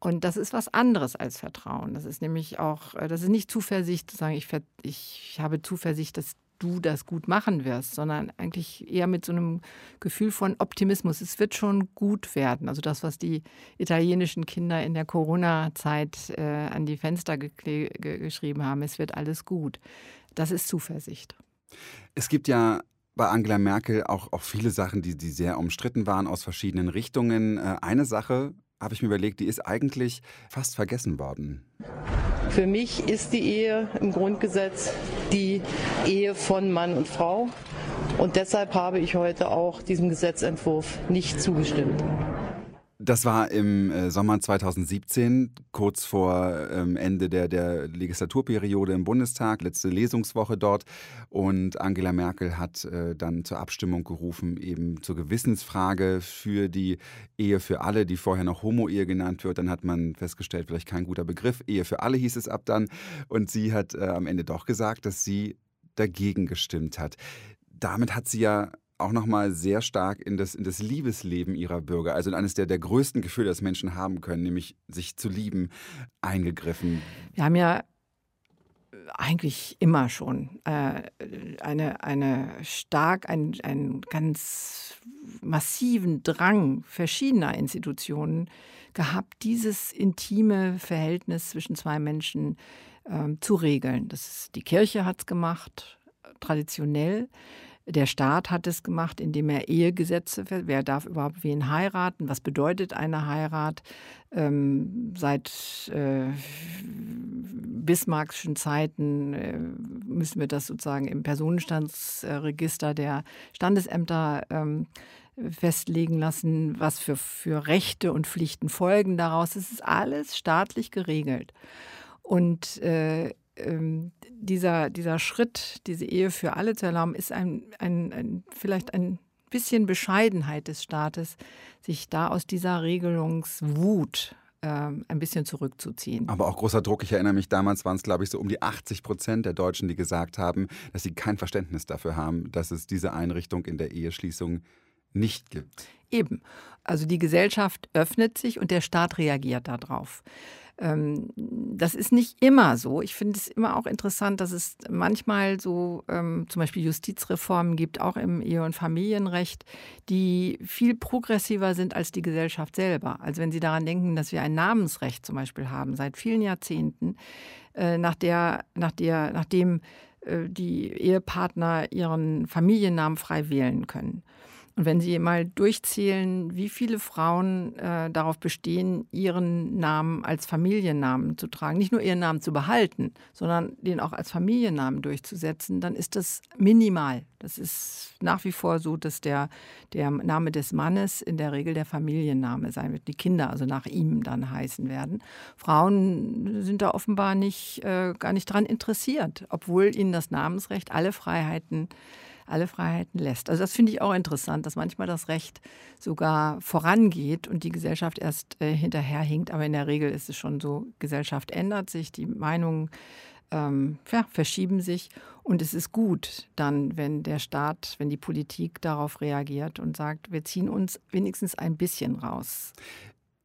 Und 0.00 0.22
das 0.22 0.36
ist 0.36 0.52
was 0.52 0.72
anderes 0.72 1.16
als 1.16 1.38
Vertrauen. 1.38 1.94
Das 1.94 2.04
ist 2.04 2.22
nämlich 2.22 2.58
auch, 2.58 2.94
äh, 2.94 3.08
das 3.08 3.22
ist 3.22 3.30
nicht 3.30 3.50
Zuversicht 3.50 4.10
zu 4.10 4.16
sagen, 4.16 4.34
ich, 4.34 4.48
ich 4.82 5.38
habe 5.40 5.60
Zuversicht, 5.60 6.16
dass 6.16 6.34
du 6.58 6.80
das 6.80 7.06
gut 7.06 7.28
machen 7.28 7.64
wirst, 7.64 7.94
sondern 7.94 8.32
eigentlich 8.36 8.90
eher 8.92 9.06
mit 9.06 9.24
so 9.24 9.32
einem 9.32 9.60
Gefühl 10.00 10.30
von 10.30 10.56
Optimismus. 10.58 11.20
Es 11.20 11.38
wird 11.38 11.54
schon 11.54 11.94
gut 11.94 12.34
werden. 12.34 12.68
Also 12.68 12.80
das, 12.80 13.02
was 13.02 13.18
die 13.18 13.42
italienischen 13.78 14.46
Kinder 14.46 14.82
in 14.82 14.94
der 14.94 15.04
Corona-Zeit 15.04 16.30
äh, 16.36 16.42
an 16.42 16.86
die 16.86 16.96
Fenster 16.96 17.38
ge 17.38 17.88
geschrieben 18.00 18.64
haben, 18.64 18.82
es 18.82 18.98
wird 18.98 19.14
alles 19.14 19.44
gut. 19.44 19.78
Das 20.34 20.50
ist 20.50 20.68
Zuversicht. 20.68 21.36
Es 22.14 22.28
gibt 22.28 22.48
ja 22.48 22.80
bei 23.14 23.28
Angela 23.28 23.58
Merkel 23.58 24.04
auch, 24.04 24.32
auch 24.32 24.42
viele 24.42 24.70
Sachen, 24.70 25.02
die, 25.02 25.16
die 25.16 25.30
sehr 25.30 25.58
umstritten 25.58 26.06
waren 26.06 26.26
aus 26.26 26.42
verschiedenen 26.42 26.88
Richtungen. 26.88 27.58
Äh, 27.58 27.76
eine 27.82 28.04
Sache 28.04 28.54
habe 28.80 28.94
ich 28.94 29.02
mir 29.02 29.06
überlegt, 29.06 29.40
die 29.40 29.46
ist 29.46 29.60
eigentlich 29.60 30.22
fast 30.48 30.76
vergessen 30.76 31.18
worden. 31.18 31.62
Für 32.50 32.66
mich 32.66 33.08
ist 33.08 33.32
die 33.32 33.40
Ehe 33.40 33.88
im 34.00 34.12
Grundgesetz 34.12 34.92
die 35.32 35.60
Ehe 36.06 36.34
von 36.34 36.72
Mann 36.72 36.96
und 36.96 37.08
Frau. 37.08 37.48
Und 38.18 38.36
deshalb 38.36 38.74
habe 38.74 38.98
ich 38.98 39.14
heute 39.14 39.48
auch 39.48 39.82
diesem 39.82 40.08
Gesetzentwurf 40.08 40.98
nicht 41.08 41.40
zugestimmt 41.40 42.02
Das 43.00 43.24
war 43.24 43.52
im 43.52 43.92
äh, 43.92 44.10
Sommer 44.10 44.40
2017, 44.40 45.54
kurz 45.70 46.04
vor 46.04 46.68
ähm, 46.68 46.96
Ende 46.96 47.28
der, 47.28 47.46
der 47.46 47.86
Legislaturperiode 47.86 48.92
im 48.92 49.04
Bundestag, 49.04 49.62
letzte 49.62 49.88
Lesungswoche 49.88 50.58
dort. 50.58 50.82
Und 51.28 51.80
Angela 51.80 52.12
Merkel 52.12 52.58
hat 52.58 52.84
äh, 52.86 53.14
dann 53.14 53.44
zur 53.44 53.60
Abstimmung 53.60 54.02
gerufen, 54.02 54.56
eben 54.56 55.00
zur 55.00 55.14
Gewissensfrage 55.14 56.18
für 56.20 56.68
die 56.68 56.98
Ehe 57.36 57.60
für 57.60 57.82
alle, 57.82 58.04
die 58.04 58.16
vorher 58.16 58.42
noch 58.42 58.64
Homo-Ehe 58.64 59.06
genannt 59.06 59.44
wird. 59.44 59.58
Dann 59.58 59.70
hat 59.70 59.84
man 59.84 60.16
festgestellt, 60.16 60.66
vielleicht 60.66 60.88
kein 60.88 61.04
guter 61.04 61.24
Begriff. 61.24 61.62
Ehe 61.68 61.84
für 61.84 62.00
alle 62.00 62.16
hieß 62.16 62.34
es 62.34 62.48
ab 62.48 62.62
dann. 62.64 62.88
Und 63.28 63.48
sie 63.48 63.72
hat 63.72 63.94
äh, 63.94 64.08
am 64.08 64.26
Ende 64.26 64.42
doch 64.42 64.66
gesagt, 64.66 65.06
dass 65.06 65.22
sie 65.22 65.56
dagegen 65.94 66.46
gestimmt 66.46 66.98
hat. 66.98 67.14
Damit 67.70 68.16
hat 68.16 68.26
sie 68.26 68.40
ja 68.40 68.72
auch 68.98 69.12
nochmal 69.12 69.52
sehr 69.52 69.80
stark 69.80 70.20
in 70.20 70.36
das, 70.36 70.54
in 70.54 70.64
das 70.64 70.80
Liebesleben 70.80 71.54
ihrer 71.54 71.80
Bürger, 71.80 72.14
also 72.14 72.30
in 72.30 72.34
eines 72.34 72.54
der, 72.54 72.66
der 72.66 72.78
größten 72.78 73.22
Gefühle, 73.22 73.48
das 73.48 73.62
Menschen 73.62 73.94
haben 73.94 74.20
können, 74.20 74.42
nämlich 74.42 74.76
sich 74.88 75.16
zu 75.16 75.28
lieben, 75.28 75.70
eingegriffen. 76.20 77.00
Wir 77.34 77.44
haben 77.44 77.56
ja 77.56 77.84
eigentlich 79.14 79.76
immer 79.80 80.08
schon 80.08 80.60
äh, 80.64 81.02
eine, 81.60 82.02
eine 82.02 82.50
stark, 82.62 83.28
einen, 83.28 83.58
einen 83.62 84.00
ganz 84.02 84.96
massiven 85.40 86.22
Drang 86.22 86.82
verschiedener 86.84 87.56
Institutionen 87.56 88.50
gehabt, 88.94 89.42
dieses 89.42 89.92
intime 89.92 90.78
Verhältnis 90.78 91.50
zwischen 91.50 91.76
zwei 91.76 91.98
Menschen 91.98 92.56
äh, 93.04 93.28
zu 93.40 93.54
regeln. 93.54 94.08
Das 94.08 94.26
ist, 94.26 94.54
die 94.54 94.62
Kirche 94.62 95.04
hat 95.04 95.20
es 95.20 95.26
gemacht, 95.26 95.98
traditionell. 96.40 97.28
Der 97.88 98.04
Staat 98.04 98.50
hat 98.50 98.66
es 98.66 98.82
gemacht, 98.82 99.18
indem 99.18 99.48
er 99.48 99.68
Ehegesetze, 99.68 100.44
wer 100.48 100.82
darf 100.82 101.06
überhaupt 101.06 101.42
wen 101.42 101.70
heiraten, 101.70 102.28
was 102.28 102.40
bedeutet 102.40 102.92
eine 102.92 103.26
Heirat. 103.26 103.82
Ähm, 104.30 105.14
seit 105.16 105.90
äh, 105.94 106.26
bismarckschen 106.84 108.56
Zeiten 108.56 109.32
äh, 109.32 109.58
müssen 110.04 110.38
wir 110.38 110.48
das 110.48 110.66
sozusagen 110.66 111.08
im 111.08 111.22
Personenstandsregister 111.22 112.92
der 112.92 113.24
Standesämter 113.54 114.42
ähm, 114.50 114.86
festlegen 115.50 116.18
lassen, 116.18 116.78
was 116.78 116.98
für, 116.98 117.16
für 117.16 117.68
Rechte 117.68 118.12
und 118.12 118.26
Pflichten 118.26 118.68
folgen 118.68 119.16
daraus. 119.16 119.56
Es 119.56 119.70
ist 119.70 119.82
alles 119.82 120.36
staatlich 120.36 120.90
geregelt. 120.90 121.54
Und 122.22 122.82
äh, 122.82 123.32
ähm, 123.58 124.12
dieser, 124.30 124.90
dieser 124.90 125.18
Schritt, 125.18 125.86
diese 125.86 126.04
Ehe 126.04 126.30
für 126.30 126.56
alle 126.56 126.74
zu 126.74 126.86
erlauben, 126.86 127.14
ist 127.14 127.32
ein, 127.32 127.64
ein, 127.78 128.12
ein, 128.12 128.44
vielleicht 128.50 128.94
ein 128.94 129.18
bisschen 129.50 129.86
Bescheidenheit 129.86 130.68
des 130.68 130.82
Staates, 130.82 131.36
sich 131.80 132.08
da 132.08 132.28
aus 132.28 132.46
dieser 132.46 132.82
Regelungswut 132.82 134.36
ähm, 134.62 135.04
ein 135.08 135.18
bisschen 135.18 135.44
zurückzuziehen. 135.44 136.28
Aber 136.28 136.48
auch 136.48 136.56
großer 136.56 136.82
Druck. 136.82 137.02
Ich 137.02 137.12
erinnere 137.12 137.32
mich, 137.32 137.48
damals 137.48 137.84
waren 137.84 137.96
es, 137.96 138.02
glaube 138.02 138.24
ich, 138.24 138.30
so 138.30 138.40
um 138.40 138.48
die 138.48 138.60
80 138.60 139.02
Prozent 139.02 139.46
der 139.46 139.54
Deutschen, 139.54 139.88
die 139.88 139.96
gesagt 139.96 140.38
haben, 140.38 140.68
dass 140.92 141.04
sie 141.04 141.14
kein 141.14 141.38
Verständnis 141.38 141.86
dafür 141.86 142.16
haben, 142.16 142.50
dass 142.50 142.70
es 142.70 142.86
diese 142.86 143.12
Einrichtung 143.12 143.64
in 143.66 143.78
der 143.78 143.92
Eheschließung 143.92 144.62
nicht 145.12 145.50
gibt. 145.50 145.86
Eben. 146.10 146.42
Also 146.84 147.06
die 147.06 147.18
Gesellschaft 147.18 147.88
öffnet 147.92 148.38
sich 148.38 148.58
und 148.58 148.70
der 148.70 148.80
Staat 148.80 149.18
reagiert 149.18 149.68
darauf. 149.68 150.22
Ähm, 150.80 151.30
das 151.36 151.94
ist 151.94 152.12
nicht 152.12 152.42
immer 152.42 152.76
so. 152.76 153.02
Ich 153.02 153.14
finde 153.14 153.36
es 153.36 153.48
immer 153.48 153.76
auch 153.76 153.86
interessant, 153.86 154.40
dass 154.40 154.52
es 154.52 154.76
manchmal 154.88 155.60
so 155.60 156.04
ähm, 156.08 156.46
zum 156.48 156.60
Beispiel 156.60 156.84
Justizreformen 156.84 157.74
gibt, 157.74 158.00
auch 158.00 158.16
im 158.16 158.40
Ehe- 158.40 158.62
und 158.62 158.74
Familienrecht, 158.74 159.64
die 160.08 160.58
viel 160.64 160.94
progressiver 160.94 161.74
sind 161.74 161.96
als 161.96 162.12
die 162.12 162.22
Gesellschaft 162.22 162.76
selber. 162.76 163.18
Also 163.20 163.42
wenn 163.42 163.50
Sie 163.50 163.60
daran 163.60 163.86
denken, 163.86 164.14
dass 164.14 164.30
wir 164.30 164.42
ein 164.42 164.54
Namensrecht 164.54 165.26
zum 165.26 165.34
Beispiel 165.34 165.68
haben 165.68 165.96
seit 165.96 166.16
vielen 166.16 166.42
Jahrzehnten, 166.42 167.16
äh, 167.74 167.98
nach 167.98 168.14
der, 168.14 168.64
nach 168.74 168.92
der, 168.92 169.32
nachdem 169.32 169.80
äh, 170.20 170.48
die 170.48 170.92
Ehepartner 170.92 171.90
ihren 171.90 172.46
Familiennamen 172.46 173.18
frei 173.18 173.48
wählen 173.48 173.86
können. 173.88 174.22
Und 174.78 174.84
wenn 174.84 175.00
Sie 175.00 175.18
mal 175.18 175.44
durchzählen, 175.44 176.54
wie 176.54 176.68
viele 176.68 177.00
Frauen 177.00 177.76
äh, 177.80 178.12
darauf 178.12 178.38
bestehen, 178.38 179.08
ihren 179.10 179.76
Namen 179.76 180.24
als 180.24 180.46
Familiennamen 180.46 181.36
zu 181.36 181.48
tragen, 181.48 181.78
nicht 181.78 181.90
nur 181.90 182.00
ihren 182.00 182.20
Namen 182.20 182.40
zu 182.40 182.52
behalten, 182.52 183.12
sondern 183.32 183.72
den 183.80 183.98
auch 183.98 184.12
als 184.12 184.30
Familiennamen 184.30 185.02
durchzusetzen, 185.02 185.80
dann 185.80 185.96
ist 185.96 186.14
das 186.14 186.42
minimal. 186.58 187.24
Das 187.40 187.58
ist 187.58 188.14
nach 188.20 188.44
wie 188.44 188.52
vor 188.52 188.78
so, 188.78 188.96
dass 188.96 189.20
der, 189.20 189.48
der 189.94 190.12
Name 190.12 190.52
des 190.52 190.72
Mannes 190.72 191.22
in 191.22 191.38
der 191.38 191.50
Regel 191.50 191.74
der 191.74 191.84
Familienname 191.84 192.70
sein 192.70 192.92
wird, 192.92 193.08
die 193.08 193.14
Kinder 193.14 193.50
also 193.50 193.64
nach 193.64 193.86
ihm 193.86 194.22
dann 194.22 194.48
heißen 194.48 194.88
werden. 194.88 195.24
Frauen 195.56 196.62
sind 196.62 196.82
da 196.82 196.92
offenbar 196.92 197.34
nicht, 197.34 197.82
äh, 197.82 198.14
gar 198.16 198.32
nicht 198.32 198.46
dran 198.46 198.64
interessiert, 198.64 199.44
obwohl 199.48 199.96
ihnen 199.96 200.12
das 200.12 200.30
Namensrecht 200.30 200.92
alle 200.92 201.10
Freiheiten 201.10 201.88
alle 202.48 202.66
Freiheiten 202.66 203.18
lässt. 203.18 203.50
Also 203.50 203.62
das 203.62 203.72
finde 203.72 203.92
ich 203.92 204.00
auch 204.00 204.14
interessant, 204.14 204.66
dass 204.66 204.76
manchmal 204.76 205.06
das 205.06 205.28
Recht 205.28 205.60
sogar 205.98 206.60
vorangeht 206.60 207.48
und 207.48 207.64
die 207.64 207.70
Gesellschaft 207.70 208.18
erst 208.18 208.56
äh, 208.60 208.74
hinterherhinkt. 208.74 209.50
Aber 209.50 209.64
in 209.64 209.72
der 209.72 209.86
Regel 209.86 210.10
ist 210.10 210.28
es 210.28 210.36
schon 210.36 210.60
so, 210.60 210.86
Gesellschaft 210.98 211.50
ändert 211.50 211.90
sich, 211.90 212.12
die 212.12 212.26
Meinungen 212.26 212.90
ähm, 213.50 213.98
ja, 214.10 214.26
verschieben 214.30 214.80
sich. 214.80 215.10
Und 215.42 215.62
es 215.62 215.72
ist 215.72 215.92
gut 215.92 216.46
dann, 216.56 216.96
wenn 216.96 217.22
der 217.22 217.38
Staat, 217.38 217.94
wenn 217.98 218.10
die 218.10 218.18
Politik 218.18 218.80
darauf 218.82 219.20
reagiert 219.20 219.78
und 219.78 219.96
sagt, 219.96 220.30
wir 220.30 220.44
ziehen 220.44 220.68
uns 220.68 221.00
wenigstens 221.10 221.54
ein 221.54 221.76
bisschen 221.76 222.16
raus. 222.16 222.72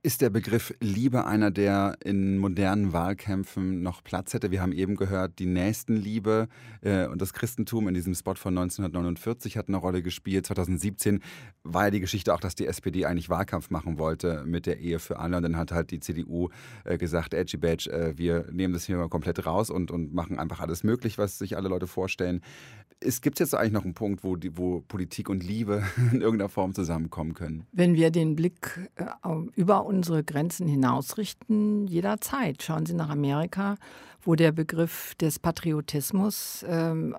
Ist 0.05 0.19
der 0.19 0.29
Begriff 0.29 0.73
Liebe 0.81 1.25
einer, 1.25 1.49
der 1.49 1.95
in 2.03 2.37
modernen 2.37 2.91
Wahlkämpfen 2.91 3.81
noch 3.83 4.03
Platz 4.03 4.33
hätte? 4.33 4.51
Wir 4.51 4.61
haben 4.61 4.73
eben 4.73 4.97
gehört, 4.97 5.39
die 5.39 5.45
Nächstenliebe 5.45 6.49
äh, 6.81 7.07
und 7.07 7.21
das 7.21 7.31
Christentum 7.31 7.87
in 7.87 7.93
diesem 7.93 8.13
Spot 8.13 8.35
von 8.35 8.57
1949 8.57 9.55
hat 9.55 9.69
eine 9.69 9.77
Rolle 9.77 10.01
gespielt. 10.01 10.45
2017 10.45 11.21
war 11.63 11.85
ja 11.85 11.91
die 11.91 12.01
Geschichte 12.01 12.33
auch, 12.33 12.41
dass 12.41 12.53
die 12.53 12.67
SPD 12.67 13.05
eigentlich 13.05 13.29
Wahlkampf 13.29 13.69
machen 13.69 13.97
wollte 13.97 14.43
mit 14.45 14.65
der 14.65 14.81
Ehe 14.81 14.99
für 14.99 15.19
alle. 15.19 15.37
Und 15.37 15.43
dann 15.43 15.55
hat 15.55 15.71
halt 15.71 15.89
die 15.91 16.01
CDU 16.01 16.49
äh, 16.83 16.97
gesagt, 16.97 17.33
Edgy 17.33 17.55
Badge, 17.55 17.89
äh, 17.89 18.17
wir 18.17 18.51
nehmen 18.51 18.73
das 18.73 18.83
hier 18.83 18.97
mal 18.97 19.07
komplett 19.07 19.45
raus 19.45 19.69
und, 19.69 19.89
und 19.89 20.13
machen 20.13 20.37
einfach 20.37 20.59
alles 20.59 20.83
möglich, 20.83 21.17
was 21.17 21.37
sich 21.37 21.55
alle 21.55 21.69
Leute 21.69 21.87
vorstellen. 21.87 22.41
Es 22.99 23.21
gibt 23.21 23.39
jetzt 23.39 23.55
eigentlich 23.55 23.71
noch 23.71 23.85
einen 23.85 23.93
Punkt, 23.93 24.25
wo, 24.25 24.35
die, 24.35 24.57
wo 24.57 24.81
Politik 24.81 25.29
und 25.29 25.45
Liebe 25.45 25.81
in 26.11 26.19
irgendeiner 26.19 26.49
Form 26.49 26.73
zusammenkommen 26.73 27.35
können. 27.35 27.67
Wenn 27.71 27.95
wir 27.95 28.11
den 28.11 28.35
Blick 28.35 28.89
äh, 28.95 29.05
über 29.55 29.92
unsere 29.93 30.23
Grenzen 30.23 30.67
hinausrichten, 30.67 31.87
jederzeit. 31.87 32.61
Schauen 32.63 32.85
Sie 32.85 32.93
nach 32.93 33.09
Amerika, 33.09 33.75
wo 34.21 34.35
der 34.35 34.51
Begriff 34.51 35.15
des 35.15 35.39
Patriotismus 35.39 36.65
ähm, 36.67 37.15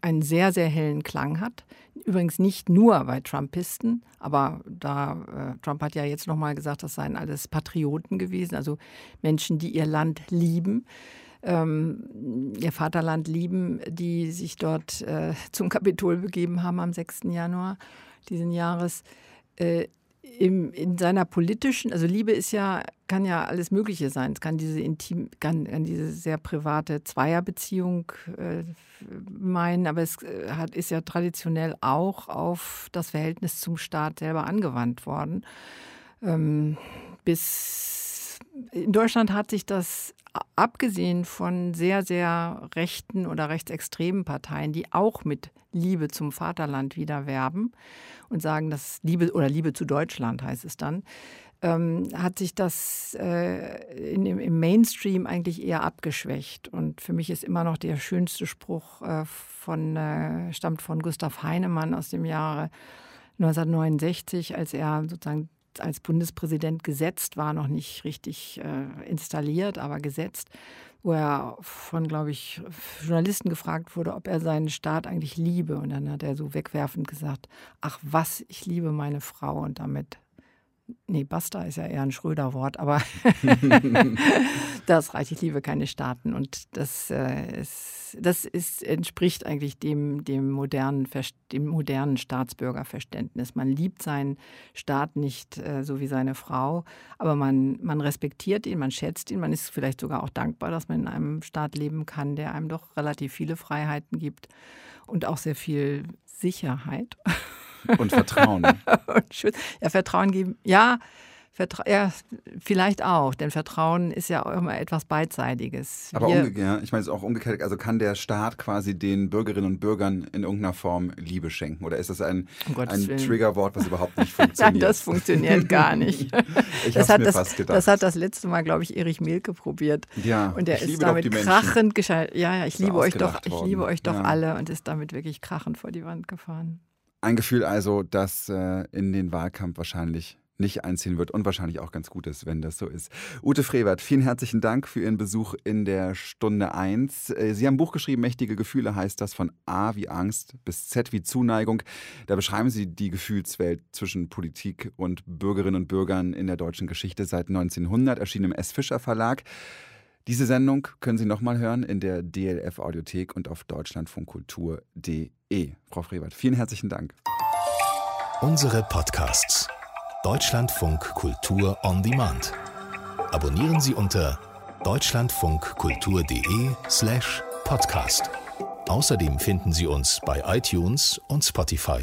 einen 0.00 0.22
sehr, 0.22 0.52
sehr 0.52 0.68
hellen 0.68 1.02
Klang 1.02 1.40
hat. 1.40 1.64
Übrigens 2.04 2.38
nicht 2.38 2.68
nur 2.68 3.04
bei 3.04 3.20
Trumpisten, 3.20 4.02
aber 4.18 4.60
da 4.66 5.54
äh, 5.54 5.58
Trump 5.62 5.82
hat 5.82 5.94
ja 5.94 6.04
jetzt 6.04 6.26
nochmal 6.26 6.54
gesagt, 6.54 6.82
das 6.82 6.94
seien 6.94 7.16
alles 7.16 7.48
Patrioten 7.48 8.18
gewesen, 8.18 8.54
also 8.54 8.78
Menschen, 9.22 9.58
die 9.58 9.74
ihr 9.74 9.86
Land 9.86 10.22
lieben 10.30 10.86
ähm, 11.42 12.54
ihr 12.58 12.72
Vaterland 12.72 13.28
lieben, 13.28 13.80
die 13.86 14.30
sich 14.32 14.56
dort 14.56 15.02
äh, 15.02 15.34
zum 15.52 15.68
Kapitol 15.68 16.16
begeben 16.16 16.62
haben 16.62 16.80
am 16.80 16.92
6. 16.92 17.20
Januar 17.30 17.78
diesen 18.28 18.50
Jahres. 18.50 19.02
Äh, 19.56 19.88
im, 20.22 20.72
in 20.72 20.98
seiner 20.98 21.24
politischen, 21.24 21.92
also 21.92 22.06
Liebe 22.06 22.32
ist 22.32 22.52
ja, 22.52 22.82
kann 23.06 23.24
ja 23.24 23.44
alles 23.44 23.70
Mögliche 23.70 24.10
sein. 24.10 24.32
Es 24.32 24.40
kann 24.40 24.58
diese 24.58 24.80
intim, 24.80 25.30
kann, 25.40 25.64
kann 25.64 25.84
diese 25.84 26.12
sehr 26.12 26.38
private 26.38 27.02
Zweierbeziehung 27.04 28.12
äh, 28.36 28.64
meinen, 29.30 29.86
aber 29.86 30.02
es 30.02 30.22
äh, 30.22 30.50
hat, 30.50 30.74
ist 30.74 30.90
ja 30.90 31.00
traditionell 31.00 31.74
auch 31.80 32.28
auf 32.28 32.88
das 32.92 33.10
Verhältnis 33.10 33.60
zum 33.60 33.76
Staat 33.76 34.18
selber 34.18 34.46
angewandt 34.46 35.06
worden. 35.06 35.44
Ähm, 36.22 36.76
bis 37.24 38.38
in 38.72 38.92
Deutschland 38.92 39.32
hat 39.32 39.50
sich 39.50 39.66
das 39.66 40.14
abgesehen 40.56 41.24
von 41.24 41.74
sehr, 41.74 42.02
sehr 42.02 42.68
rechten 42.74 43.26
oder 43.26 43.48
rechtsextremen 43.48 44.24
Parteien, 44.24 44.72
die 44.72 44.92
auch 44.92 45.24
mit 45.24 45.50
Liebe 45.72 46.08
zum 46.08 46.32
Vaterland 46.32 46.96
wieder 46.96 47.26
werben 47.26 47.72
und 48.28 48.42
sagen, 48.42 48.70
dass 48.70 49.00
Liebe 49.02 49.32
oder 49.32 49.48
Liebe 49.48 49.72
zu 49.72 49.84
Deutschland 49.84 50.42
heißt 50.42 50.64
es 50.64 50.76
dann, 50.76 51.02
ähm, 51.60 52.08
hat 52.14 52.38
sich 52.38 52.54
das 52.54 53.16
äh, 53.18 54.12
in, 54.14 54.26
im 54.26 54.60
Mainstream 54.60 55.26
eigentlich 55.26 55.62
eher 55.62 55.82
abgeschwächt. 55.82 56.68
Und 56.68 57.00
für 57.00 57.12
mich 57.12 57.30
ist 57.30 57.42
immer 57.42 57.64
noch 57.64 57.76
der 57.76 57.96
schönste 57.96 58.46
Spruch 58.46 59.02
äh, 59.02 59.24
von, 59.24 59.96
äh, 59.96 60.52
stammt 60.52 60.82
von 60.82 61.00
Gustav 61.00 61.42
Heinemann 61.42 61.94
aus 61.94 62.10
dem 62.10 62.24
Jahre 62.24 62.70
1969, 63.38 64.56
als 64.56 64.72
er 64.72 65.04
sozusagen 65.08 65.48
als 65.78 66.00
Bundespräsident 66.00 66.84
gesetzt 66.84 67.36
war, 67.36 67.52
noch 67.52 67.68
nicht 67.68 68.04
richtig 68.04 68.60
äh, 68.62 69.08
installiert, 69.08 69.78
aber 69.78 69.98
gesetzt, 69.98 70.48
wo 71.02 71.12
er 71.12 71.56
von, 71.60 72.08
glaube 72.08 72.30
ich, 72.30 72.60
Journalisten 73.02 73.48
gefragt 73.48 73.96
wurde, 73.96 74.14
ob 74.14 74.26
er 74.26 74.40
seinen 74.40 74.68
Staat 74.68 75.06
eigentlich 75.06 75.36
liebe. 75.36 75.78
Und 75.78 75.90
dann 75.90 76.10
hat 76.10 76.22
er 76.22 76.36
so 76.36 76.54
wegwerfend 76.54 77.06
gesagt, 77.06 77.48
ach 77.80 77.98
was, 78.02 78.44
ich 78.48 78.66
liebe 78.66 78.92
meine 78.92 79.20
Frau. 79.20 79.60
Und 79.60 79.78
damit 79.78 80.18
Nee, 81.06 81.24
basta 81.24 81.62
ist 81.62 81.76
ja 81.76 81.86
eher 81.86 82.02
ein 82.02 82.12
Schröder-Wort, 82.12 82.78
aber 82.78 83.02
das 84.86 85.12
reicht. 85.12 85.32
Ich 85.32 85.42
liebe 85.42 85.60
keine 85.60 85.86
Staaten. 85.86 86.32
Und 86.32 86.76
das, 86.76 87.10
äh, 87.10 87.60
ist, 87.60 88.16
das 88.18 88.46
ist, 88.46 88.82
entspricht 88.82 89.44
eigentlich 89.44 89.78
dem, 89.78 90.24
dem, 90.24 90.50
modernen, 90.50 91.06
dem 91.52 91.66
modernen 91.66 92.16
Staatsbürgerverständnis. 92.16 93.54
Man 93.54 93.68
liebt 93.68 94.02
seinen 94.02 94.38
Staat 94.72 95.16
nicht 95.16 95.58
äh, 95.58 95.84
so 95.84 96.00
wie 96.00 96.06
seine 96.06 96.34
Frau, 96.34 96.84
aber 97.18 97.36
man, 97.36 97.78
man 97.82 98.00
respektiert 98.00 98.66
ihn, 98.66 98.78
man 98.78 98.90
schätzt 98.90 99.30
ihn, 99.30 99.40
man 99.40 99.52
ist 99.52 99.68
vielleicht 99.68 100.00
sogar 100.00 100.22
auch 100.22 100.30
dankbar, 100.30 100.70
dass 100.70 100.88
man 100.88 101.00
in 101.00 101.08
einem 101.08 101.42
Staat 101.42 101.76
leben 101.76 102.06
kann, 102.06 102.34
der 102.34 102.54
einem 102.54 102.68
doch 102.68 102.96
relativ 102.96 103.34
viele 103.34 103.56
Freiheiten 103.56 104.18
gibt 104.18 104.48
und 105.06 105.26
auch 105.26 105.36
sehr 105.36 105.54
viel 105.54 106.04
Sicherheit. 106.24 107.18
Und 107.96 108.10
Vertrauen. 108.12 108.62
ja, 109.80 109.90
Vertrauen 109.90 110.30
geben. 110.30 110.58
Ja, 110.64 110.98
Vertra 111.58 111.82
ja, 111.88 112.12
vielleicht 112.60 113.02
auch, 113.04 113.34
denn 113.34 113.50
Vertrauen 113.50 114.12
ist 114.12 114.28
ja 114.28 114.46
auch 114.46 114.52
immer 114.52 114.78
etwas 114.78 115.04
Beidseitiges. 115.04 116.10
Aber 116.14 116.28
umgekehrt, 116.28 116.84
ich 116.84 116.92
meine 116.92 117.02
es 117.02 117.08
auch 117.08 117.24
umgekehrt, 117.24 117.62
also 117.64 117.76
kann 117.76 117.98
der 117.98 118.14
Staat 118.14 118.58
quasi 118.58 118.96
den 118.96 119.28
Bürgerinnen 119.28 119.66
und 119.66 119.80
Bürgern 119.80 120.28
in 120.32 120.44
irgendeiner 120.44 120.72
Form 120.72 121.10
Liebe 121.16 121.50
schenken? 121.50 121.84
Oder 121.84 121.96
ist 121.96 122.10
das 122.10 122.20
ein, 122.20 122.46
um 122.68 122.78
ein 122.78 123.16
Triggerwort, 123.16 123.74
was 123.74 123.88
überhaupt 123.88 124.16
nicht 124.18 124.32
funktioniert? 124.34 124.74
Nein, 124.74 124.80
das 124.80 125.00
funktioniert 125.00 125.68
gar 125.68 125.96
nicht. 125.96 126.32
ich 126.86 126.96
habe 126.96 127.18
mir 127.18 127.24
das, 127.24 127.34
fast 127.34 127.56
gedacht. 127.56 127.76
Das 127.76 127.88
hat 127.88 128.04
das 128.04 128.14
letzte 128.14 128.46
Mal, 128.46 128.62
glaube 128.62 128.84
ich, 128.84 128.96
Erich 128.96 129.20
Mielke 129.20 129.52
probiert. 129.52 130.06
Ja, 130.22 130.50
und 130.50 130.68
der 130.68 130.80
ist 130.80 131.02
damit 131.02 131.28
krachend 131.28 131.96
gescheitert. 131.96 132.36
Ja, 132.36 132.54
ja, 132.54 132.66
ich 132.66 132.78
liebe 132.78 132.94
euch 132.94 133.14
doch, 133.14 133.40
ich 133.44 133.60
liebe 133.64 133.82
euch 133.82 134.00
doch 134.04 134.14
ja. 134.14 134.22
alle 134.22 134.54
und 134.54 134.70
ist 134.70 134.86
damit 134.86 135.12
wirklich 135.12 135.40
krachend 135.40 135.76
vor 135.76 135.90
die 135.90 136.04
Wand 136.04 136.28
gefahren. 136.28 136.78
Ein 137.20 137.34
Gefühl 137.34 137.64
also, 137.64 138.04
das 138.04 138.48
äh, 138.48 138.84
in 138.92 139.12
den 139.12 139.32
Wahlkampf 139.32 139.76
wahrscheinlich 139.76 140.38
nicht 140.56 140.84
einziehen 140.84 141.18
wird 141.18 141.30
und 141.30 141.44
wahrscheinlich 141.44 141.80
auch 141.80 141.92
ganz 141.92 142.10
gut 142.10 142.26
ist, 142.26 142.46
wenn 142.46 142.62
das 142.62 142.78
so 142.78 142.86
ist. 142.86 143.10
Ute 143.42 143.62
Frevert, 143.62 144.00
vielen 144.00 144.22
herzlichen 144.22 144.60
Dank 144.60 144.88
für 144.88 145.00
Ihren 145.00 145.16
Besuch 145.16 145.54
in 145.64 145.84
der 145.84 146.14
Stunde 146.14 146.74
1. 146.74 147.30
Äh, 147.30 147.54
Sie 147.54 147.66
haben 147.66 147.74
ein 147.74 147.78
Buch 147.78 147.90
geschrieben, 147.90 148.22
Mächtige 148.22 148.54
Gefühle 148.54 148.94
heißt 148.94 149.20
das, 149.20 149.34
von 149.34 149.50
A 149.66 149.96
wie 149.96 150.08
Angst 150.08 150.54
bis 150.64 150.88
Z 150.88 151.12
wie 151.12 151.22
Zuneigung. 151.22 151.82
Da 152.26 152.36
beschreiben 152.36 152.70
Sie 152.70 152.86
die 152.86 153.10
Gefühlswelt 153.10 153.82
zwischen 153.90 154.28
Politik 154.28 154.92
und 154.96 155.22
Bürgerinnen 155.26 155.76
und 155.76 155.88
Bürgern 155.88 156.34
in 156.34 156.46
der 156.46 156.56
deutschen 156.56 156.86
Geschichte 156.86 157.24
seit 157.24 157.48
1900, 157.48 158.18
erschienen 158.18 158.46
im 158.46 158.52
S. 158.52 158.70
Fischer 158.70 159.00
Verlag. 159.00 159.42
Diese 160.28 160.46
Sendung 160.46 160.86
können 161.00 161.16
Sie 161.16 161.24
nochmal 161.24 161.56
hören 161.58 161.82
in 161.82 162.00
der 162.00 162.22
DLF 162.22 162.80
Audiothek 162.80 163.34
und 163.34 163.48
auf 163.48 163.64
deutschlandfunkkultur.de. 163.64 165.72
Frau 165.90 166.02
Frevert, 166.02 166.34
vielen 166.34 166.52
herzlichen 166.52 166.90
Dank. 166.90 167.14
Unsere 168.42 168.82
Podcasts. 168.82 169.68
Deutschlandfunk 170.22 171.00
Kultur 171.14 171.78
on 171.82 172.02
Demand. 172.02 172.52
Abonnieren 173.32 173.80
Sie 173.80 173.94
unter 173.94 174.38
deutschlandfunkkultur.de 174.84 176.72
slash 176.90 177.42
podcast. 177.64 178.28
Außerdem 178.86 179.38
finden 179.38 179.72
Sie 179.72 179.86
uns 179.86 180.20
bei 180.26 180.42
iTunes 180.44 181.18
und 181.28 181.42
Spotify. 181.42 182.02